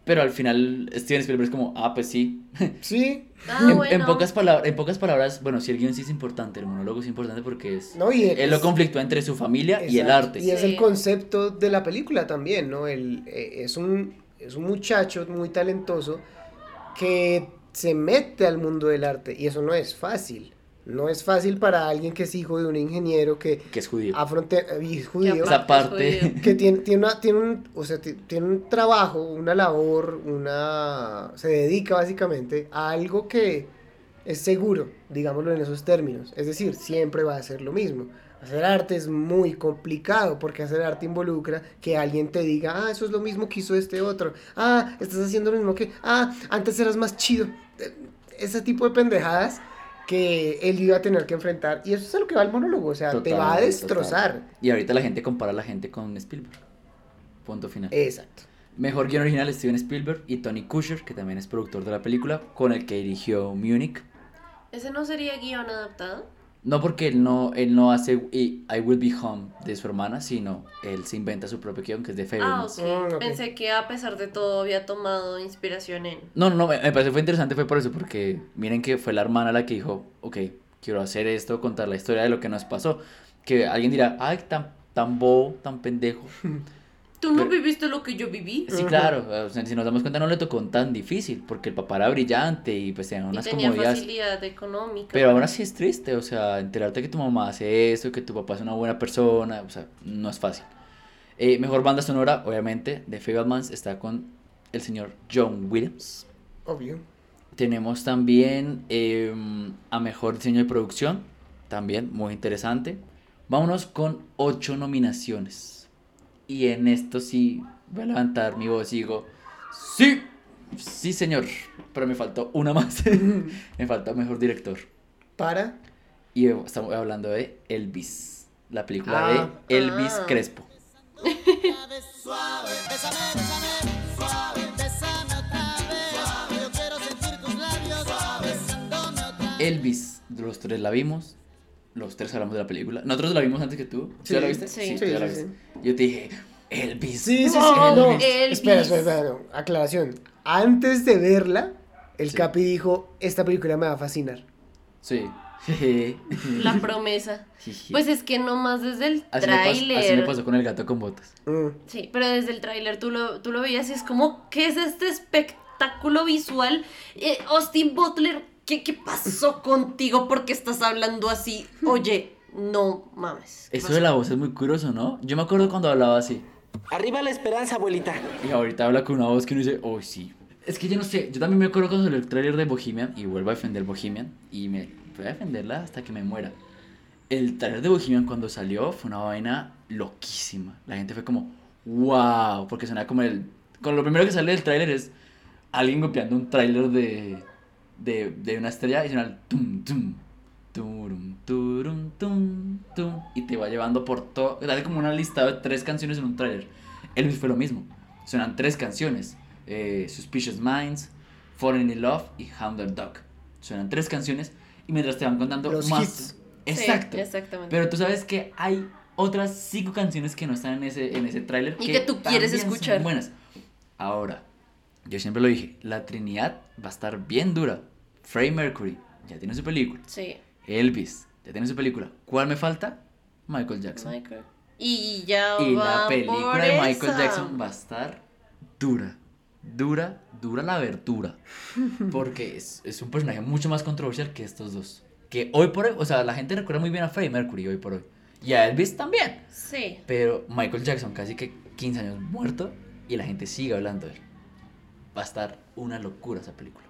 [0.05, 2.41] Pero al final Steven Spielberg es como, ah, pues sí.
[2.81, 6.59] Sí, Ah, en, pocas palabras, en pocas palabras, bueno, si el guion sí es importante,
[6.59, 7.95] el monólogo es importante porque es...
[7.95, 10.39] no, y Él lo conflictúa entre su familia y el arte.
[10.39, 10.65] Y es Sí.
[10.65, 12.85] el concepto de la película también, ¿no?
[12.87, 16.19] El, eh, es, un, es un muchacho muy talentoso
[16.97, 20.53] que se mete al mundo del arte y eso no es fácil.
[20.85, 24.15] No es fácil para alguien que es hijo de un ingeniero que Que es judío.
[24.17, 25.43] afronte y es judío.
[25.43, 26.41] Esa aparte parte...
[26.43, 31.31] que tiene, tiene, una- tiene un, o sea, ti- tiene un trabajo, una labor, una
[31.35, 33.67] se dedica básicamente a algo que
[34.25, 36.33] es seguro, digámoslo en esos términos.
[36.35, 38.07] Es decir, siempre va a ser lo mismo.
[38.41, 43.05] Hacer arte es muy complicado porque hacer arte involucra que alguien te diga, ah, eso
[43.05, 44.33] es lo mismo que hizo este otro.
[44.55, 47.47] Ah, estás haciendo lo mismo que, ah, antes eras más chido.
[47.79, 47.93] Eh,
[48.39, 49.61] Ese tipo de pendejadas
[50.09, 51.83] que él iba a tener que enfrentar.
[51.85, 54.33] Y eso es a lo que va el monólogo, o sea, te va a destrozar.
[54.33, 54.49] total.
[54.59, 56.59] Y ahorita la gente compara a la gente con Spielberg.
[57.45, 57.93] Punto final.
[57.93, 58.41] Exacto.
[58.75, 62.41] Mejor guion original Steven Spielberg y Tony Kushner, que también es productor de la película,
[62.55, 64.01] con el que dirigió Munich.
[64.71, 66.25] ¿Ese no sería guion adaptado?
[66.61, 70.19] No porque él no, él no hace I, I Will Be Home de su hermana,
[70.19, 72.79] sino él se inventa su propio guion, que es de Ah, Fablemans.
[72.79, 72.85] ok.
[72.85, 73.19] Mm, ok.
[73.19, 76.19] Pensé que a pesar de todo había tomado inspiración en...
[76.35, 79.13] No, no, no, me, me pareció fue interesante, fue por eso, porque miren que fue
[79.13, 80.37] la hermana la que dijo, ok,
[80.81, 82.99] quiero hacer esto, contar la historia de lo que nos pasó.
[83.45, 86.21] Que alguien dirá, ay, tan, tan bobo, tan pendejo.
[87.19, 88.65] ¿Tú no Pero- viviste lo que yo viví?
[88.69, 91.75] Sí, claro, o sea, si nos damos cuenta no le tocó tan difícil, porque el
[91.75, 93.99] papá era brillante y pues tenía Y unas tenía comodidades.
[93.99, 95.09] facilidad económica.
[95.11, 98.33] Pero aún así es triste, o sea, enterarte que tu mamá hace esto, que tu
[98.33, 100.63] papá es una buena persona, o sea, no es fácil.
[101.37, 104.27] Eh, mejor banda sonora, obviamente, de Fablemans está con
[104.71, 106.25] el señor John Williams.
[106.65, 106.99] Obvio.
[107.55, 109.33] Tenemos también eh,
[109.89, 111.21] a mejor diseño de producción,
[111.67, 112.97] también muy interesante.
[113.49, 115.78] Vámonos con ocho nominaciones.
[116.49, 119.27] Y en esto sí voy a levantar mi voz y digo,
[119.71, 120.23] sí,
[120.77, 121.45] sí señor,
[121.93, 123.03] pero me faltó una más.
[123.77, 124.79] me falta mejor director.
[125.35, 125.77] Para.
[126.33, 129.49] Y estamos hablando de Elvis, la película Ah.
[129.67, 130.25] de Elvis Ah.
[130.27, 130.65] Crespo.
[139.59, 141.35] Elvis, los tres la vimos,
[141.95, 143.01] los tres hablamos de la película.
[143.05, 144.13] Nosotros la vimos antes que tú.
[144.23, 144.33] ¿Sí, Sí.
[144.35, 144.67] ya la viste?
[144.67, 144.97] Sí.
[144.97, 145.59] Sí, ya la sí, viste.
[145.83, 146.29] Yo te dije,
[146.69, 147.21] Elvis.
[147.21, 147.57] Sí, sí, sí.
[147.57, 148.11] No, no.
[148.13, 148.59] Elvis.
[148.59, 149.39] Espera, espera, espera, no.
[149.53, 150.15] Aclaración.
[150.43, 151.73] Antes de verla,
[152.17, 152.37] el Sí.
[152.37, 154.43] Capi dijo, esta película me va a fascinar.
[155.01, 155.29] Sí.
[155.65, 156.15] Jeje.
[156.63, 157.45] La promesa.
[157.91, 160.25] Pues es que nomás desde el pas- así me tráiler.
[160.25, 161.33] pasó con el gato con botas.
[161.45, 161.67] Mm.
[161.87, 164.77] Sí, pero desde el tráiler tú lo, tú lo veías y es como, ¿qué es
[164.77, 166.85] este espectáculo visual?
[167.15, 170.27] Eh, Austin Butler, ¿qué, ¿qué pasó contigo?
[170.27, 171.65] ¿Por qué estás hablando así?
[171.83, 173.67] Oye, no mames.
[173.71, 173.95] ¿qué Eso pasó?
[173.95, 175.19] de la voz es muy curioso, ¿no?
[175.23, 176.43] Yo me acuerdo cuando hablaba así.
[176.91, 178.13] Arriba la esperanza, abuelita.
[178.47, 180.33] Y ahorita habla con una voz que uno dice, oh, sí.
[180.67, 183.13] Es que yo no sé, yo también me acuerdo cuando salió el tráiler de Bohemian
[183.17, 186.51] y vuelvo a defender Bohemian y me voy a defenderla hasta que me muera.
[187.31, 190.77] El tráiler de Bohemian cuando salió fue una vaina loquísima.
[190.85, 191.51] La gente fue como,
[191.85, 193.49] wow, porque suena como el...
[193.81, 195.09] Con lo primero que sale del tráiler es
[195.71, 197.43] alguien copiando un tráiler de,
[197.99, 200.13] de, de una estrella y suena el tum, tum,
[200.73, 204.59] turum, turum, tum, tum, y te va llevando por todo.
[204.61, 206.67] Dale como una lista de tres canciones en un tráiler.
[207.15, 207.83] Elvis fue lo mismo.
[208.25, 211.09] Suenan tres canciones: eh, Suspicious Minds,
[211.57, 213.13] Falling in Love y Hound the Dog.
[213.61, 214.51] Suenan tres canciones
[214.87, 216.03] y mientras te van contando Los más.
[216.03, 216.35] hits.
[216.65, 217.17] Sí, Exacto.
[217.17, 217.75] exactamente.
[217.75, 221.41] Pero tú sabes que hay otras cinco canciones que no están en ese, en ese
[221.41, 221.75] tráiler.
[221.79, 223.01] Y que tú quieres escuchar.
[223.01, 223.31] buenas.
[223.97, 224.43] Ahora,
[225.09, 227.81] yo siempre lo dije: la Trinidad va a estar bien dura.
[228.23, 230.01] Freddie Mercury ya tiene su película.
[230.05, 230.37] Sí,
[230.67, 232.11] Elvis ya tiene su película.
[232.25, 233.01] ¿Cuál me falta?
[233.47, 234.11] Michael Jackson.
[234.11, 234.43] Michael.
[234.77, 237.17] Y ya Y va la por película de Michael esa.
[237.17, 238.21] Jackson va a estar
[238.79, 239.17] dura.
[239.61, 241.35] Dura, dura la abertura.
[242.11, 245.03] Porque es, es un personaje mucho más controversial que estos dos.
[245.29, 247.77] Que hoy por hoy, o sea, la gente recuerda muy bien a Freddie Mercury hoy
[247.77, 248.03] por hoy.
[248.41, 249.41] Y a Elvis también.
[249.51, 249.99] Sí.
[250.07, 252.71] Pero Michael Jackson, casi que 15 años muerto,
[253.09, 254.21] y la gente sigue hablando de él.
[255.19, 256.85] Va a estar una locura esa película.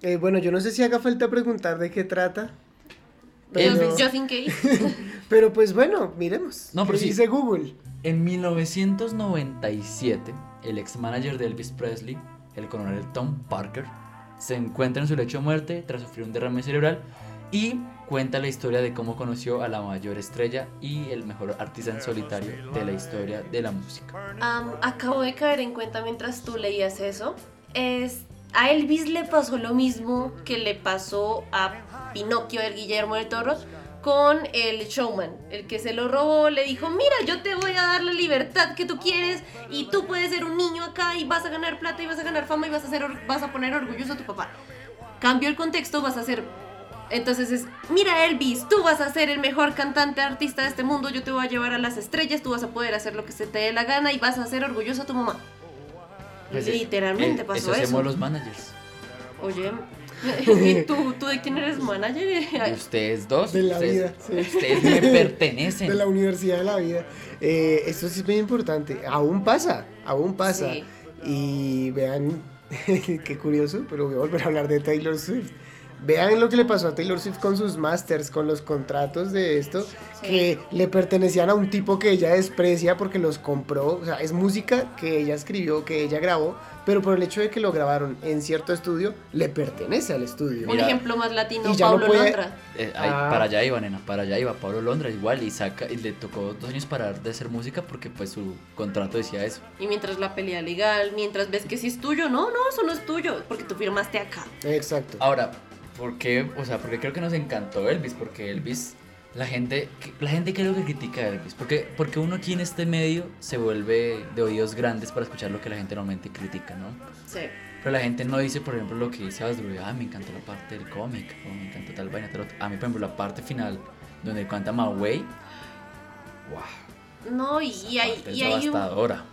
[0.00, 2.50] Eh, bueno, yo no sé si haga falta preguntar de qué trata.
[3.52, 4.94] Pero, Just, just in case.
[5.28, 6.70] pero pues bueno, miremos.
[6.72, 7.04] No, ¿Qué pero sí.
[7.08, 7.74] dice Google?
[8.04, 10.34] En 1997,
[10.64, 12.16] el ex manager de Elvis Presley,
[12.56, 13.84] el coronel Tom Parker,
[14.38, 17.02] se encuentra en su lecho de muerte tras sufrir un derrame cerebral
[17.50, 21.90] y cuenta la historia de cómo conoció a la mayor estrella y el mejor artista
[21.90, 24.14] en solitario de la historia de la música.
[24.80, 27.34] Acabo de caer en cuenta mientras tú leías eso.
[27.74, 28.22] Es,
[28.54, 33.56] a Elvis le pasó lo mismo que le pasó a Pinocchio, el Guillermo del Toro,
[34.02, 35.36] con el showman.
[35.50, 38.74] El que se lo robó le dijo, mira, yo te voy a dar la libertad
[38.74, 42.02] que tú quieres y tú puedes ser un niño acá y vas a ganar plata
[42.02, 44.24] y vas a ganar fama y vas a, ser, vas a poner orgulloso a tu
[44.24, 44.48] papá.
[45.20, 46.42] Cambio el contexto, vas a ser...
[47.10, 51.08] Entonces es, mira Elvis, tú vas a ser el mejor cantante artista de este mundo,
[51.08, 53.32] yo te voy a llevar a las estrellas, tú vas a poder hacer lo que
[53.32, 55.36] se te dé la gana y vas a ser orgulloso a tu mamá.
[56.50, 57.72] Pues es- Literalmente eh, pasó eso.
[57.72, 57.82] eso.
[57.82, 58.72] hacemos los managers.
[59.42, 59.70] Oye,
[60.80, 62.72] ¿y tú, tú de quién eres manager?
[62.72, 64.56] Ustedes dos, De la ustedes, vida, sí.
[64.56, 65.88] ustedes me pertenecen.
[65.88, 67.06] De la Universidad de la Vida.
[67.40, 69.00] Eh, esto sí es bien importante.
[69.06, 70.72] Aún pasa, aún pasa.
[70.72, 70.84] Sí.
[71.24, 72.42] Y vean,
[72.86, 75.50] qué curioso, pero voy a volver a hablar de Taylor Swift.
[76.04, 79.58] Vean lo que le pasó a Taylor Swift con sus masters, con los contratos de
[79.58, 79.84] esto,
[80.22, 83.98] que le pertenecían a un tipo que ella desprecia porque los compró.
[84.00, 86.56] O sea, es música que ella escribió, que ella grabó,
[86.86, 90.66] pero por el hecho de que lo grabaron en cierto estudio, le pertenece al estudio.
[90.68, 92.56] Un Mira, ejemplo más latino, no puede- Londra.
[92.76, 93.28] Eh, ahí, Ah.
[93.30, 94.52] Para allá iba, nena, para allá iba.
[94.54, 98.08] Pablo Londra igual y saca y le tocó dos años parar de hacer música porque
[98.08, 99.60] pues su contrato decía eso.
[99.80, 102.92] Y mientras la pelea legal, mientras ves que sí es tuyo, no, no, eso no
[102.92, 104.44] es tuyo, porque tú firmaste acá.
[104.62, 105.16] Exacto.
[105.20, 105.50] Ahora,
[105.98, 106.48] ¿por qué?
[106.56, 108.94] O sea, porque creo que nos encantó Elvis, porque Elvis,
[109.34, 109.88] la gente,
[110.20, 113.58] la gente creo que critica a Elvis, porque, porque uno aquí en este medio se
[113.58, 116.86] vuelve de oídos grandes para escuchar lo que la gente normalmente critica, ¿no?
[117.26, 117.40] Sí.
[117.82, 120.40] Pero la gente no dice, por ejemplo, lo que dice Asdrúbal, ah, me encantó la
[120.40, 122.56] parte del cómic, o me encantó tal vaina, tal otra.
[122.60, 123.78] A mí, por ejemplo, la parte final,
[124.22, 125.24] donde canta My Way,
[126.50, 128.76] wow, No, y, y hay, y hay un,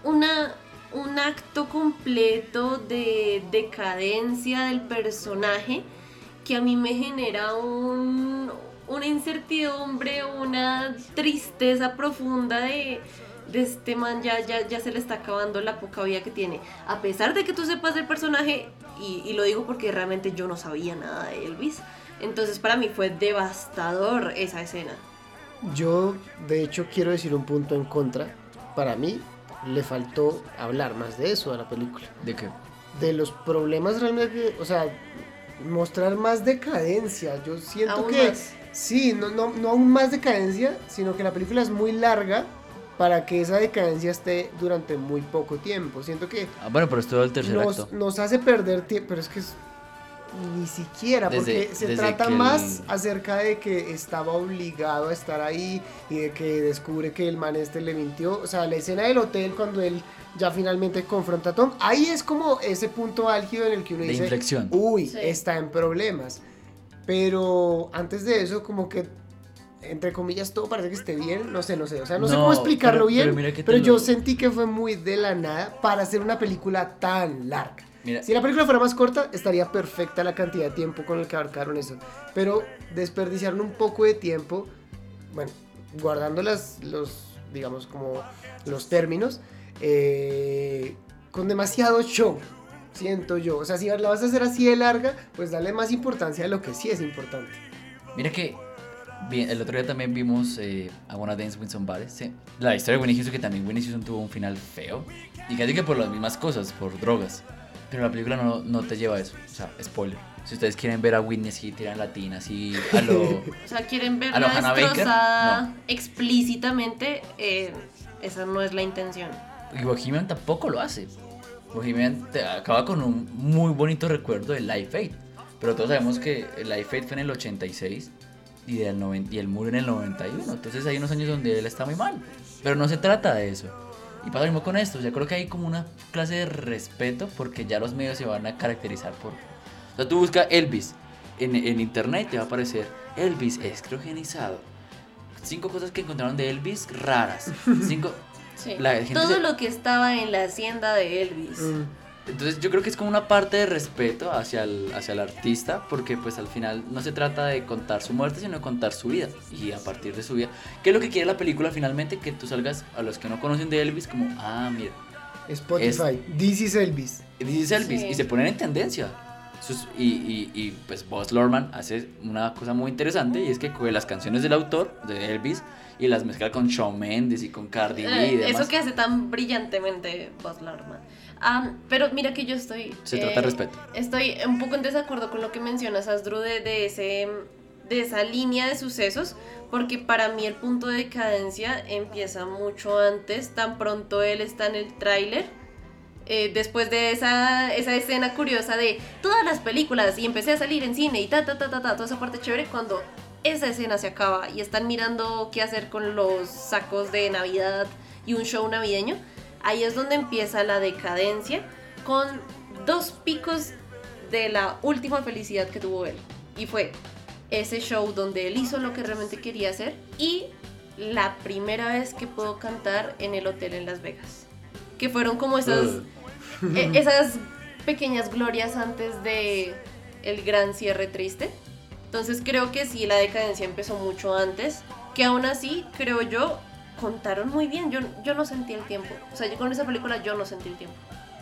[0.03, 0.53] una,
[0.93, 5.83] un acto completo de decadencia del personaje
[6.45, 8.51] que a mí me genera un,
[8.87, 13.01] una incertidumbre, una tristeza profunda de,
[13.51, 16.61] de este man ya, ya, ya se le está acabando la poca vida que tiene.
[16.87, 18.69] A pesar de que tú sepas del personaje,
[19.01, 21.79] y, y lo digo porque realmente yo no sabía nada de Elvis,
[22.21, 24.93] entonces para mí fue devastador esa escena.
[25.73, 26.15] Yo,
[26.47, 28.33] de hecho, quiero decir un punto en contra.
[28.75, 29.19] Para mí,
[29.67, 32.05] le faltó hablar más de eso a la película.
[32.23, 32.49] ¿De qué?
[32.99, 34.85] De los problemas realmente, o sea,
[35.63, 37.41] mostrar más decadencia.
[37.43, 38.27] Yo siento Aún que...
[38.29, 38.51] más.
[38.71, 42.45] Sí, no, no, no aún más decadencia, sino que la película es muy larga
[42.97, 46.03] para que esa decadencia esté durante muy poco tiempo.
[46.03, 47.95] Siento que Ah, bueno, pero es todo el tercer nos, acto.
[47.95, 49.53] nos hace perder tiempo, pero es que es-
[50.57, 55.39] ni siquiera, Desde- porque se trata el- más acerca de que estaba obligado a estar
[55.39, 58.41] ahí y de que descubre que el man este le mintió.
[58.41, 60.01] O sea, la escena del hotel cuando él
[60.37, 64.03] ya finalmente confronta a Tom, ahí es como ese punto álgido en el que uno
[64.03, 64.67] De dice, inflexión.
[64.71, 65.17] uy, Sí.
[65.21, 66.41] está en problemas.
[67.05, 69.07] Pero antes de eso, como que,
[69.81, 71.53] entre comillas, todo parece que esté bien.
[71.53, 72.01] No sé, no sé.
[72.01, 73.53] O sea, no, sé cómo explicarlo pero- bien.
[73.65, 77.49] pero yo lo- sentí que fue muy de la nada para hacer una película tan
[77.49, 77.83] larga.
[78.03, 81.27] Mira, Si la película fuera más corta, estaría perfecta la cantidad de tiempo con el
[81.27, 81.97] que abarcaron eso.
[82.35, 82.63] Pero
[82.93, 84.67] desperdiciaron un poco de tiempo,
[85.33, 85.51] bueno,
[86.01, 88.21] guardando las, los, digamos, como
[88.65, 89.41] los términos,
[89.81, 90.95] eh,
[91.31, 92.37] con demasiado show,
[92.93, 93.57] siento yo.
[93.57, 96.47] O sea, si la vas a hacer así de larga, pues dale más importancia a
[96.47, 97.51] lo que sí es importante.
[98.15, 98.55] mira que
[99.31, 102.05] el otro día también vimos eh, I Wanna Dance With Somebody.
[102.07, 102.31] ¿sí?
[102.59, 105.03] La historia de Winnie Houston, que también Winnie Houston tuvo un final feo.
[105.49, 107.43] Y casi que por las mismas cosas, por drogas.
[107.91, 109.35] Pero la película no, no te lleva a eso.
[109.45, 110.17] O sea, spoiler.
[110.43, 113.21] Si ustedes quieren ver a Whitney así, tiran latina, así, a lo...
[113.65, 114.83] O sea, quieren ¿A lo verla Hannah Baker?
[114.89, 115.73] destrozada No.
[115.87, 117.21] explícitamente.
[117.37, 117.73] eh,
[118.21, 119.29] esa no es la intención.
[119.79, 121.07] Y Bohemian tampoco lo hace.
[121.73, 122.27] Bohemian
[122.57, 125.11] acaba con un muy bonito recuerdo de Life Aid.
[125.59, 128.11] Pero todos sabemos que Life Aid fue en el 86
[128.67, 130.53] y, del noven- y el muro en el 91.
[130.53, 132.21] Entonces hay unos años donde él está muy mal.
[132.63, 133.67] Pero no se trata de eso.
[134.25, 134.99] Y pasa lo mismo con esto.
[135.01, 138.45] Yo creo que hay como una clase de respeto porque ya los medios se van
[138.47, 139.31] a caracterizar por...
[139.33, 140.93] O sea, tú buscas Elvis
[141.39, 142.87] en, en internet te va a aparecer
[143.17, 144.59] Elvis es criogenizado.
[145.43, 147.51] Cinco cosas que encontraron de Elvis raras.
[147.87, 148.11] Cinco...
[148.55, 148.75] Sí.
[148.79, 151.59] La gente Todo se- lo que estaba en la hacienda de Elvis.
[151.59, 151.83] Mm.
[152.27, 155.85] Entonces yo creo que es como una parte de respeto hacia el, hacia el artista,
[155.87, 159.09] porque pues al final no se trata de contar su muerte, sino de contar su
[159.09, 159.27] vida.
[159.51, 160.47] Y a partir de su vida,
[160.83, 162.17] ¿qué es lo que quiere la película finalmente?
[162.17, 164.91] Que tú salgas a los que no conocen de Elvis como, ah, mira,
[165.49, 167.21] Spotify, This is Elvis.
[167.39, 168.07] dice Elvis, Sí.
[168.07, 169.09] y se ponen en tendencia.
[169.97, 173.91] Y, y, y, pues Boss Lorman hace una cosa muy interesante y es que coge
[173.91, 175.63] las canciones del autor, de Elvis,
[175.97, 178.61] y las mezcla con Shawn Mendes y con Cardi B y Eh, demás.
[178.61, 180.99] eso que hace tan brillantemente Buzz Larman.
[181.41, 182.93] Ah, pero mira que yo estoy.
[183.03, 183.77] Se eh, trata de respeto.
[183.93, 187.27] Estoy un poco en desacuerdo con lo que mencionas, Asdru, de, de, ese,
[187.89, 189.35] de esa línea de sucesos,
[189.71, 194.75] porque para mí el punto de decadencia empieza mucho antes, tan pronto él está en
[194.75, 195.45] el tráiler.
[196.25, 200.83] Eh, después de esa, esa escena curiosa de todas las películas y empecé a salir
[200.83, 203.01] en cine y ta ta ta ta ta, toda esa parte chévere, cuando
[203.43, 207.85] esa escena se acaba y están mirando qué hacer con los sacos de Navidad
[208.25, 209.17] y un show navideño,
[209.61, 211.61] ahí es donde empieza la decadencia
[212.05, 212.41] con
[212.85, 213.71] dos picos
[214.31, 216.15] de la última felicidad que tuvo él.
[216.57, 216.91] Y fue
[217.51, 220.45] ese show donde él hizo lo que realmente quería hacer y
[220.97, 224.47] la primera vez que pudo cantar en el hotel en Las Vegas.
[224.97, 225.99] Que fueron como esas,
[226.75, 227.33] e- esas
[227.85, 229.73] pequeñas glorias antes de
[230.23, 231.49] el gran cierre triste.
[232.05, 234.81] Entonces creo que sí, la decadencia empezó mucho antes,
[235.13, 236.59] que aún así, creo yo,
[236.99, 237.91] contaron muy bien.
[237.91, 239.09] Yo, yo no sentí el tiempo.
[239.33, 240.95] O sea, yo con esa película yo no sentí el tiempo.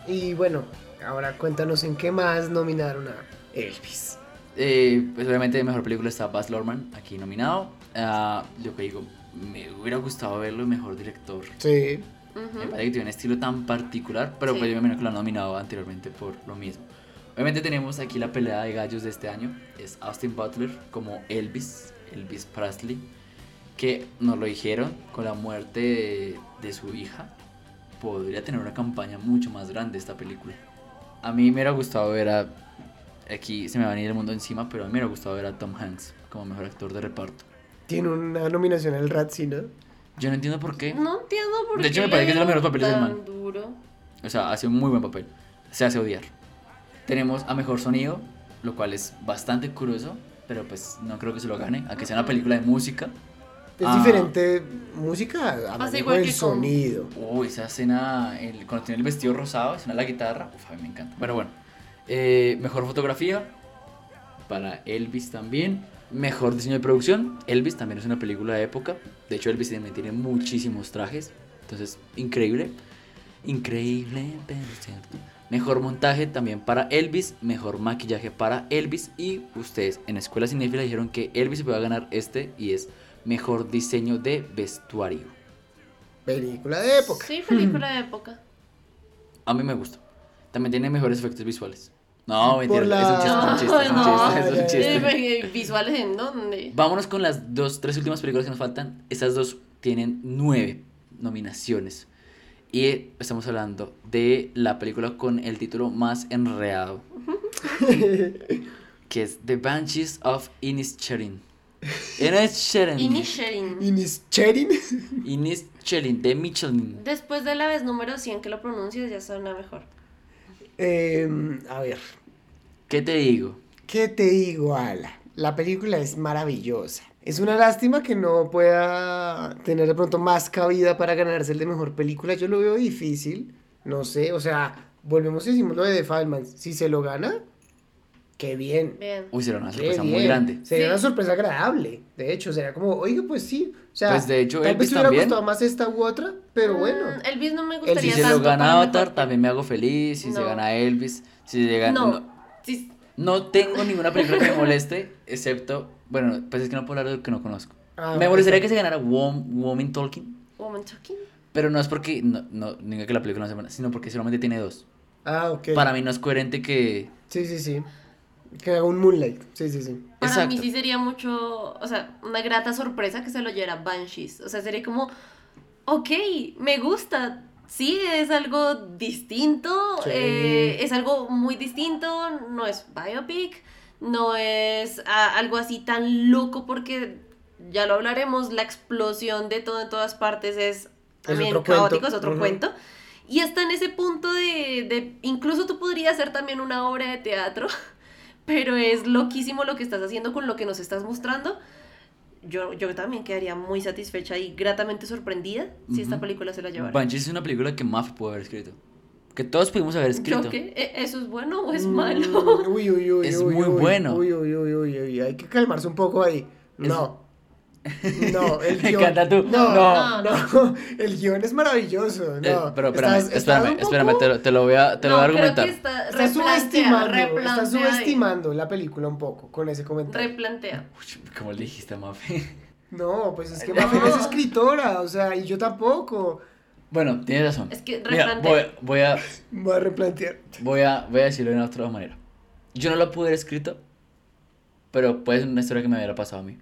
[0.06, 0.64] Y bueno,
[1.06, 3.14] ahora cuéntanos en qué más nominaron a
[3.54, 4.18] Elvis.
[4.56, 7.70] Eh, pues obviamente de mejor película está Baz Luhrmann aquí nominado.
[7.94, 11.44] Ah, yo que digo, me hubiera gustado verlo mejor director.
[11.58, 12.00] Sí.
[12.34, 12.58] Ujú.
[12.58, 14.58] Me parece que tiene un estilo tan particular, pero Sí.
[14.58, 16.82] pues yo me imagino que lo han nominado anteriormente por lo mismo.
[17.34, 19.54] Obviamente tenemos aquí la pelea de gallos de este año.
[19.78, 22.98] Es Austin Butler como Elvis, Elvis Presley,
[23.76, 27.28] que nos lo dijeron con la muerte de, de su hija.
[28.00, 30.54] Podría tener una campaña mucho más grande esta película.
[31.22, 32.46] A mí me hubiera gustado ver a...
[33.32, 35.34] Aquí se me va a venir el mundo encima, pero a mí me hubiera gustado
[35.34, 37.44] ver a Tom Hanks como mejor actor de reparto.
[37.86, 39.62] Tiene una nominación al Razzie, ¿no?
[40.18, 40.94] Yo no entiendo por qué.
[40.94, 41.88] No entiendo por De qué.
[41.88, 43.24] hecho, me parece que es de los mejores papeles del tan man.
[43.24, 43.68] duro.
[44.22, 45.26] O sea, hace un muy buen papel.
[45.70, 46.22] Se hace odiar.
[47.06, 48.20] Tenemos a mejor sonido,
[48.62, 50.16] lo cual es bastante curioso,
[50.48, 51.84] pero pues no creo que se lo gane.
[51.88, 53.08] A que sea una película de música.
[53.78, 53.96] Es Ah.
[53.98, 54.62] diferente
[54.94, 57.08] música a manejo igual del que con- sonido.
[57.16, 60.48] Uy, esa escena, el, cuando tiene el vestido rosado, suena la guitarra.
[60.54, 61.16] Uf, a mí me encanta.
[61.18, 61.50] Pero bueno,
[62.06, 63.42] eh, mejor fotografía
[64.48, 65.84] para Elvis también.
[66.14, 67.40] Mejor diseño de producción.
[67.48, 68.96] Elvis también es una película de época.
[69.28, 71.32] De hecho, Elvis también tiene muchísimos trajes.
[71.62, 72.70] Entonces, increíble.
[73.44, 75.18] Increíble, pero cierto.
[75.50, 77.34] Mejor montaje también para Elvis.
[77.42, 79.10] Mejor maquillaje para Elvis.
[79.16, 82.88] Y ustedes en Escuela Cinéfila dijeron que Elvis se puede ganar este y es
[83.24, 85.26] mejor diseño de vestuario.
[86.24, 87.26] Película de época.
[87.26, 88.40] Sí, película de época.
[89.44, 89.98] A mí me gusta.
[90.52, 91.90] También tiene mejores efectos visuales.
[92.26, 94.66] No, mentira, la- es un chiste, es un chiste, es un No, chiste, es un
[94.66, 95.38] chiste.
[95.40, 96.72] Eh, ¿Visuales en dónde?
[96.74, 99.02] Vámonos con las dos, tres últimas películas que nos faltan.
[99.10, 100.80] Estas dos tienen nueve
[101.20, 102.06] nominaciones.
[102.72, 107.02] Y eh, estamos hablando de la película con el título más enredado.
[109.08, 111.40] que es The Banshees of Inisherin.
[112.18, 112.98] Inisherin.
[112.98, 113.76] Inisherin.
[113.82, 114.68] Inisherin.
[115.24, 117.04] Inisherin, de Michelin.
[117.04, 119.82] Después de la vez número 100 que lo pronuncias ya suena mejor.
[120.78, 121.98] Em, a ver,
[122.88, 123.56] ¿Qué te digo?
[123.86, 125.20] ¿qué te digo, Ala?
[125.36, 127.02] La película es maravillosa.
[127.22, 131.66] Es una lástima que no pueda tener de pronto más cabida para ganarse el de
[131.66, 132.34] mejor película.
[132.34, 133.54] Yo lo veo difícil.
[133.84, 136.50] No sé, o sea, volvemos y decimos lo de The Fabelmans.
[136.56, 137.42] Si se lo gana,
[138.36, 138.96] qué bien.
[138.98, 139.26] Bien.
[139.30, 140.24] Uy, será una Qué sorpresa muy bien.
[140.26, 140.58] grande.
[140.64, 140.90] Sería Sí.
[140.90, 142.02] una sorpresa agradable.
[142.16, 143.72] De hecho, sería como, oiga, pues sí.
[143.92, 146.76] O sea, Pues, de hecho, tal Elvis vez hubiera gustado más esta u otra, pero
[146.78, 146.98] bueno.
[147.06, 149.62] Mm, Elvis no me gustaría Si se lo tanto gana Avatar, mejor- también me hago
[149.62, 150.20] feliz.
[150.20, 151.92] Si se gana Elvis, si se gana...
[152.00, 152.06] No.
[152.20, 152.34] no.
[152.62, 156.98] Sí, No tengo ninguna película que me moleste, excepto, bueno, pues es que no puedo
[156.98, 157.74] hablar de lo que no conozco.
[157.96, 161.14] Ah, me molestaría que se ganara Wom- Woman Talking, Woman Talking.
[161.52, 164.10] pero no es porque, no, no diga que la película no sea buena, sino porque
[164.10, 164.84] solamente tiene dos.
[165.24, 165.68] Ah, ok.
[165.76, 167.08] Para mí no es coherente que...
[167.28, 167.82] Sí, sí, sí.
[168.62, 169.42] Que haga un Moonlight.
[169.52, 170.04] Sí, sí, sí.
[170.18, 170.54] Para Exacto.
[170.54, 174.40] mí sí sería mucho, o sea, una grata sorpresa que se lo llevara Banshees.
[174.40, 175.10] O sea, sería como,
[175.86, 176.10] ok,
[176.58, 177.42] me gusta.
[177.66, 179.70] Sí, es algo distinto,
[180.04, 180.10] Sí.
[180.12, 183.62] eh, es algo muy distinto, no es biopic,
[184.00, 187.18] no es ah, algo así tan loco porque
[187.70, 190.90] ya lo hablaremos, la explosión de todo en todas partes es
[191.22, 192.08] también otro caótico, cuento.
[192.08, 192.38] es otro Ujú.
[192.40, 192.72] cuento.
[193.26, 197.16] Y está en ese punto de, de, incluso tú podrías hacer también una obra de
[197.18, 197.66] teatro,
[198.46, 201.58] pero es loquísimo lo que estás haciendo con lo que nos estás mostrando.
[202.46, 206.92] Yo, yo también quedaría muy satisfecha y gratamente sorprendida si esta película se la llevara.
[206.92, 208.72] Banshees es una película que Maffe pudo haber escrito.
[209.34, 210.42] Que todos pudimos haber escrito.
[210.42, 210.74] ¿Yo qué?
[210.76, 212.68] ¿E- ¿Eso es bueno o es Mm, malo?
[212.68, 213.26] Uy, uy, uy.
[213.26, 214.14] Es uy, muy uy, bueno.
[214.14, 215.20] Uy, uy, uy, uy, uy.
[215.20, 216.46] Hay que calmarse un poco ahí.
[216.76, 217.23] No.
[218.32, 219.02] No, el Me guion.
[219.02, 219.42] encanta tú.
[219.42, 222.40] No, No, no, El guion es maravilloso.
[222.40, 222.48] No.
[222.68, 225.08] Eh, pero espérame, Estás- estás espérame, poco- espérame, te lo, te lo voy a, te
[225.08, 225.64] lo voy a creo argumentar.
[225.66, 230.28] que está replantea, subestimando, replantea, subestimando la película un poco con ese comentario.
[230.28, 230.84] Replantea.
[230.98, 232.64] Uy, ¿Cómo le dijiste a Maffe?
[232.90, 233.80] No, pues es que No.
[233.82, 236.40] Mafe no es escritora, o sea, y yo tampoco.
[236.90, 237.66] bueno, tienes razón.
[237.72, 238.52] Es que Mira, replantea.
[238.52, 239.16] voy, voy a,
[239.50, 240.36] Voy a replantear.
[240.60, 242.16] voy a, voy a decirlo de una otra manera.
[242.72, 243.78] Yo no lo pude haber escrito,
[244.92, 246.56] pero puede ser una historia que me hubiera pasado a mí.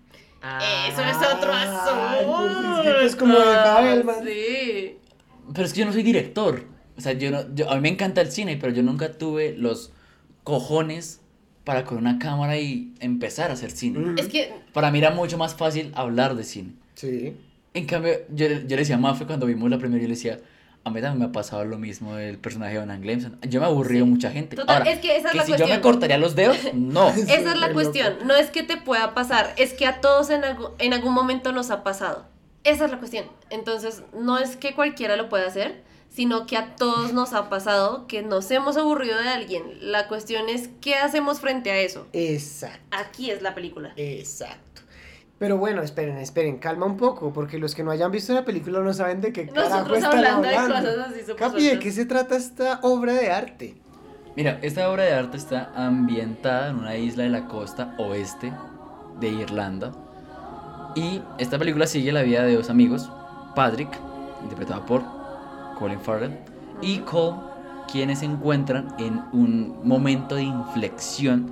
[0.89, 2.83] Eso es otro Ay, asunto.
[2.83, 4.17] pues es que es como de Fabelman.
[4.25, 4.97] Sí.
[5.55, 6.65] Pero es que yo no soy director.
[6.97, 9.55] O sea, yo no, yo, a mí me encanta el cine, pero yo nunca tuve
[9.57, 9.93] los
[10.45, 11.21] cojones
[11.65, 14.15] para con una cámara y empezar a hacer cine.
[14.21, 16.73] Es que Para mí era mucho más fácil hablar de cine.
[16.95, 17.35] Sí.
[17.75, 20.39] En cambio, yo, yo le decía a Mafe cuando vimos la primera, yo le decía,
[20.85, 23.39] a mí también me ha pasado lo mismo del personaje de Onan Glemson.
[23.43, 24.11] Yo me aburrí de Sí.
[24.11, 24.57] mucha gente.
[24.57, 25.71] Total, Ahora, es que esa es la si yo cuestión.
[25.79, 27.09] me cortaría los dedos, no.
[27.11, 28.17] Esa es la cuestión.
[28.25, 31.53] No es que te pueda pasar, es que a todos en, algu- en algún momento
[31.53, 32.27] nos ha pasado.
[32.65, 33.27] Esa es la cuestión.
[33.51, 38.07] Entonces, no es que cualquiera lo pueda hacer, sino que a todos nos ha pasado
[38.07, 39.63] que nos hemos aburrido de alguien.
[39.81, 42.07] La cuestión es qué hacemos frente a eso.
[42.13, 43.93] Exacto, Aquí es la película.
[43.97, 44.72] exacto.
[45.43, 48.79] Pero bueno, esperen, esperen, calma un poco, porque los que no hayan visto la película
[48.79, 50.89] no saben de qué carajo Nosotros están hablando de hablando.
[50.89, 53.75] cosas así súper Capi, ¿de qué se trata esta obra de arte?
[54.37, 58.53] Mira, esta obra de arte está ambientada en una isla de la costa oeste
[59.19, 59.91] de Irlanda.
[60.95, 63.11] Y esta película sigue la vida de dos amigos,
[63.57, 63.91] Patrick,
[64.45, 65.03] interpretado por
[65.77, 66.39] Colin Farrell,
[66.81, 67.39] y Cole,
[67.91, 71.51] quienes se encuentran en un momento de inflexión,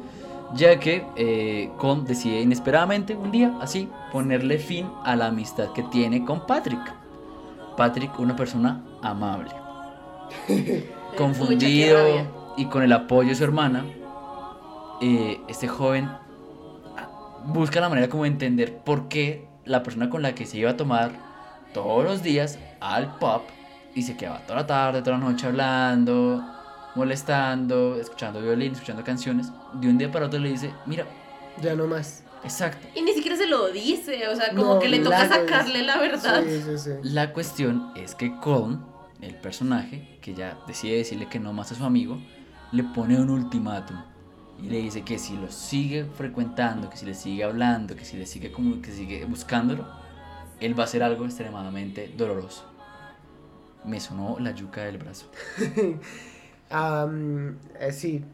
[0.55, 5.82] ya que eh, Cole decide inesperadamente un día, así, ponerle fin a la amistad que
[5.85, 6.81] tiene con Patrick.
[7.77, 9.52] Patrick, una persona amable
[11.16, 11.98] confundido
[12.56, 13.85] y con el apoyo de su hermana,
[15.01, 20.22] eh, este joven ah, busca la manera como de entender por qué la persona con
[20.22, 21.12] la que se iba a tomar
[21.72, 23.43] todos los días al pub
[23.94, 26.44] y se quedaba toda la tarde, toda la noche hablando,
[26.94, 31.06] molestando, escuchando violín, escuchando canciones, de un día para otro le dice, mira,
[31.60, 32.24] Ya no más.
[32.44, 35.28] exacto, Y ni siquiera se lo dice, o sea, como No, que le toca la-
[35.28, 36.42] sacarle la verdad.
[36.44, 36.90] Sí, sí, sí.
[37.02, 38.84] La cuestión es que Colm,
[39.20, 42.18] el personaje, que ya decide decirle que no más a su amigo,
[42.72, 43.96] le pone un ultimátum
[44.62, 48.16] y le dice que si lo sigue frecuentando, que si le sigue hablando, que si
[48.16, 49.86] le sigue como que sigue buscándolo,
[50.60, 52.64] él va a hacer algo extremadamente doloroso.
[53.84, 55.26] Me sonó la yuca del brazo.
[56.70, 58.24] Am, eh, sí,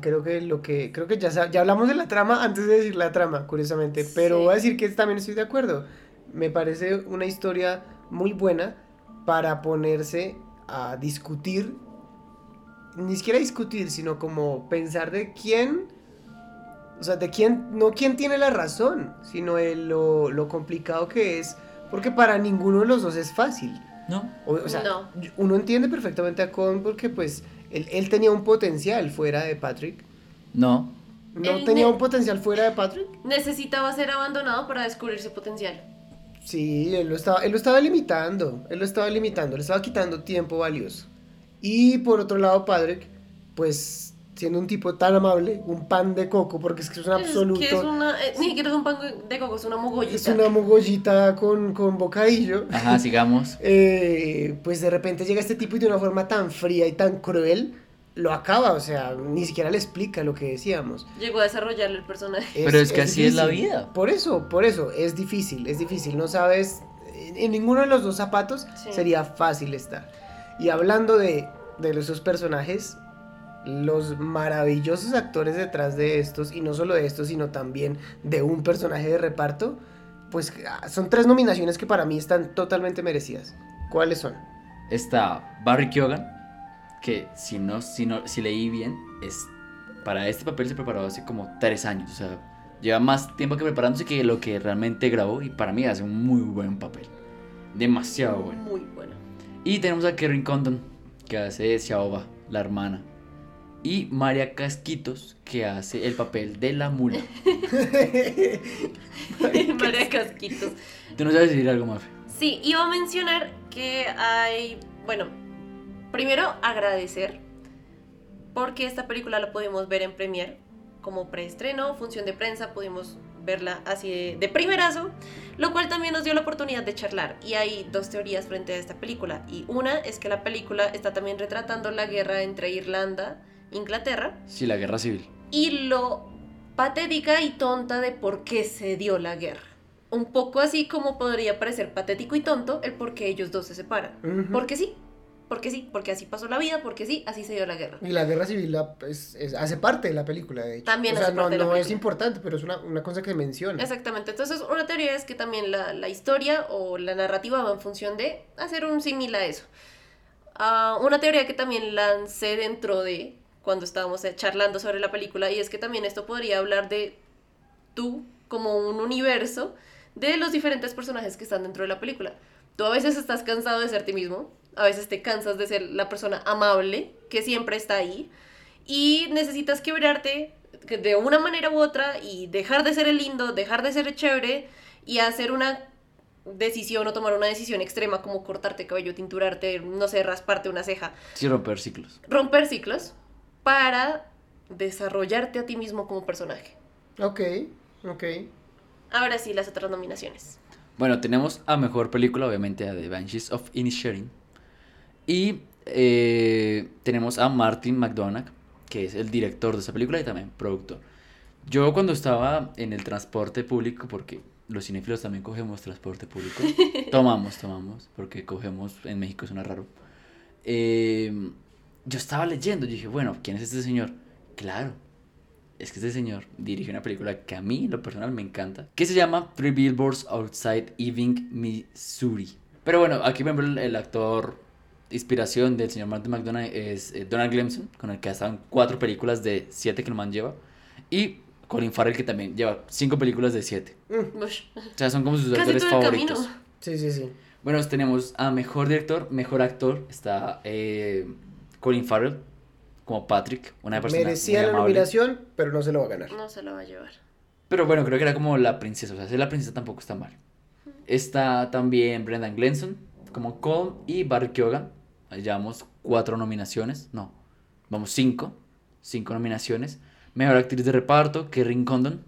[0.00, 2.94] creo que lo que creo que ya ya hablamos de la trama antes de decir
[2.96, 4.42] la trama, curiosamente, pero Sí.
[4.44, 5.86] voy a decir que también estoy de acuerdo.
[6.32, 8.76] Me parece una historia muy buena
[9.26, 10.36] para ponerse
[10.68, 11.74] a discutir
[12.96, 15.88] ni siquiera discutir, sino como pensar de quién
[17.00, 21.38] o sea, de quién no quién tiene la razón, sino el- lo, lo complicado que
[21.38, 21.56] es,
[21.90, 23.72] porque para ninguno de los dos es fácil.
[24.08, 24.28] ¿No?
[24.44, 25.08] O, o sea, No.
[25.38, 30.04] uno entiende perfectamente a Con porque pues él, él tenía un potencial fuera de Patrick.
[30.54, 30.92] No.
[31.34, 33.06] ¿No Él tenía un potencial fuera de Patrick?
[33.24, 35.80] Necesitaba ser abandonado para descubrir su potencial.
[36.44, 40.22] Sí, él lo estaba, él lo estaba limitando, él lo estaba limitando, le estaba quitando
[40.22, 41.06] tiempo valioso.
[41.60, 43.06] Y por otro lado, Patrick,
[43.54, 44.09] pues
[44.40, 47.26] siendo un tipo tan amable, un pan de coco, porque es que es un Es
[47.26, 47.60] absoluto.
[47.60, 48.96] que es una, eh, ni siquiera es un pan
[49.28, 50.16] de coco, es una mogollita.
[50.16, 52.64] Es una mogollita con, con bocadillo.
[52.72, 53.58] Ajá, sigamos.
[53.62, 57.18] Eh, pues de repente llega este tipo y de una forma tan fría y tan
[57.20, 57.74] cruel
[58.14, 61.06] lo acaba, o sea, ni siquiera le explica lo que decíamos.
[61.18, 62.62] Llegó a desarrollar el personaje.
[62.64, 63.66] Pero es que así es la difícil.
[63.68, 63.92] vida.
[63.92, 66.80] Por eso, por eso, es difícil, es difícil, no sabes,
[67.14, 68.90] en, en ninguno de los dos zapatos Sí.
[68.92, 70.10] sería fácil estar.
[70.58, 71.46] Y hablando de,
[71.78, 72.96] de esos personajes,
[73.66, 78.62] los maravillosos actores detrás de estos, y no solo de estos, sino también de un
[78.62, 79.78] personaje de reparto,
[80.30, 83.54] pues ah, son tres nominaciones que para mí están totalmente merecidas.
[83.90, 84.34] ¿Cuáles son?
[84.90, 86.26] Está Barry Keoghan,
[87.02, 89.46] que si no, si no, si leí bien, es
[90.04, 92.10] para este papel se preparó hace como tres años.
[92.12, 92.38] O sea,
[92.80, 95.42] lleva más tiempo que preparándose que lo que realmente grabó.
[95.42, 97.06] Y para mí hace un muy buen papel.
[97.74, 98.62] Demasiado bueno.
[98.62, 99.12] Muy bueno.
[99.64, 100.80] Y tenemos a Kerry Condon,
[101.28, 103.02] que hace Xiaoba, la hermana.
[103.82, 107.18] Y María Casquitos, que hace el papel de la mula.
[109.78, 110.72] María Casquitos.
[111.16, 112.06] Tú no sabes decir algo, Mafe.
[112.38, 115.28] Sí, iba a mencionar que hay, bueno,
[116.12, 117.40] primero agradecer
[118.54, 120.58] porque esta película la pudimos ver en premier
[121.00, 125.10] como preestreno, función de prensa, pudimos verla así de, de primerazo,
[125.56, 127.38] lo cual también nos dio la oportunidad de charlar.
[127.42, 129.46] Y hay dos teorías frente a esta película.
[129.48, 133.40] Y una es que la película está también retratando la guerra entre Irlanda
[133.72, 135.28] Inglaterra Sí, la guerra civil.
[135.50, 136.28] y lo
[136.76, 139.60] patética y tonta de por qué se dio la guerra.
[140.10, 143.74] Un poco así como podría parecer patético y tonto el por qué ellos dos se
[143.74, 144.48] separan.
[144.52, 144.94] Porque sí,
[145.48, 147.98] porque sí, porque así pasó la vida, porque sí, así se dio la guerra.
[148.00, 150.84] Y la guerra civil la- es- es- hace parte de la película, de hecho.
[150.84, 153.02] También o sea, hace no, parte de la no es importante, pero es una, una
[153.02, 153.82] cosa que menciona.
[153.82, 157.80] Exactamente, entonces una teoría es que también la, la historia o la narrativa va en
[157.80, 159.64] función de hacer un símil a eso.
[160.54, 165.50] Ah, una teoría que también lancé dentro de cuando estábamos eh, charlando sobre la película
[165.50, 167.16] y es que también esto podría hablar de
[167.94, 169.74] tú como un universo
[170.14, 172.34] de los diferentes personajes que están dentro de la película.
[172.76, 175.82] Tú a veces estás cansado de ser ti mismo, a veces te cansas de ser
[175.82, 178.30] la persona amable que siempre está ahí
[178.86, 180.54] y necesitas quebrarte
[180.86, 184.08] que de una manera u otra y dejar de ser el lindo, dejar de ser
[184.08, 184.68] el chévere
[185.04, 185.86] y hacer una
[186.44, 191.12] decisión o tomar una decisión extrema como cortarte cabello, tinturarte, no sé, rasparte una ceja,
[191.34, 192.20] Sí, romper ciclos.
[192.28, 193.12] romper ciclos
[193.62, 194.30] para
[194.68, 196.76] desarrollarte a ti mismo como personaje.
[197.18, 197.40] Ok,
[198.04, 198.24] ok.
[199.12, 200.58] Ahora sí, las otras nominaciones.
[200.96, 204.30] Bueno, tenemos a mejor película, obviamente, a The Banshees of Inisherin.
[205.26, 208.46] Y eh, tenemos a Martin McDonagh,
[208.88, 211.00] que es el director de esa película y también productor.
[211.68, 216.62] Yo cuando estaba en el transporte público, porque los cinéfilos también cogemos transporte público,
[217.10, 219.86] tomamos, tomamos, porque cogemos, en México suena raro.
[220.64, 221.50] Eh,
[222.04, 224.10] yo estaba leyendo y dije, bueno, ¿quién es este señor?
[224.56, 224.92] Claro,
[225.78, 229.06] es que este señor dirige una película que a mí, lo personal, me encanta, que
[229.06, 232.50] se llama Three Billboards Outside Ebbing, Missouri.
[232.84, 234.58] Pero bueno, aquí, por ejemplo, el, el actor
[235.10, 239.42] inspiración del señor Martin McDonagh es eh, Donald Gleason, con el que están cuatro películas
[239.42, 240.54] de siete que el man lleva,
[241.10, 243.96] y Colin Farrell, que también lleva cinco películas de siete.
[244.08, 246.38] Ush, O sea, son como sus Casi actores favoritos.
[246.38, 246.60] camino.
[246.80, 247.30] Sí, sí, sí.
[247.62, 250.06] Bueno, tenemos a mejor director, mejor actor.
[250.08, 251.28] Está eh,
[251.80, 252.38] Colin Farrell
[253.04, 254.94] como Patrick, una persona Merecía muy la amable.
[254.94, 256.32] nominación, pero no se lo va a ganar.
[256.32, 257.10] No se lo va a llevar.
[257.68, 259.14] Pero bueno, creo que era como la princesa.
[259.14, 260.36] O sea, ser la princesa tampoco está mal.
[261.06, 262.96] Está también Brendan Glenson
[263.32, 264.90] como Cole y Barry Keoghan.
[265.28, 267.08] Ahí Llevamos cuatro nominaciones.
[267.12, 267.32] No,
[267.88, 268.52] vamos cinco.
[269.00, 269.98] Cinco nominaciones.
[270.34, 272.24] Mejor actriz de reparto, Kerrin Condon.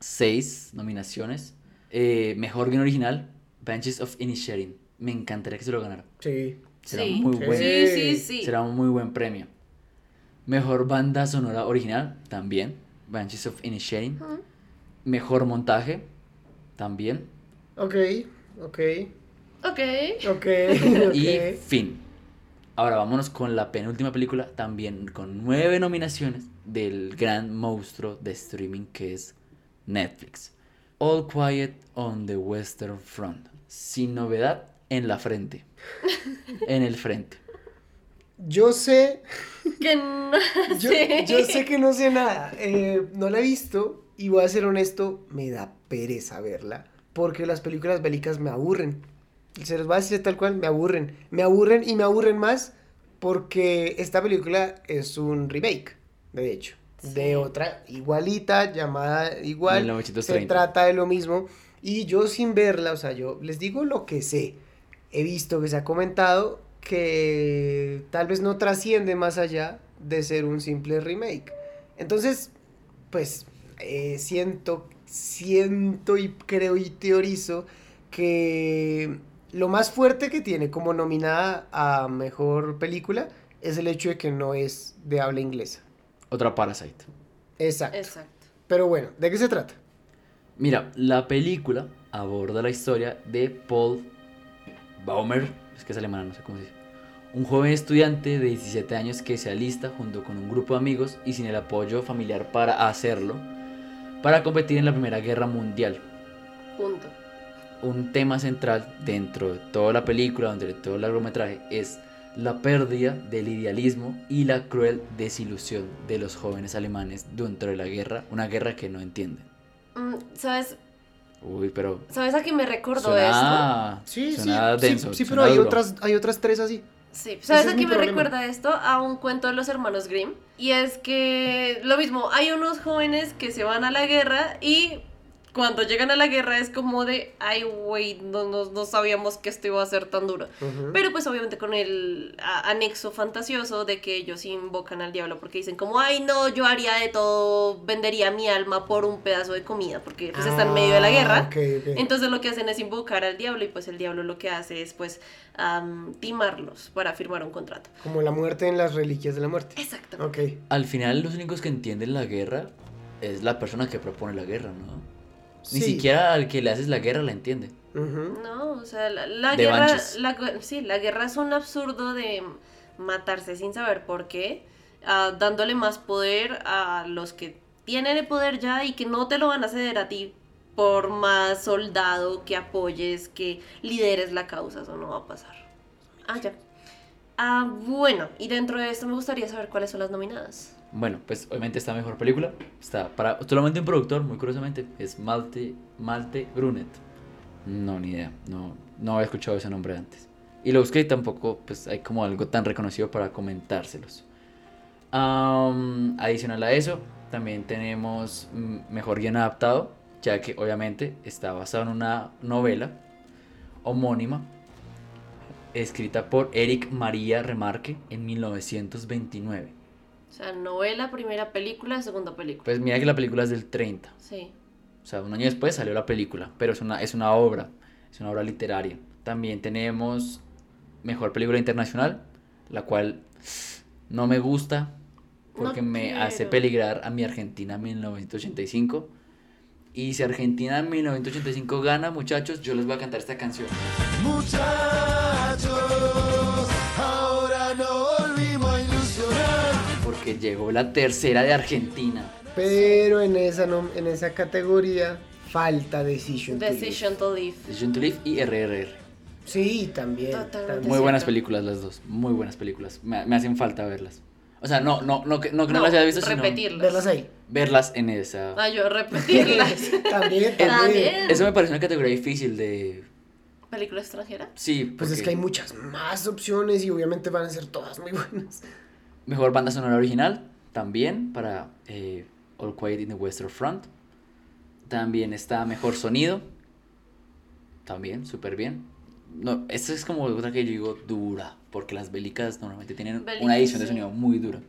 [0.00, 1.54] Seis nominaciones.
[1.90, 3.30] Eh, mejor guion original,
[3.64, 4.76] Banshees of Inisherin.
[4.98, 6.04] Me encantaría que se lo ganara.
[6.18, 6.60] Sí.
[6.84, 7.20] Será Sí.
[7.22, 7.56] muy.
[7.56, 8.44] Sí, sí, sí.
[8.44, 9.46] Será un muy buen premio.
[10.46, 12.74] Mejor banda sonora original, también.
[13.08, 14.18] Banshees of Inisherin.
[14.20, 14.40] Ujú.
[15.04, 16.04] Mejor montaje,
[16.76, 17.26] también.
[17.76, 17.94] Ok,
[18.60, 18.78] ok,
[19.64, 19.80] Ok.
[20.30, 20.46] ok.
[21.14, 22.00] Y fin.
[22.76, 28.86] Ahora vámonos con la penúltima película, también con nueve nominaciones del gran monstruo de streaming
[28.92, 29.34] que es
[29.86, 30.52] Netflix.
[30.98, 33.48] All Quiet on the Western Front.
[33.68, 35.64] Sin novedad en la frente.
[36.66, 37.36] En el frente.
[38.38, 39.22] Yo sé,
[39.80, 40.32] Que no
[40.80, 41.24] yo, sé.
[41.26, 42.52] yo sé que no sé nada.
[42.58, 46.86] Eh, no la he visto y voy a ser honesto, me da pereza verla.
[47.12, 49.02] Porque las películas bélicas me aburren.
[49.60, 51.16] Y se los voy a decir tal cual, me aburren.
[51.30, 52.72] Me aburren y me aburren más
[53.20, 55.96] porque esta película es un remake,
[56.32, 56.76] de hecho.
[57.02, 59.82] De otra igualita, llamada igual.
[59.82, 60.42] 1930.
[60.42, 61.46] Se trata de lo mismo.
[61.80, 64.56] Y yo sin verla, o sea, yo les digo lo que sé.
[65.14, 70.44] He visto que se ha comentado que tal vez no trasciende más allá de ser
[70.44, 71.52] un simple remake.
[71.96, 72.50] Entonces,
[73.10, 73.46] pues
[73.78, 77.64] eh, siento, siento y creo y teorizo
[78.10, 79.20] que
[79.52, 83.28] lo más fuerte que tiene como nominada a mejor película
[83.62, 85.80] es el hecho de que no es de habla inglesa.
[86.28, 87.04] Otra Parasite.
[87.60, 87.96] Exacto.
[87.96, 88.46] Exacto.
[88.66, 89.74] Pero bueno, ¿de qué se trata?
[90.58, 94.10] Mira, la película aborda la historia de Paul
[95.04, 96.74] Baumer, es que es alemán, no sé cómo se dice.
[97.34, 101.18] Un joven estudiante de 17 años que se alista junto con un grupo de amigos
[101.24, 103.34] y sin el apoyo familiar para hacerlo,
[104.22, 106.00] para competir en la Primera Guerra Mundial.
[106.76, 107.06] Punto.
[107.82, 111.98] Un tema central dentro de toda la película, dentro de todo el largometraje, es
[112.36, 117.86] la pérdida del idealismo y la cruel desilusión de los jóvenes alemanes dentro de la
[117.86, 119.44] guerra, una guerra que no entienden.
[119.94, 120.76] Mm, ¿Sabes?
[121.44, 124.00] Uy, pero ¿Sabes a qué me recordó esto?
[124.06, 125.64] Sí, suena sí, denso, sí, pero hay duro.
[125.68, 126.82] otras, hay otras tres así.
[127.12, 128.06] Sí, ¿sabes a qué me problema.
[128.22, 128.70] recuerda esto?
[128.70, 130.32] A un cuento de los hermanos Grimm.
[130.58, 135.00] Y es que lo mismo, hay unos jóvenes que se van a la guerra y
[135.54, 139.48] cuando llegan a la guerra es como de, ay, güey, no, no, no sabíamos que
[139.48, 140.48] esto iba a ser tan duro.
[140.92, 145.58] Pero pues obviamente con el a- anexo fantasioso de que ellos invocan al diablo porque
[145.58, 149.62] dicen como, ay no, yo haría de todo, vendería mi alma por un pedazo de
[149.62, 151.50] comida porque pues está en medio de la Ah, guerra.
[151.96, 154.82] Entonces lo que hacen es invocar al diablo y pues el diablo lo que hace
[154.82, 155.20] es pues
[155.56, 157.88] am, timarlos para firmar un contrato.
[158.02, 159.80] Como la muerte en las reliquias de la muerte.
[159.80, 160.16] Exacto.
[160.26, 160.38] Ok.
[160.68, 162.66] Al final los únicos que entienden la guerra
[163.20, 165.14] es la persona que propone la guerra, ¿no?
[165.72, 165.94] Ni Sí.
[165.94, 167.70] siquiera al que le haces la guerra la entiende.
[167.94, 169.86] No, o sea, la, la De guerra,
[170.18, 172.42] la, sí, la guerra es un absurdo de
[172.98, 174.66] matarse sin saber por qué,
[175.06, 179.38] ah, dándole más poder a los que tienen el poder ya y que no te
[179.38, 180.34] lo van a ceder a ti
[180.74, 185.54] por más soldado que apoyes, que lideres la causa, eso no va a pasar.
[186.26, 186.52] Ah, ya.
[187.36, 190.73] Ah, bueno, y dentro de esto me gustaría saber cuáles son las nominadas.
[190.94, 192.52] Bueno, pues obviamente está mejor película.
[192.80, 196.86] Está para solamente un productor, muy curiosamente, es Malte, Malte Brunet.
[197.66, 198.30] No, ni idea.
[198.48, 200.28] No, no había escuchado ese nombre antes.
[200.62, 204.24] Y lo busqué y tampoco pues hay como algo tan reconocido para comentárselos.
[205.10, 207.00] Adicional a eso,
[207.30, 208.48] también tenemos
[208.88, 209.92] mejor guion adaptado,
[210.22, 212.92] ya que obviamente está basado en una novela
[213.82, 214.42] homónima
[215.74, 219.83] escrita por Eric María Remarque en 1929.
[220.34, 222.64] O sea, novela, primera película, segunda película.
[222.64, 224.12] Pues mira que la película es del 30.
[224.18, 224.50] Sí.
[225.04, 227.70] O sea, un año después salió la película, pero es una, es una obra,
[228.10, 228.98] es una obra literaria.
[229.22, 230.40] También tenemos
[231.04, 232.24] Mejor Película Internacional,
[232.68, 233.20] la cual
[234.08, 234.96] no me gusta
[235.54, 239.08] porque No me hace peligrar a mi Argentina 1985.
[239.92, 243.68] Y si Argentina en 1985 gana, muchachos, yo les voy a cantar esta canción.
[244.24, 245.23] Muchachos,
[250.24, 252.24] Porque llegó la tercera de Argentina.
[252.56, 255.18] Pero en esa, nom- en esa categoría
[255.50, 256.58] falta Decision.
[256.58, 256.80] to Live.
[256.80, 257.54] Decision to Live.
[257.66, 258.88] Decision to Live y RRR.
[259.44, 260.30] Sí, también.
[260.30, 260.66] Totalmente.
[260.66, 260.88] también.
[260.88, 261.26] Muy buenas cierto.
[261.26, 263.00] películas las dos, muy buenas películas.
[263.02, 264.22] Me, me hacen falta verlas.
[264.62, 266.80] O sea, no, no, no, que no, que no No, las haya visto, sino repetirlas.
[266.80, 267.28] Verlas ahí.
[267.50, 268.54] verlas en esa.
[268.56, 269.74] Ah, yo repetirlas.
[270.10, 270.68] También, también.
[270.78, 271.30] También.
[271.30, 273.04] Eso me parece una categoría difícil de...
[273.68, 274.48] ¿Película extranjera?
[274.54, 277.98] Sí, Pues es porque que hay muchas más opciones y obviamente van a ser todas
[277.98, 278.62] muy buenas.
[279.26, 282.26] Mejor banda sonora original, también, para eh,
[282.58, 283.86] All Quiet in the Western Front.
[284.88, 286.42] También está Mejor Sonido,
[287.84, 288.84] también, súper bien.
[289.34, 293.58] No, esta es como otra que yo digo dura, porque las bélicas normalmente tienen una
[293.58, 294.60] edición de sonido muy dura.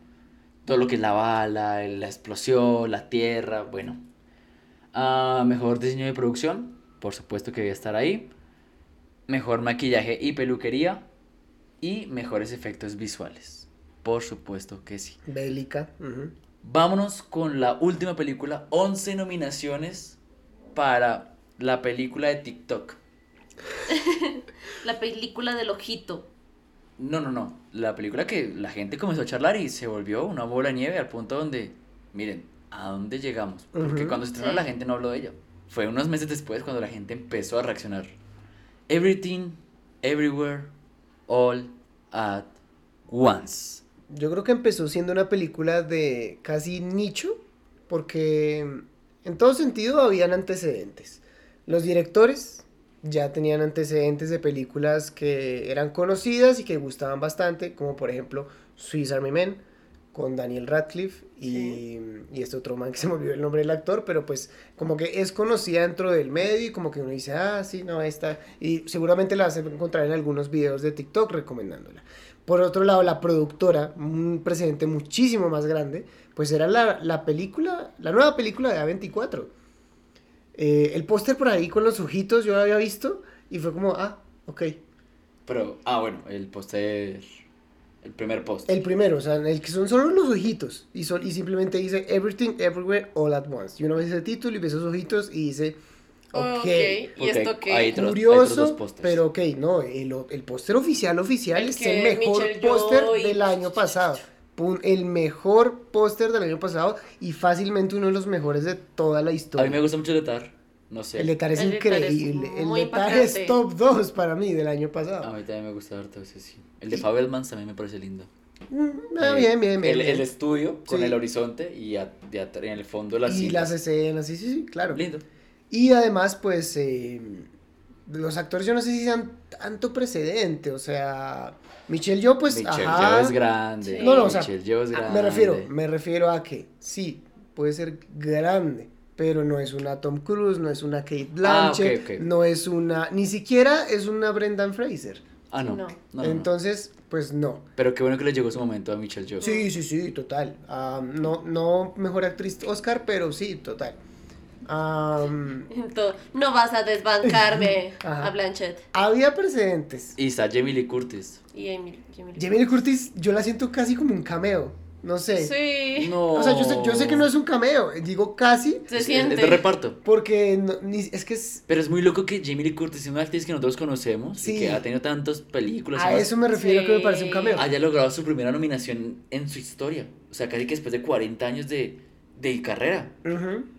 [0.65, 3.97] Todo lo que es la bala, la explosión, la tierra, bueno.
[4.93, 8.29] Ah, mejor diseño de producción, por supuesto que voy a estar ahí.
[9.27, 11.03] Mejor maquillaje y peluquería.
[11.81, 13.64] Y mejores efectos visuales.
[14.05, 15.17] Por supuesto que sí.
[15.25, 15.89] Bélica.
[16.61, 18.67] Vámonos con la última película.
[18.69, 20.19] 11 nominaciones
[20.75, 22.93] para la película de TikTok.
[24.85, 26.27] La película del ojito.
[26.99, 27.57] No, no, no.
[27.73, 30.99] La película que la gente comenzó a charlar y se volvió una bola de nieve
[30.99, 31.71] al punto donde,
[32.13, 33.65] miren, ¿a dónde llegamos?
[33.71, 34.55] Porque cuando se estrenó Sí.
[34.55, 35.31] la gente no habló de ella.
[35.67, 38.05] Fue unos meses después cuando la gente empezó a reaccionar.
[38.87, 39.51] Everything,
[40.03, 40.65] Everywhere,
[41.25, 41.67] All
[42.11, 42.43] at
[43.09, 43.83] Once.
[44.15, 47.37] Yo creo que empezó siendo una película de casi nicho,
[47.89, 48.59] porque
[49.25, 51.21] en todo sentido habían antecedentes.
[51.65, 52.63] Los directores
[53.03, 58.47] ya tenían antecedentes de películas que eran conocidas y que gustaban bastante, como por ejemplo
[58.75, 59.57] Swiss Army Men
[60.13, 61.99] con Daniel Radcliffe y,
[62.31, 64.95] y este otro man que se me olvidó el nombre del actor, pero pues como
[64.95, 68.39] que es conocida dentro del medio y como que uno dice, ah, sí, no, esta,
[68.61, 72.01] y seguramente la vas a encontrar en algunos videos de TikTok recomendándola.
[72.45, 76.05] Por otro lado, la productora, un precedente muchísimo más grande,
[76.35, 79.45] pues era la, la película, la nueva película de A24.
[80.57, 83.93] Eh, el póster por ahí con los ojitos yo lo había visto y fue como,
[83.93, 84.63] ah, ok.
[85.45, 87.21] Pero, ah, bueno, el póster.
[88.03, 88.75] El primer póster.
[88.75, 92.05] El primero, o sea, el que son solo los ojitos y, son, y simplemente dice
[92.07, 93.81] Everything, Everywhere, All at Once.
[93.81, 95.75] Y uno ve ese título y ve esos ojitos y dice,
[96.35, 96.57] ok.
[96.59, 97.71] Ok, ¿y esto qué?
[97.71, 98.05] otros- hay otros
[98.55, 102.43] dos Curioso, pero ok, no, el, el póster oficial oficial El es que el mejor
[102.61, 104.17] póster y- del año pasado.
[104.83, 109.31] El mejor póster del año pasado y fácilmente uno de los mejores de toda la
[109.31, 109.65] A historia.
[109.65, 110.53] mí me gusta mucho el Letar.
[110.89, 111.19] No sé.
[111.19, 112.47] El Letar es El Letar es increíble.
[112.57, 113.23] el Letar impactante.
[113.23, 115.33] es top 2 para mí del año A pasado.
[115.33, 116.55] mí también me gusta harto ese sí.
[116.79, 118.23] El de Fabelmans también me parece lindo.
[118.69, 118.89] Mm,
[119.19, 119.93] ah, Eh, bien, bien, bien.
[119.93, 120.15] El, bien.
[120.15, 121.05] el estudio con Sí.
[121.05, 124.65] el horizonte y a- de en el fondo las y las escenas, sí, sí, sí,
[124.65, 124.95] claro.
[124.95, 125.17] Lindo.
[125.75, 127.19] Y además, pues, eh,
[128.11, 131.53] los actores yo no sé si sean tanto precedente, o sea,
[131.87, 133.97] Michelle yo pues, Michelle ajá, Yeoh es grande.
[133.99, 134.05] Sí.
[134.05, 135.13] No, no, o sea, Michelle es Ah, grande.
[135.13, 137.23] Me refiero, me refiero a que sí,
[137.55, 142.19] puede ser grande, pero no es una Tom Cruise, no es una Kate Ah, Blanchett,
[142.21, 145.21] no es una, ni siquiera es una Brendan Fraser.
[145.51, 145.87] Ah, no.
[146.23, 147.59] Entonces, pues no.
[147.75, 149.41] Pero qué bueno que le llegó su momento a Michelle Yeoh.
[149.41, 150.55] Sí, sí, sí, total.
[150.67, 153.95] Ah, no, no mejor actriz Oscar, pero sí, total.
[154.67, 160.13] Entonces, no vas a desbancarme a Blanchett había precedentes.
[160.17, 161.41] Y está Jamie Lee Curtis.
[161.53, 161.99] y Emily.
[162.39, 164.71] Jamie Lee Curtis, yo la siento casi como un cameo.
[165.03, 165.45] No sé.
[165.45, 166.07] Sí.
[166.09, 166.33] No.
[166.33, 169.05] O sea, yo sé, yo sé que no es un cameo, digo casi, Se es
[169.05, 169.35] siente.
[169.35, 169.99] de reparto.
[170.03, 173.07] porque no- ni- es que es, Pero es muy loco que Jamie Lee Curtis es
[173.11, 174.55] una actriz que nosotros conocemos Sí.
[174.55, 176.01] y que ha tenido tantas películas.
[176.03, 177.33] y a eso me refiero que me parece un Sí.
[177.33, 177.59] cameo.
[177.59, 180.07] haya logrado su primera nominación en su historia.
[180.31, 181.99] O sea, casi que después de 40 años de,
[182.39, 183.09] de carrera.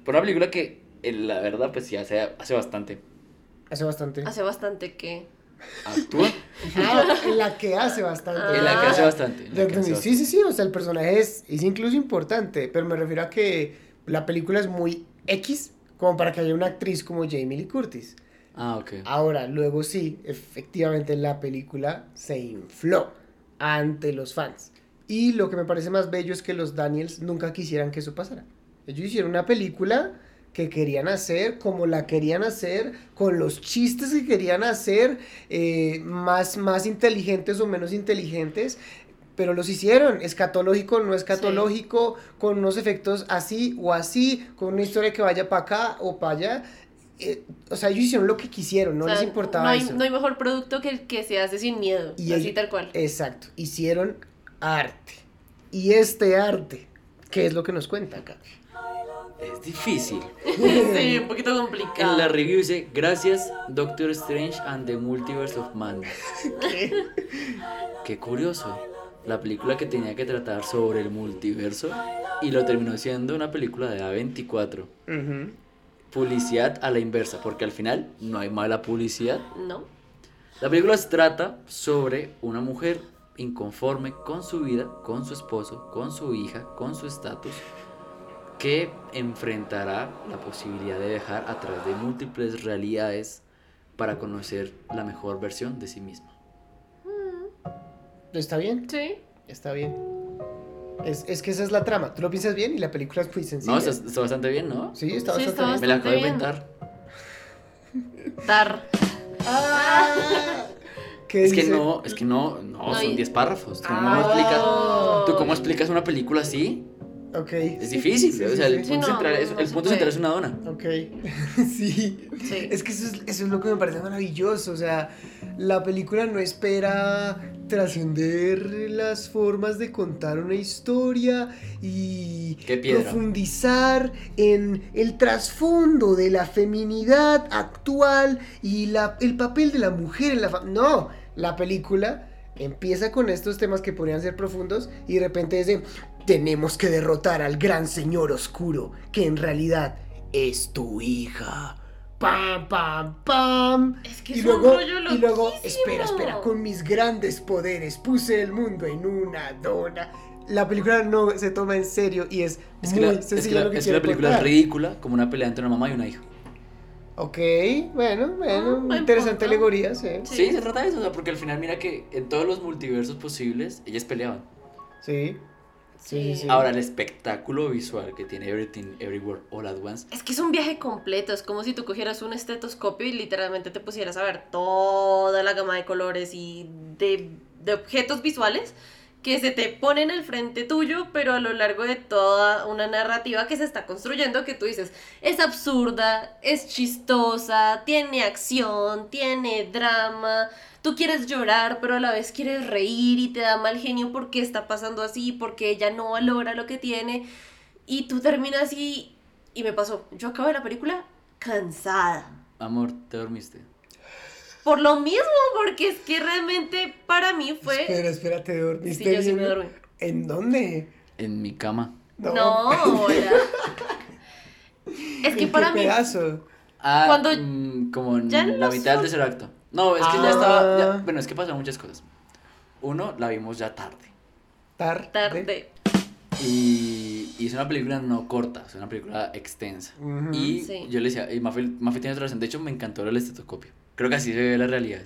[0.05, 2.99] Por una película que, en la verdad, pues sí hace, hace bastante.
[3.71, 4.23] Hace bastante.
[4.25, 5.27] Hace bastante que.
[5.85, 6.29] Actúa.
[6.77, 8.59] Ah, en la que hace bastante.
[8.59, 9.45] en la que hace Ah, bastante.
[9.45, 12.97] que hace Sí, sí, sí, o sea, el personaje es, es incluso importante, pero me
[12.97, 13.77] refiero a que
[14.07, 18.17] la película es muy X como para que haya una actriz como Jamie Lee Curtis.
[18.55, 18.95] Ah, ok.
[19.05, 23.13] Ahora, luego sí, efectivamente la película se infló
[23.59, 24.73] ante los fans.
[25.09, 28.15] Y lo que me parece más bello es que los Daniels nunca quisieran que eso
[28.15, 28.45] pasara.
[28.87, 30.13] Ellos hicieron una película
[30.53, 35.19] que querían hacer, como la querían hacer, con los chistes que querían hacer,
[35.51, 38.79] eh, más, más inteligentes o menos inteligentes,
[39.37, 45.13] pero los hicieron, escatológico, no escatológico, con unos efectos así o así, con una historia
[45.13, 46.63] que vaya para acá o para allá.
[47.19, 49.81] Eh, o sea, ellos hicieron lo que quisieron, no o sea, les importaba no hay,
[49.81, 49.93] eso.
[49.93, 52.15] no hay mejor producto que el que se hace sin miedo.
[52.17, 52.89] Y así tal cual.
[52.95, 54.17] Exacto, hicieron
[54.61, 55.15] arte.
[55.71, 56.87] Y este arte,
[57.31, 58.37] ¿qué es lo que nos cuenta acá?
[59.41, 60.21] Es difícil.
[60.95, 62.13] sí, un poquito complicado.
[62.13, 66.03] En la review dice, gracias Doctor Strange and the Multiverse of Man.
[68.05, 68.79] Qué curioso.
[69.27, 71.91] La película que tenía que tratar sobre el multiverso
[72.41, 74.81] y lo terminó siendo una película de A24.
[74.81, 75.51] Ujú.
[76.13, 79.41] Publicidad a la inversa, porque al final no hay mala publicidad.
[79.57, 79.85] No.
[80.61, 83.01] La película se trata sobre una mujer
[83.37, 87.53] inconforme con su vida, con su esposo, con su hija, con su estatus,
[88.59, 93.43] que enfrentará la posibilidad de dejar atrás de múltiples realidades
[93.97, 96.33] para conocer la mejor versión de sí misma.
[98.33, 98.89] ¿Está bien?
[98.89, 99.17] Sí.
[99.49, 99.95] Está bien.
[101.05, 102.15] Es, es que esa es la trama.
[102.15, 103.73] Tú lo piensas bien y la película es muy sencilla.
[103.73, 104.95] No, está, está bastante bien, ¿no?
[104.95, 105.81] Sí, está Sí, bastante está bien.
[105.81, 106.69] Me la acabo de inventar.
[108.47, 108.89] Dar.
[109.47, 110.67] Ah,
[111.29, 113.81] ¿qué Es que no, es que no, no, No, son y- 10 párrafos.
[113.81, 113.99] ¿Tú, Ah.
[113.99, 116.85] cómo explicas, ¿Tú cómo explicas una película así?
[117.35, 117.53] Ok.
[117.53, 119.91] Es difícil, Sí, o sí, sea, el punto, no, central, es, no el se punto
[119.91, 119.99] puede.
[120.01, 120.59] central es una dona.
[120.71, 120.85] Ok,
[121.77, 122.29] sí.
[122.43, 122.69] Sí.
[122.71, 124.73] Es que eso es, eso es lo que me parece maravilloso.
[124.73, 125.11] O sea,
[125.59, 131.49] la película no espera trascender las formas de contar una historia
[131.83, 132.57] y
[132.93, 140.33] profundizar en el trasfondo de la feminidad actual y la, el papel de la mujer
[140.33, 140.81] en la familia.
[140.81, 145.83] No, la película empieza con estos temas que podrían ser profundos y de repente dice,
[146.27, 149.97] tenemos que derrotar al gran señor oscuro, que en realidad
[150.33, 151.77] es tu hija.
[152.19, 153.97] Pam, pam, pam.
[154.05, 157.99] Es que y es luego, un rollo y luego, espera, espera, con mis grandes poderes
[157.99, 160.11] puse el mundo en una dona.
[160.49, 163.23] La película no se toma en serio y es, Es que, muy la, es que
[163.25, 164.45] sencilla la- lo que es la película contar.
[164.45, 166.23] ridícula, como una pelea entre una mamá y una hija.
[167.17, 167.39] Ok,
[167.95, 170.09] bueno, bueno, Ah, interesante alegoría, sí.
[170.25, 170.37] Sí.
[170.37, 170.53] Sí.
[170.53, 173.17] se trata de eso, o sea, porque al final mira que en todos los multiversos
[173.17, 174.45] posibles ellas peleaban.
[175.03, 175.37] Sí.
[176.07, 176.47] Sí, sí.
[176.49, 180.53] Ahora, el espectáculo visual que tiene Everything Everywhere All at Once, Es que es un
[180.53, 184.45] viaje completo, es como si tú cogieras un estetoscopio y literalmente te pusieras a ver
[184.51, 187.31] toda la gama de colores y de
[187.67, 188.73] de objetos visuales
[189.23, 193.49] que se te ponen al frente tuyo, pero a lo largo de toda una narrativa
[193.49, 200.49] que se está construyendo, que tú dices, es absurda, es chistosa, tiene acción, tiene drama,
[200.87, 204.41] tú quieres llorar, pero a la vez quieres reír y te da mal genio porque
[204.41, 207.27] está pasando así, porque ella no valora lo que tiene,
[207.87, 209.17] y tú terminas y,
[209.53, 211.05] y me pasó, yo acabo de la película
[211.41, 212.31] cansada.
[212.61, 213.63] Amor, te dormiste.
[214.63, 215.25] Por lo mismo,
[215.57, 217.81] porque es que realmente para mí fue...
[217.81, 219.67] Espera, espera, ¿te dormiste Sí, yo sí me dormí.
[219.99, 220.89] ¿En dónde?
[221.19, 221.97] En mi cama.
[222.17, 222.69] No,
[223.03, 223.33] hola.
[225.25, 225.81] Es que ¿En para qué mí...
[225.81, 226.47] pedazo?
[226.79, 229.51] Ah, Cuando- mm, como en la mitad del tercer acto.
[229.77, 230.23] No, es que Ah.
[230.23, 230.79] ya estaba.
[230.79, 232.03] ya- bueno, es que pasaron muchas cosas.
[232.83, 233.97] Uno, la vimos ya tarde.
[234.77, 235.09] Tarde.
[235.13, 235.69] Tarde.
[236.45, 239.95] Y, y es una película no corta, es una película extensa.
[240.33, 240.87] Y Sí.
[240.91, 242.41] yo le decía, y Mafe, Mafe tiene otra razón.
[242.41, 243.71] De hecho, me encantó el estetoscopio.
[243.95, 245.01] Creo que así se ve la realidad.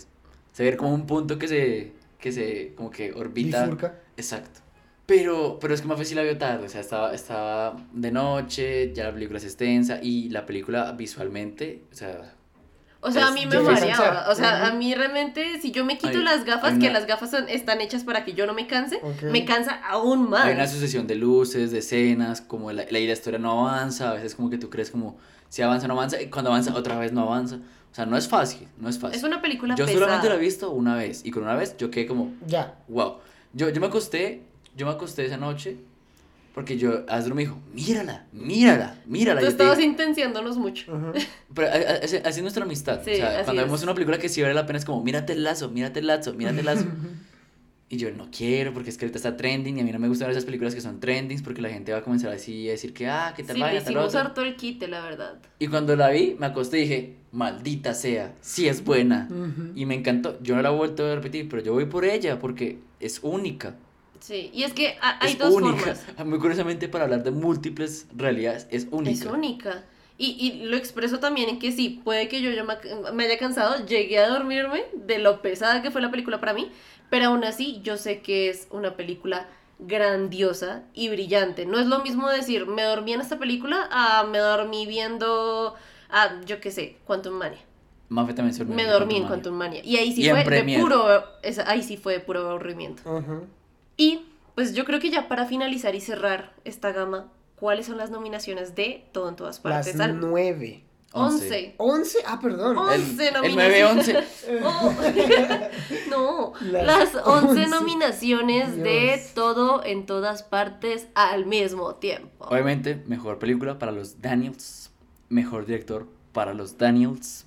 [0.52, 3.62] Se ve como un punto que se, que se, como que orbita.
[3.64, 3.94] Bifurca.
[4.16, 4.60] Exacto.
[5.06, 8.92] Pero, pero es que Mafe sí la vio tarde, o sea, estaba, estaba de noche,
[8.92, 12.34] ya la película es extensa y la película visualmente, o sea,
[13.02, 14.26] O sea, a Es mí me mareaba.
[14.30, 14.76] O sea, a Ujú.
[14.78, 17.80] mí realmente, si yo me quito Hay- las gafas, que una- las gafas son- están
[17.80, 19.22] hechas para que yo no me canse, Ok.
[19.30, 20.44] me cansa aún más.
[20.44, 24.34] hay una sucesión de luces, de escenas, como la, la, historia no avanza, a veces
[24.34, 25.16] como que tú crees como
[25.48, 27.56] si avanza no avanza, y cuando avanza otra vez no avanza.
[27.56, 29.16] O sea, no es fácil, no es fácil.
[29.16, 30.04] Es una película yo pesada.
[30.04, 32.74] solamente la he visto una vez y con una vez yo quedé como, Ya.
[32.88, 33.16] wow.
[33.52, 34.42] Yo, yo me acosté,
[34.76, 35.78] yo me acosté esa noche
[36.54, 39.40] porque yo, Asdru me dijo, mírala, mírala, mírala.
[39.40, 40.92] Tú te estabas dije, intenciándonos mucho.
[40.92, 41.12] Ujú.
[41.54, 43.00] Pero a- a- así, así es nuestra amistad.
[43.04, 43.68] Sí, o sea, así cuando es.
[43.68, 46.06] vemos una película que sí vale la pena es como, mírate el lazo, mírate el
[46.06, 46.84] lazo, mírate el lazo.
[47.92, 50.06] y yo no quiero porque es que ahorita está trending y a mí no me
[50.06, 52.92] gustan esas películas que son trendings porque la gente va a comenzar así a decir
[52.94, 55.40] que, ah, qué tal Sí, le vaina, tal harto el quite, la verdad.
[55.58, 59.26] Y cuando la vi, me acosté y dije, maldita sea, sí es buena.
[59.28, 59.72] Ujú.
[59.74, 60.38] Y me encantó.
[60.40, 63.74] Yo no la he vuelto a repetir, pero yo voy por ella porque es única.
[64.20, 65.94] Sí, y es que ha- hay es dos única.
[65.94, 66.04] formas.
[66.26, 69.10] Muy curiosamente, para hablar de múltiples realidades, es única.
[69.10, 69.84] Es única.
[70.18, 72.76] Y, y lo expreso también en que sí, puede que yo ya me,
[73.14, 76.70] me haya cansado, llegué a dormirme de lo pesada que fue la película para mí,
[77.08, 79.48] pero aún así yo sé que es una película
[79.78, 81.64] grandiosa y brillante.
[81.64, 85.74] No es lo mismo decir, me dormí en esta película a me dormí viendo,
[86.10, 87.60] a, yo qué sé, Quantum Mania.
[88.10, 89.80] Mafe también se durmió Me dormí en Quantum Quantum Mania.
[89.84, 93.02] Y ahí sí Y fue de puro, esa- ahí sí fue de puro aburrimiento.
[94.00, 94.22] Y
[94.54, 98.74] pues yo creo que ya para finalizar y cerrar esta gama, ¿cuáles son las nominaciones
[98.74, 100.00] de Todo en Todas Las Partes?
[100.00, 100.84] Al- nueve.
[101.12, 101.74] 11.
[101.78, 102.18] ¿Once?
[102.24, 102.78] Ah, perdón.
[102.78, 102.88] Oh.
[102.90, 104.46] El, 11 el nominaciones.
[104.48, 104.60] 9-11.
[104.64, 104.94] Oh.
[106.10, 107.66] no, Las las 11 11.
[107.68, 112.46] nominaciones de todo en todas partes al mismo tiempo.
[112.46, 114.92] Obviamente, mejor película para los Daniels.
[115.28, 117.44] Mejor director para los Daniels.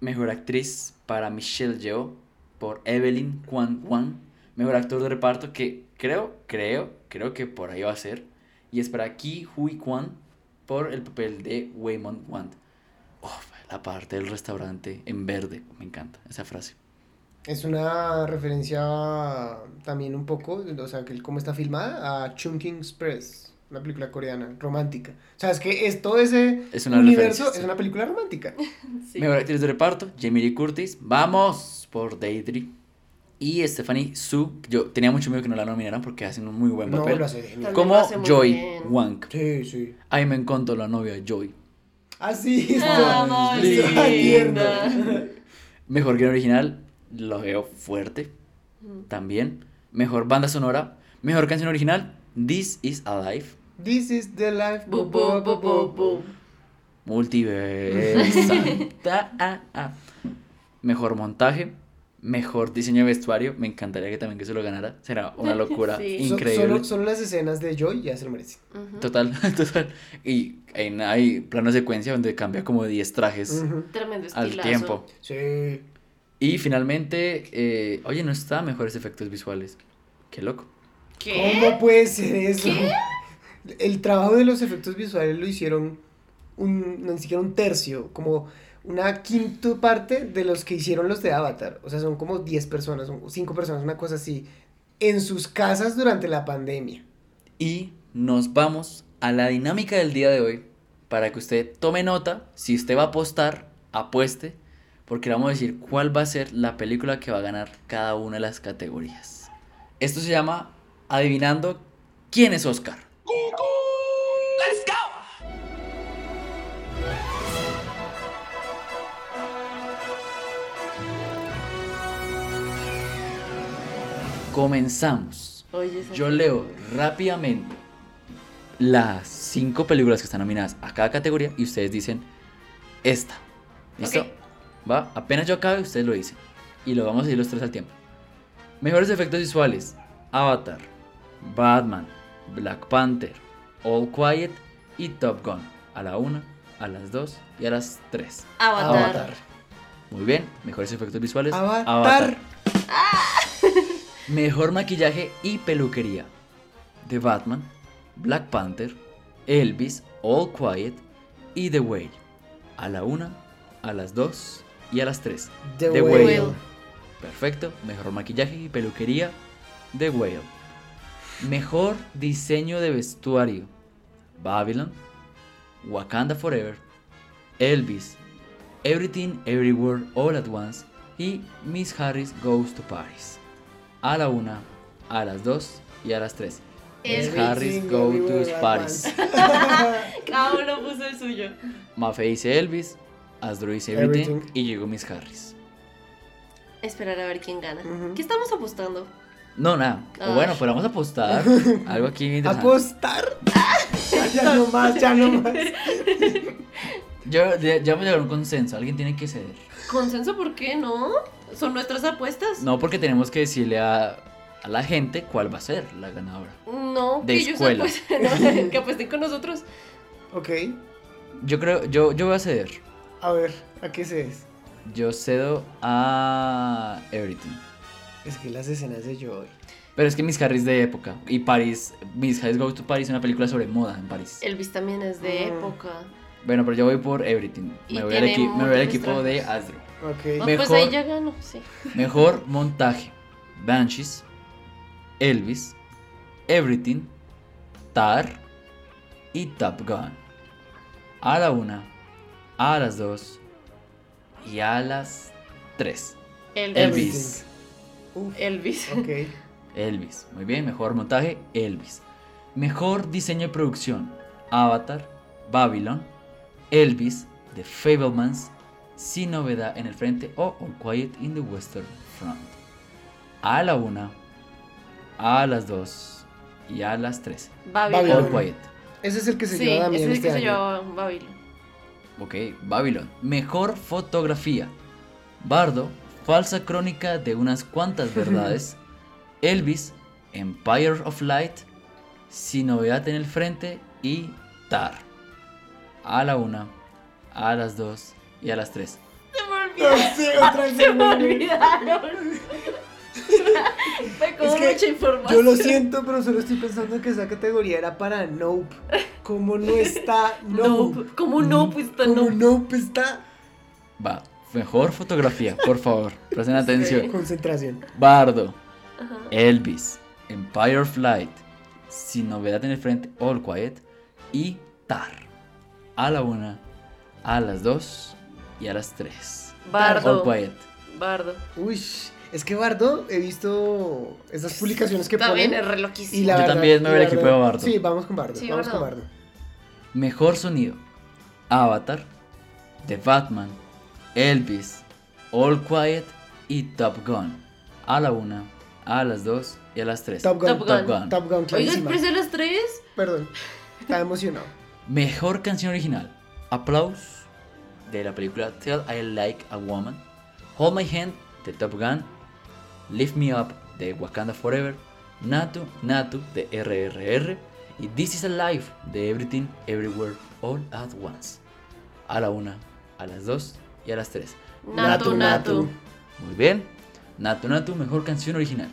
[0.00, 2.14] Mejor actriz para Michelle Yeoh
[2.58, 4.20] por Evelyn Kwan Kwan.
[4.56, 8.24] Mejor actor de reparto que creo, creo, creo que por ahí va a ser.
[8.70, 10.12] Y es para Ki Hui Kwan
[10.66, 12.50] por el papel de Waymond Wan.
[13.22, 13.30] Uf,
[13.70, 15.62] la parte del restaurante en verde.
[15.78, 16.74] Me encanta esa frase.
[17.46, 23.52] Es una referencia también un poco, o sea, que cómo está filmada, a Chungking Express,
[23.68, 25.10] una película coreana, romántica.
[25.10, 27.58] O sea, es que es todo ese Es una universo, sí.
[27.58, 28.54] es una película romántica.
[29.10, 29.18] Sí.
[29.20, 30.96] Mejor actriz de reparto, Jamie Lee Curtis.
[31.00, 32.66] Vamos por Deidre.
[33.42, 34.52] Y Stephanie Su.
[34.68, 37.18] Yo tenía mucho miedo que no la nominaran porque hacen un muy buen No, papel.
[37.18, 37.72] lo hace genial.
[37.72, 38.82] También Como lo Joy bien.
[38.88, 39.24] Wang.
[39.30, 39.94] Sí, sí.
[40.10, 41.52] Ay, me encantó la novia de Joy.
[42.20, 44.06] Así Ah, está.
[44.06, 44.60] tierno.
[45.88, 46.84] Mejor guion original,
[47.16, 48.30] lo veo fuerte.
[49.08, 49.64] También.
[49.90, 50.98] Mejor banda sonora.
[51.22, 53.46] Mejor canción original, This is Alive.
[53.82, 54.86] This is the life.
[57.04, 58.54] Multiversa.
[59.38, 59.92] Ah, ah.
[60.82, 61.72] Mejor montaje.
[62.22, 63.54] Mejor diseño de vestuario.
[63.58, 64.96] Me encantaría que también que se lo ganara.
[65.02, 66.16] Será una locura Sí.
[66.20, 66.66] Increíble.
[66.66, 68.60] Solo, solo las escenas de Joy ya se lo merecen.
[69.00, 69.92] Total, total.
[70.24, 73.64] Y hay, hay plano secuencia donde cambia como 10 trajes.
[73.92, 75.04] Tremendo al tiempo.
[75.20, 75.80] Sí.
[76.38, 79.78] Y finalmente, eh, oye, no está mejores efectos visuales.
[80.30, 80.66] Qué loco.
[81.18, 81.58] ¿Qué?
[81.60, 82.68] ¿Cómo puede ser eso?
[83.78, 86.00] El trabajo de los efectos visuales lo hicieron
[86.56, 88.48] un, no, ni siquiera un tercio, como
[88.84, 91.80] una quinta parte de los que hicieron los de Avatar.
[91.84, 94.46] O sea, son como 10 personas, son 5 personas, una cosa así,
[95.00, 97.04] en sus casas durante la pandemia.
[97.58, 100.64] Y nos vamos a la dinámica del día de hoy
[101.08, 102.46] para que usted tome nota.
[102.54, 104.54] Si usted va a apostar, apueste.
[105.04, 107.70] Porque le vamos a decir cuál va a ser la película que va a ganar
[107.86, 109.50] cada una de las categorías.
[110.00, 110.70] Esto se llama
[111.08, 111.80] Adivinando
[112.30, 112.98] quién es Oscar.
[124.52, 125.64] Comenzamos.
[125.72, 127.74] Oye, Yo leo rápidamente
[128.78, 132.22] las cinco películas que están nominadas a cada categoría y ustedes dicen
[133.02, 133.34] esta.
[133.98, 134.26] ¿Listo?
[134.90, 136.36] Va, apenas yo acabe, ustedes lo dicen.
[136.84, 137.90] Y lo vamos a decir los tres al tiempo.
[138.80, 139.96] Mejores efectos visuales:
[140.32, 140.78] Avatar,
[141.56, 142.06] Batman,
[142.54, 143.32] Black Panther,
[143.84, 144.50] All Quiet
[144.98, 145.60] y Top Gun.
[145.94, 146.42] A la una,
[146.80, 148.44] a las dos y a las tres.
[148.58, 149.04] Avatar.
[149.04, 149.34] Avatar.
[150.10, 151.54] Muy bien, mejores efectos visuales.
[151.54, 152.36] Avatar.
[154.28, 156.24] Mejor maquillaje y peluquería.
[157.08, 157.62] The Batman,
[158.14, 158.94] Black Panther,
[159.48, 160.94] Elvis, All Quiet
[161.54, 162.10] y The Whale.
[162.76, 163.34] A la una,
[163.82, 164.62] a las dos
[164.92, 165.50] y a las tres.
[165.78, 166.40] The, The Whale.
[166.40, 166.54] Whale.
[167.20, 167.72] Perfecto.
[167.84, 169.32] Mejor maquillaje y peluquería.
[169.98, 170.40] The Whale.
[171.48, 173.64] Mejor diseño de vestuario.
[174.40, 174.92] Babylon.
[175.84, 176.76] Wakanda Forever.
[177.58, 178.16] Elvis.
[178.84, 180.84] Everything Everywhere All at Once.
[181.18, 183.38] Y Miss Harris Goes to Paris.
[184.02, 184.60] A la una,
[185.08, 186.60] a las dos y a las tres.
[187.04, 189.12] Miss Everything Harris Go to Paris.
[190.26, 191.50] Cada uno puso el suyo.
[191.96, 192.96] Mafe dice Elvis.
[193.40, 194.30] Asdru dice Everything.
[194.36, 194.50] Everything.
[194.54, 195.54] Y llegó Miss Harris.
[196.80, 197.80] Esperar a ver quién gana.
[198.14, 199.06] ¿Qué estamos apostando?
[199.56, 200.02] No, nada.
[200.20, 200.34] O Ah.
[200.34, 201.44] bueno, pero vamos a apostar.
[201.86, 202.40] Algo aquí.
[202.44, 203.36] Apostar.
[204.34, 205.54] ya no más, ya no más.
[207.26, 208.76] Yo, ya, ya vamos a llegar a un consenso.
[208.76, 209.54] Alguien tiene que ceder.
[209.90, 211.10] ¿Consenso por qué no?
[211.56, 212.62] ¿Son nuestras apuestas?
[212.62, 214.16] No, porque tenemos que decirle a,
[214.62, 216.50] a la gente cuál va a ser la ganadora.
[216.66, 217.84] No, De que ellos escuela.
[217.84, 218.22] apuesten,
[218.64, 218.70] ¿no?
[218.70, 219.62] que apuesten con nosotros.
[220.34, 220.48] Ok.
[221.44, 222.68] Yo creo, yo, yo voy a ceder.
[223.20, 223.52] A ver,
[223.82, 224.44] ¿a qué se es?
[224.94, 227.50] Yo cedo a Everything.
[228.24, 229.46] Es que las escenas de Joy.
[229.94, 231.16] Pero es que Miss Harris de época.
[231.28, 234.38] Y Paris, Miss Harris Goes to Paris es una película sobre moda en París.
[234.42, 235.58] Elvis también es de Mm.
[235.58, 235.88] época.
[236.46, 237.70] Bueno, pero yo voy por Everything.
[237.90, 239.66] Me voy, al, equi- me voy al equipo de trabajos.
[240.02, 240.10] Asdru.
[240.10, 240.40] Ok.
[240.40, 241.62] Oh, pues Mejor- ahí ya gano, sí.
[241.94, 243.12] Mejor montaje.
[243.64, 244.24] Banshees.
[245.18, 245.74] Elvis.
[246.48, 247.02] Everything.
[247.92, 248.40] Tar.
[249.32, 250.12] Y Top Gun.
[251.20, 251.84] A la una.
[252.58, 253.38] A las dos.
[254.50, 255.32] Y a las
[255.78, 256.16] tres.
[256.54, 257.44] Elvis.
[258.16, 258.36] Elvis.
[258.38, 258.92] Elvis.
[258.92, 259.08] ok.
[259.76, 260.26] Elvis.
[260.32, 260.66] Muy bien.
[260.66, 261.38] Mejor montaje.
[261.54, 262.02] Elvis.
[262.54, 264.12] Mejor diseño de producción.
[264.50, 265.08] Avatar.
[265.50, 266.02] Babylon.
[266.70, 267.26] Elvis.
[267.54, 268.50] The Fablemans.
[269.02, 271.84] Sin novedad en el frente o All Quiet in the Western
[272.20, 272.38] Front.
[273.42, 274.12] A la una.
[275.18, 276.24] A las dos.
[276.68, 277.50] Y a las tres.
[277.72, 278.00] Babylon.
[278.00, 278.24] Babylon.
[278.24, 278.54] All Quiet.
[279.02, 281.34] Ese es el que se Sí, ese es el este que se Babylon.
[282.20, 283.10] Ok, Babylon.
[283.22, 284.68] Mejor fotografía.
[285.42, 285.88] Bardo,
[286.24, 288.76] falsa crónica de unas cuantas verdades.
[289.40, 289.92] Elvis,
[290.32, 291.56] Empire of Light,
[292.28, 294.30] Sin novedad en el frente y
[294.70, 294.94] Tar.
[296.04, 296.68] A la una,
[297.34, 298.98] a las dos y a las tres.
[299.32, 300.16] Se me No olvidaron.
[300.16, 302.10] sé, otra vez Se se me me olvidaron.
[304.18, 305.34] Fue como Es que mucha información.
[305.34, 308.74] Yo lo siento, pero solo estoy pensando que esa categoría era para Nope.
[309.22, 311.00] Como no está Nope.
[311.00, 311.10] Nope.
[311.14, 312.34] Como Nope está Como Nope.
[312.34, 313.20] Nope está.
[314.04, 316.12] Va, mejor fotografía, por favor.
[316.30, 317.08] Presten atención.
[317.10, 317.84] Concentración.
[317.98, 318.54] Bardo,
[318.98, 319.16] Ajá.
[319.30, 319.98] Elvis,
[320.28, 321.30] Empire of Light,
[321.88, 323.80] Sin novedad en el frente, All Quiet
[324.32, 324.56] y
[324.86, 325.12] Tar.
[325.96, 326.58] A la una,
[327.22, 328.16] a las dos
[328.62, 329.54] y a las tres.
[329.70, 330.22] Bardo.
[330.22, 330.52] All Quiet.
[330.98, 331.34] Bardo.
[331.56, 331.80] Uy,
[332.32, 335.64] es que Bardo, he visto esas publicaciones que También ponen.
[335.64, 335.78] es re
[336.16, 337.58] Y la Yo verdad- también me y voy al la equipo de Bardo.
[337.58, 338.34] Sí, vamos con Bardo.
[338.36, 338.80] Sí, vamos Bardo.
[338.80, 339.02] con Bardo.
[339.94, 340.76] Mejor sonido.
[341.48, 342.04] Avatar,
[342.86, 343.48] The Batman,
[344.14, 344.82] Elvis,
[345.32, 346.04] All Quiet
[346.48, 347.42] y Top Gun.
[347.86, 348.44] A la una,
[348.84, 350.22] a las dos y a las tres.
[350.22, 350.58] Top Gun.
[350.58, 350.86] Top Gun.
[350.86, 351.08] Gun.
[351.08, 352.60] Top Gun, Oiga, expresé las tres.
[352.96, 353.28] Perdón,
[353.80, 354.46] estaba emocionado.
[354.88, 356.10] Mejor canción original.
[356.50, 357.21] Applause
[357.92, 359.94] de la película Tell I Like a Woman.
[360.56, 361.12] Hold My Hand
[361.44, 362.02] de Top Gun.
[362.90, 364.74] Lift Me Up de Wakanda Forever.
[365.20, 367.36] Natu Natu de RRR.
[367.78, 371.38] Y This Is Alive de Everything Everywhere All at Once.
[372.08, 372.56] A la una,
[372.98, 373.54] a las dos
[373.86, 374.34] y a las tres.
[374.66, 375.68] Natu, Natu.
[376.18, 376.64] Muy bien.
[377.18, 378.68] Natu Natu, mejor canción original.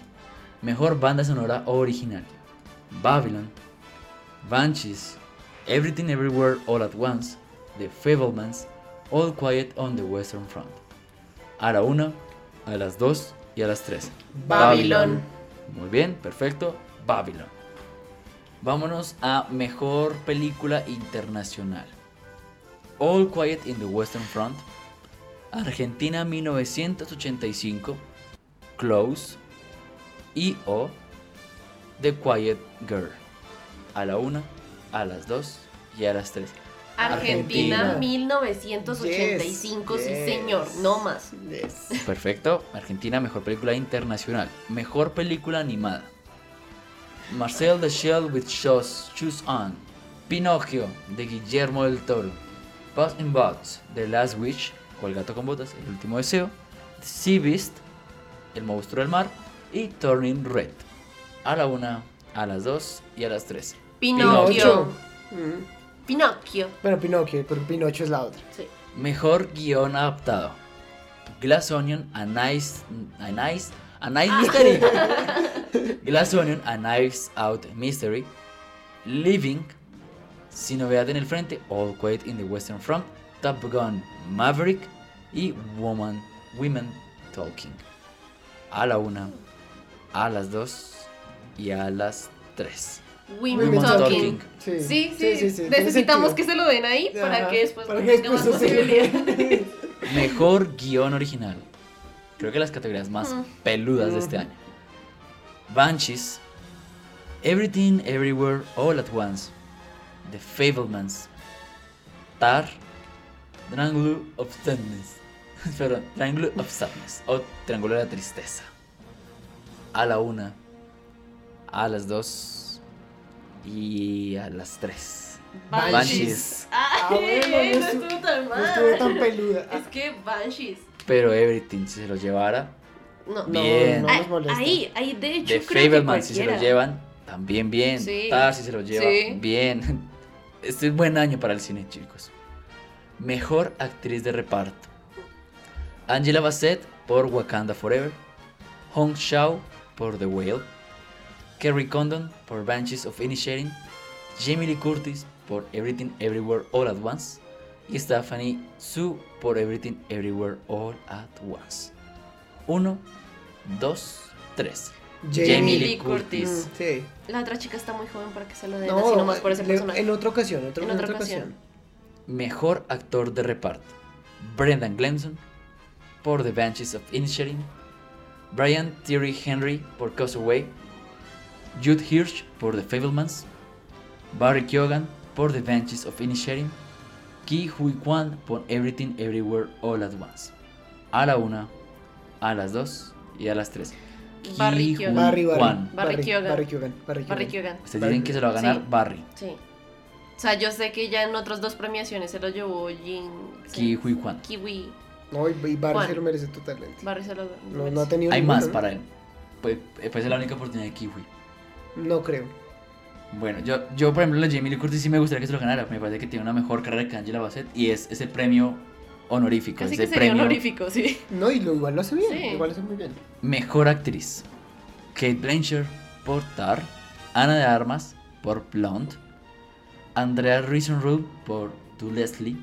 [0.61, 2.23] Mejor banda sonora original.
[3.01, 3.49] Babylon.
[4.49, 5.17] Banshees.
[5.67, 7.37] Everything Everywhere All at Once.
[7.77, 8.65] The Fablemans.
[9.11, 10.69] All Quiet on the Western Front.
[11.59, 12.13] A la una,
[12.65, 14.11] a las dos y a las tres.
[14.47, 15.21] Babylon.
[15.73, 16.75] Muy bien, perfecto.
[17.05, 17.47] Babylon.
[18.61, 21.85] Vámonos a mejor película internacional.
[22.99, 24.55] All Quiet in the Western Front.
[25.51, 27.95] Argentina 1985.
[28.77, 29.37] Close.
[30.35, 30.89] Y o
[32.01, 33.09] The Quiet Girl.
[33.95, 34.43] A la una,
[34.91, 35.57] a las dos
[35.97, 36.51] y a las tres.
[36.99, 37.97] Argentina, Argentina.
[37.99, 40.25] 1985, Yes, sí yes.
[40.25, 41.31] señor, no más.
[41.49, 41.87] Yes.
[42.05, 42.63] Perfecto.
[42.73, 44.49] Argentina, mejor película internacional.
[44.67, 46.03] Mejor película animada.
[47.37, 49.73] Marcel the Shell with Shoes, Shoes On.
[50.27, 52.29] Pinocchio, de Guillermo del Toro.
[52.95, 54.71] Puss in Boots, The Last Wish,
[55.01, 56.49] o El gato con botas, El último deseo.
[56.99, 57.73] The Sea Beast,
[58.55, 59.27] El monstruo del mar.
[59.71, 60.71] Y Turning Red.
[61.43, 62.03] A la una,
[62.33, 63.75] a las dos y a las tres.
[63.99, 64.87] Pinocchio.
[65.31, 65.78] Mm.
[66.09, 66.67] Pinocchio.
[66.81, 68.41] Bueno, Pinocchio, pero Pinocho es la otra.
[68.49, 68.67] Sí.
[68.95, 70.49] Mejor guion adaptado.
[71.39, 72.81] Glass Onion, A Nice,
[73.19, 73.69] a nice,
[73.99, 75.99] a nice Mystery.
[76.03, 78.25] Glass Onion, A Nice Out Mystery.
[79.05, 79.59] Living,
[80.49, 83.05] Sin Novedad en el Frente, All Quiet in the Western Front.
[83.43, 84.81] Top Gun, Maverick.
[85.31, 86.19] Y Woman,
[86.57, 86.91] Women
[87.35, 87.71] Talking.
[88.71, 89.29] A la una,
[90.13, 91.05] a las dos
[91.55, 93.01] y a las tres.
[93.39, 94.39] Women Women Talking.
[94.59, 95.15] Sí, Sí,
[95.51, 98.45] sí, necesitamos que se lo den ahí para Ajá, que después para que tenga más
[98.47, 99.61] posibilidades.
[100.15, 101.55] Mejor guion original.
[102.37, 103.43] Creo que las categorías más Mm.
[103.63, 104.49] peludas de este año.
[105.73, 106.39] Banshees.
[107.43, 109.49] Everything Everywhere All at Once.
[110.31, 111.27] The Fablemans.
[112.39, 112.67] Tar.
[113.69, 115.15] Triangle of Sadness.
[115.77, 117.21] Perdón, Triangle of Sadness.
[117.27, 118.63] O Triángulo de la Tristeza.
[119.93, 120.53] A la una.
[121.71, 122.58] A las dos.
[123.71, 125.39] Y a las tres.
[125.71, 126.67] Banshees.
[126.71, 128.63] Ay, Ah, bueno, no no estuvo- estuvo tan No mal.
[128.65, 129.67] estuvo tan peluda.
[129.73, 130.79] Es que Banshees.
[131.05, 132.71] Pero Everything, si se lo llevara.
[133.27, 134.01] No, No, Bien.
[134.01, 134.57] no Ay, nos molesta.
[134.57, 137.99] ahí, ahí de hecho The creo que Fablemans, si se lo llevan, también bien.
[137.99, 138.27] Sí.
[138.29, 139.37] Tar, si se lo lleva, Sí.
[139.39, 139.81] bien.
[140.63, 142.31] Este es buen año para el cine, chicos.
[143.19, 144.89] Mejor actriz de reparto.
[146.07, 148.11] Angela Bassett por Wakanda Forever.
[148.93, 149.59] Hong Shao
[149.95, 150.61] por The Whale.
[151.59, 153.71] Kerry Condon por Banshees of Inisherin.
[154.39, 157.39] Jamie Lee Curtis por Everything Everywhere All at Once.
[157.87, 161.91] Y Stephanie Su por Everything Everywhere All at Once.
[162.67, 162.97] Uno,
[163.79, 164.19] dos,
[164.55, 164.91] tres.
[165.33, 166.67] Jamie Lee Curtis.
[166.73, 167.03] Mm, sí.
[167.27, 169.51] La otra chica está muy joven para que se lo den No, así nomás por
[169.51, 169.99] ese le- personaje.
[170.01, 171.41] en otra ocasión, otro- En en otra otra ocasión.
[171.41, 171.59] ocasión.
[172.27, 173.83] Mejor actor de reparto.
[174.55, 175.37] Brendan Gleeson
[176.23, 177.57] por The Banshees of Inisherin.
[178.51, 180.65] Brian Thierry Henry por Castaway.
[181.83, 183.45] Jude Hirsch por The Fablemans.
[184.37, 186.69] Barry Keoghan por The Banshees of Inisherin.
[187.45, 190.51] Ki Hui Kwan por Everything Everywhere All at Once.
[191.11, 191.67] A la una,
[192.41, 193.93] a las dos y a las tres.
[194.57, 195.15] Barry Keoghan.
[195.15, 195.77] Barry, Barry.
[195.95, 196.49] Barry Keoghan.
[196.49, 196.93] Barry Keoghan.
[197.07, 197.77] Barry Barry Keoghan.
[197.83, 198.81] Ustedes dicen que se lo va a ganar Sí.
[198.89, 199.23] Barry.
[199.35, 199.45] Sí.
[200.37, 203.29] O sea, yo sé que ya en otras dos premiaciones se lo llevó Jin.
[203.73, 204.39] Ki Hui Kwan.
[204.41, 204.89] Kiwi.
[205.31, 206.07] No, y Barry Juan.
[206.07, 207.03] se lo merece totalmente.
[207.03, 207.43] Barry se lo
[207.73, 208.73] No, no ha tenido Hay ninguno, más ¿no?
[208.73, 208.99] para él.
[209.61, 209.77] Pues,
[210.11, 211.11] pues es la única oportunidad de Kiwi.
[212.05, 212.45] No creo.
[213.33, 215.59] Bueno, yo, yo por ejemplo, la Jamie Lee Curtis sí me gustaría que se lo
[215.59, 215.87] ganara.
[215.89, 218.75] Me parece que tiene una mejor carrera que Angela Bassett y es ese premio
[219.29, 219.83] honorífico.
[219.83, 221.19] Así ese que sería premio honorífico, sí.
[221.29, 222.31] No, y lo igual lo hace bien.
[222.31, 222.45] Sí.
[222.47, 223.11] Igual lo hace muy bien.
[223.41, 224.43] Mejor actriz.
[225.13, 225.85] Kate Blanchett
[226.25, 226.81] por Tar.
[227.33, 229.15] Ana de Armas por Blonde.
[230.15, 232.57] Andrea Riseborough por To Leslie.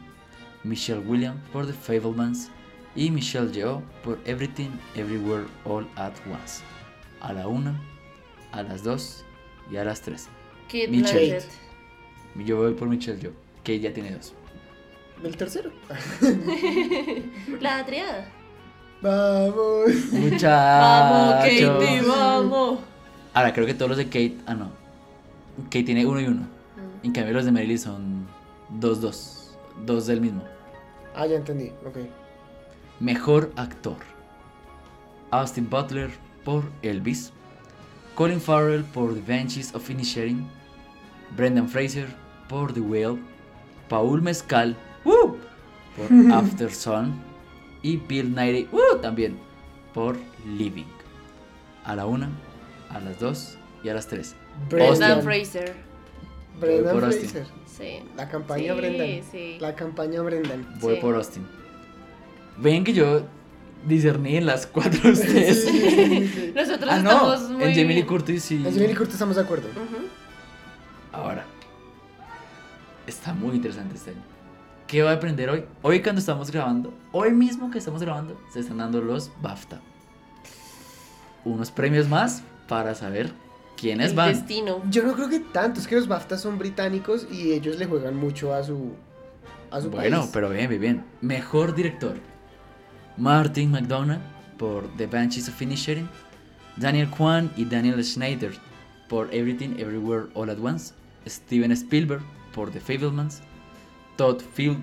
[0.64, 2.50] Michelle Williams por The Fablemans.
[2.96, 6.62] Y Michelle Yeoh por Everything Everywhere All at Once.
[7.20, 7.78] A la una,
[8.52, 9.25] a las dos
[9.70, 10.28] y a las tres.
[10.66, 11.30] Kate Michelle.
[11.30, 11.66] Blanchett.
[12.44, 13.32] Yo voy por Michelle Yeoh,
[13.64, 14.34] que ya tiene dos.
[15.22, 15.70] El tercero.
[17.60, 18.28] La triada.
[19.00, 19.90] Vamos.
[20.12, 20.42] Muchachos.
[20.42, 22.80] Vamos, Katie, vamos.
[23.32, 24.36] Ahora, creo que todos los de Kate.
[24.46, 24.70] Ah, no.
[25.64, 26.42] Kate tiene uno y uno.
[26.42, 27.06] Mm.
[27.06, 28.26] En cambio, los de Meryl son
[28.68, 29.56] dos, dos.
[29.84, 30.42] Dos del mismo.
[31.14, 31.72] Ah, ya entendí.
[31.86, 31.98] Ok.
[33.00, 33.98] Mejor actor:
[35.30, 36.10] Austin Butler
[36.44, 37.32] por Elvis.
[38.16, 40.46] Colin Farrell por The Banshees of Inisherin.
[41.36, 42.06] Brendan Fraser
[42.48, 43.18] por The Whale.
[43.88, 45.36] Paul Mescal ¡uh!
[45.96, 47.14] por After Sun.
[47.82, 48.98] Y Bill Nighy ¡uh!
[49.00, 49.36] también
[49.94, 50.16] por
[50.46, 50.86] Living.
[51.84, 52.28] A la una,
[52.90, 54.34] a las dos y a las tres.
[54.68, 55.22] Brendan Austin.
[55.24, 55.74] Fraser.
[56.58, 56.98] Brendan.
[56.98, 57.46] Fraser.
[57.66, 58.02] Sí.
[58.16, 59.22] La campaña Sí, Brendan.
[59.30, 59.58] sí.
[59.60, 60.66] La campaña Brendan.
[60.80, 61.00] Voy Sí.
[61.00, 61.46] por Austin.
[62.58, 63.22] Ven que yo
[63.86, 66.54] discerní en las cuatro de ustedes.
[66.54, 67.10] Nosotros ah, no.
[67.10, 68.02] estamos muy En Jamie Lee.
[68.04, 68.56] Curtis sí.
[68.56, 69.68] En Jamie Lee Curtis estamos de acuerdo.
[71.12, 71.44] Ahora.
[73.06, 74.22] Está muy interesante este año.
[74.86, 75.64] ¿Qué va a aprender hoy?
[75.82, 79.80] Hoy cuando estamos grabando, hoy mismo que estamos grabando, se están dando los BAFTA.
[81.44, 83.32] Unos premios más para saber
[83.76, 84.28] quiénes El van.
[84.32, 84.82] destino.
[84.90, 85.78] Yo no creo que tanto.
[85.80, 88.92] Es que los BAFTA son británicos y ellos le juegan mucho a su.
[89.70, 90.30] A su Bueno, país.
[90.32, 91.04] pero bien, bien, bien.
[91.20, 92.14] Mejor director.
[93.16, 94.20] Martin McDonagh
[94.58, 96.08] por The Banshees of Inisherin.
[96.76, 98.52] Daniel Kwan y Daniel Schneider
[99.08, 100.92] por Everything Everywhere All at Once.
[101.26, 102.22] Steven Spielberg
[102.52, 103.42] por The Fablemans.
[104.16, 104.78] Todd Field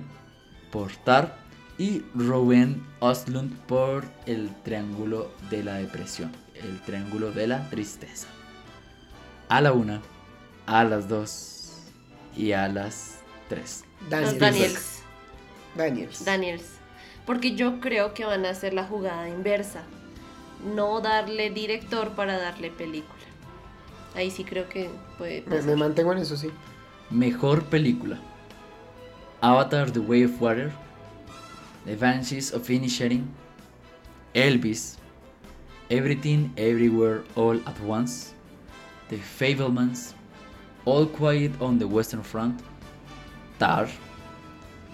[0.72, 1.38] por Tar
[1.78, 8.28] y Rowan Oslund por El Triángulo de la Depresión, El Triángulo de la Tristeza.
[9.50, 10.02] A la una,
[10.66, 11.84] a las dos
[12.36, 13.20] y a las
[13.50, 13.84] tres.
[14.10, 15.02] Daniels.
[15.76, 16.26] Daniels.
[16.26, 16.83] Daniels.
[17.26, 19.84] Porque yo creo que van a hacer la jugada inversa.
[20.76, 23.14] No darle director para darle película.
[24.16, 25.64] Ahí sí creo que puede Me, pasar.
[25.66, 26.50] me mantengo en eso, sí.
[27.10, 28.20] Mejor película.
[29.41, 30.72] Avatar The Way of Water.
[31.86, 33.26] The Banshees of Inisherin.
[34.34, 34.98] Elvis.
[35.90, 38.34] Everything Everywhere All at Once.
[39.10, 40.14] The Fablemans.
[40.86, 42.62] All Quiet on the Western Front.
[43.60, 43.88] Tar.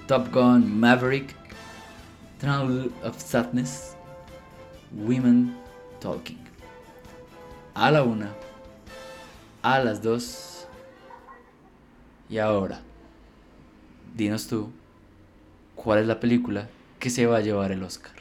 [0.08, 1.36] Top Gun Maverick.
[2.40, 3.96] Triangle of Sadness.
[4.92, 5.56] Women
[6.00, 6.40] Talking.
[7.74, 8.34] A la una.
[9.62, 10.66] A las dos.
[12.30, 12.80] Y ahora,
[14.16, 14.72] dinos tú,
[15.76, 18.19] ¿cuál es la película que se va a llevar el Oscar?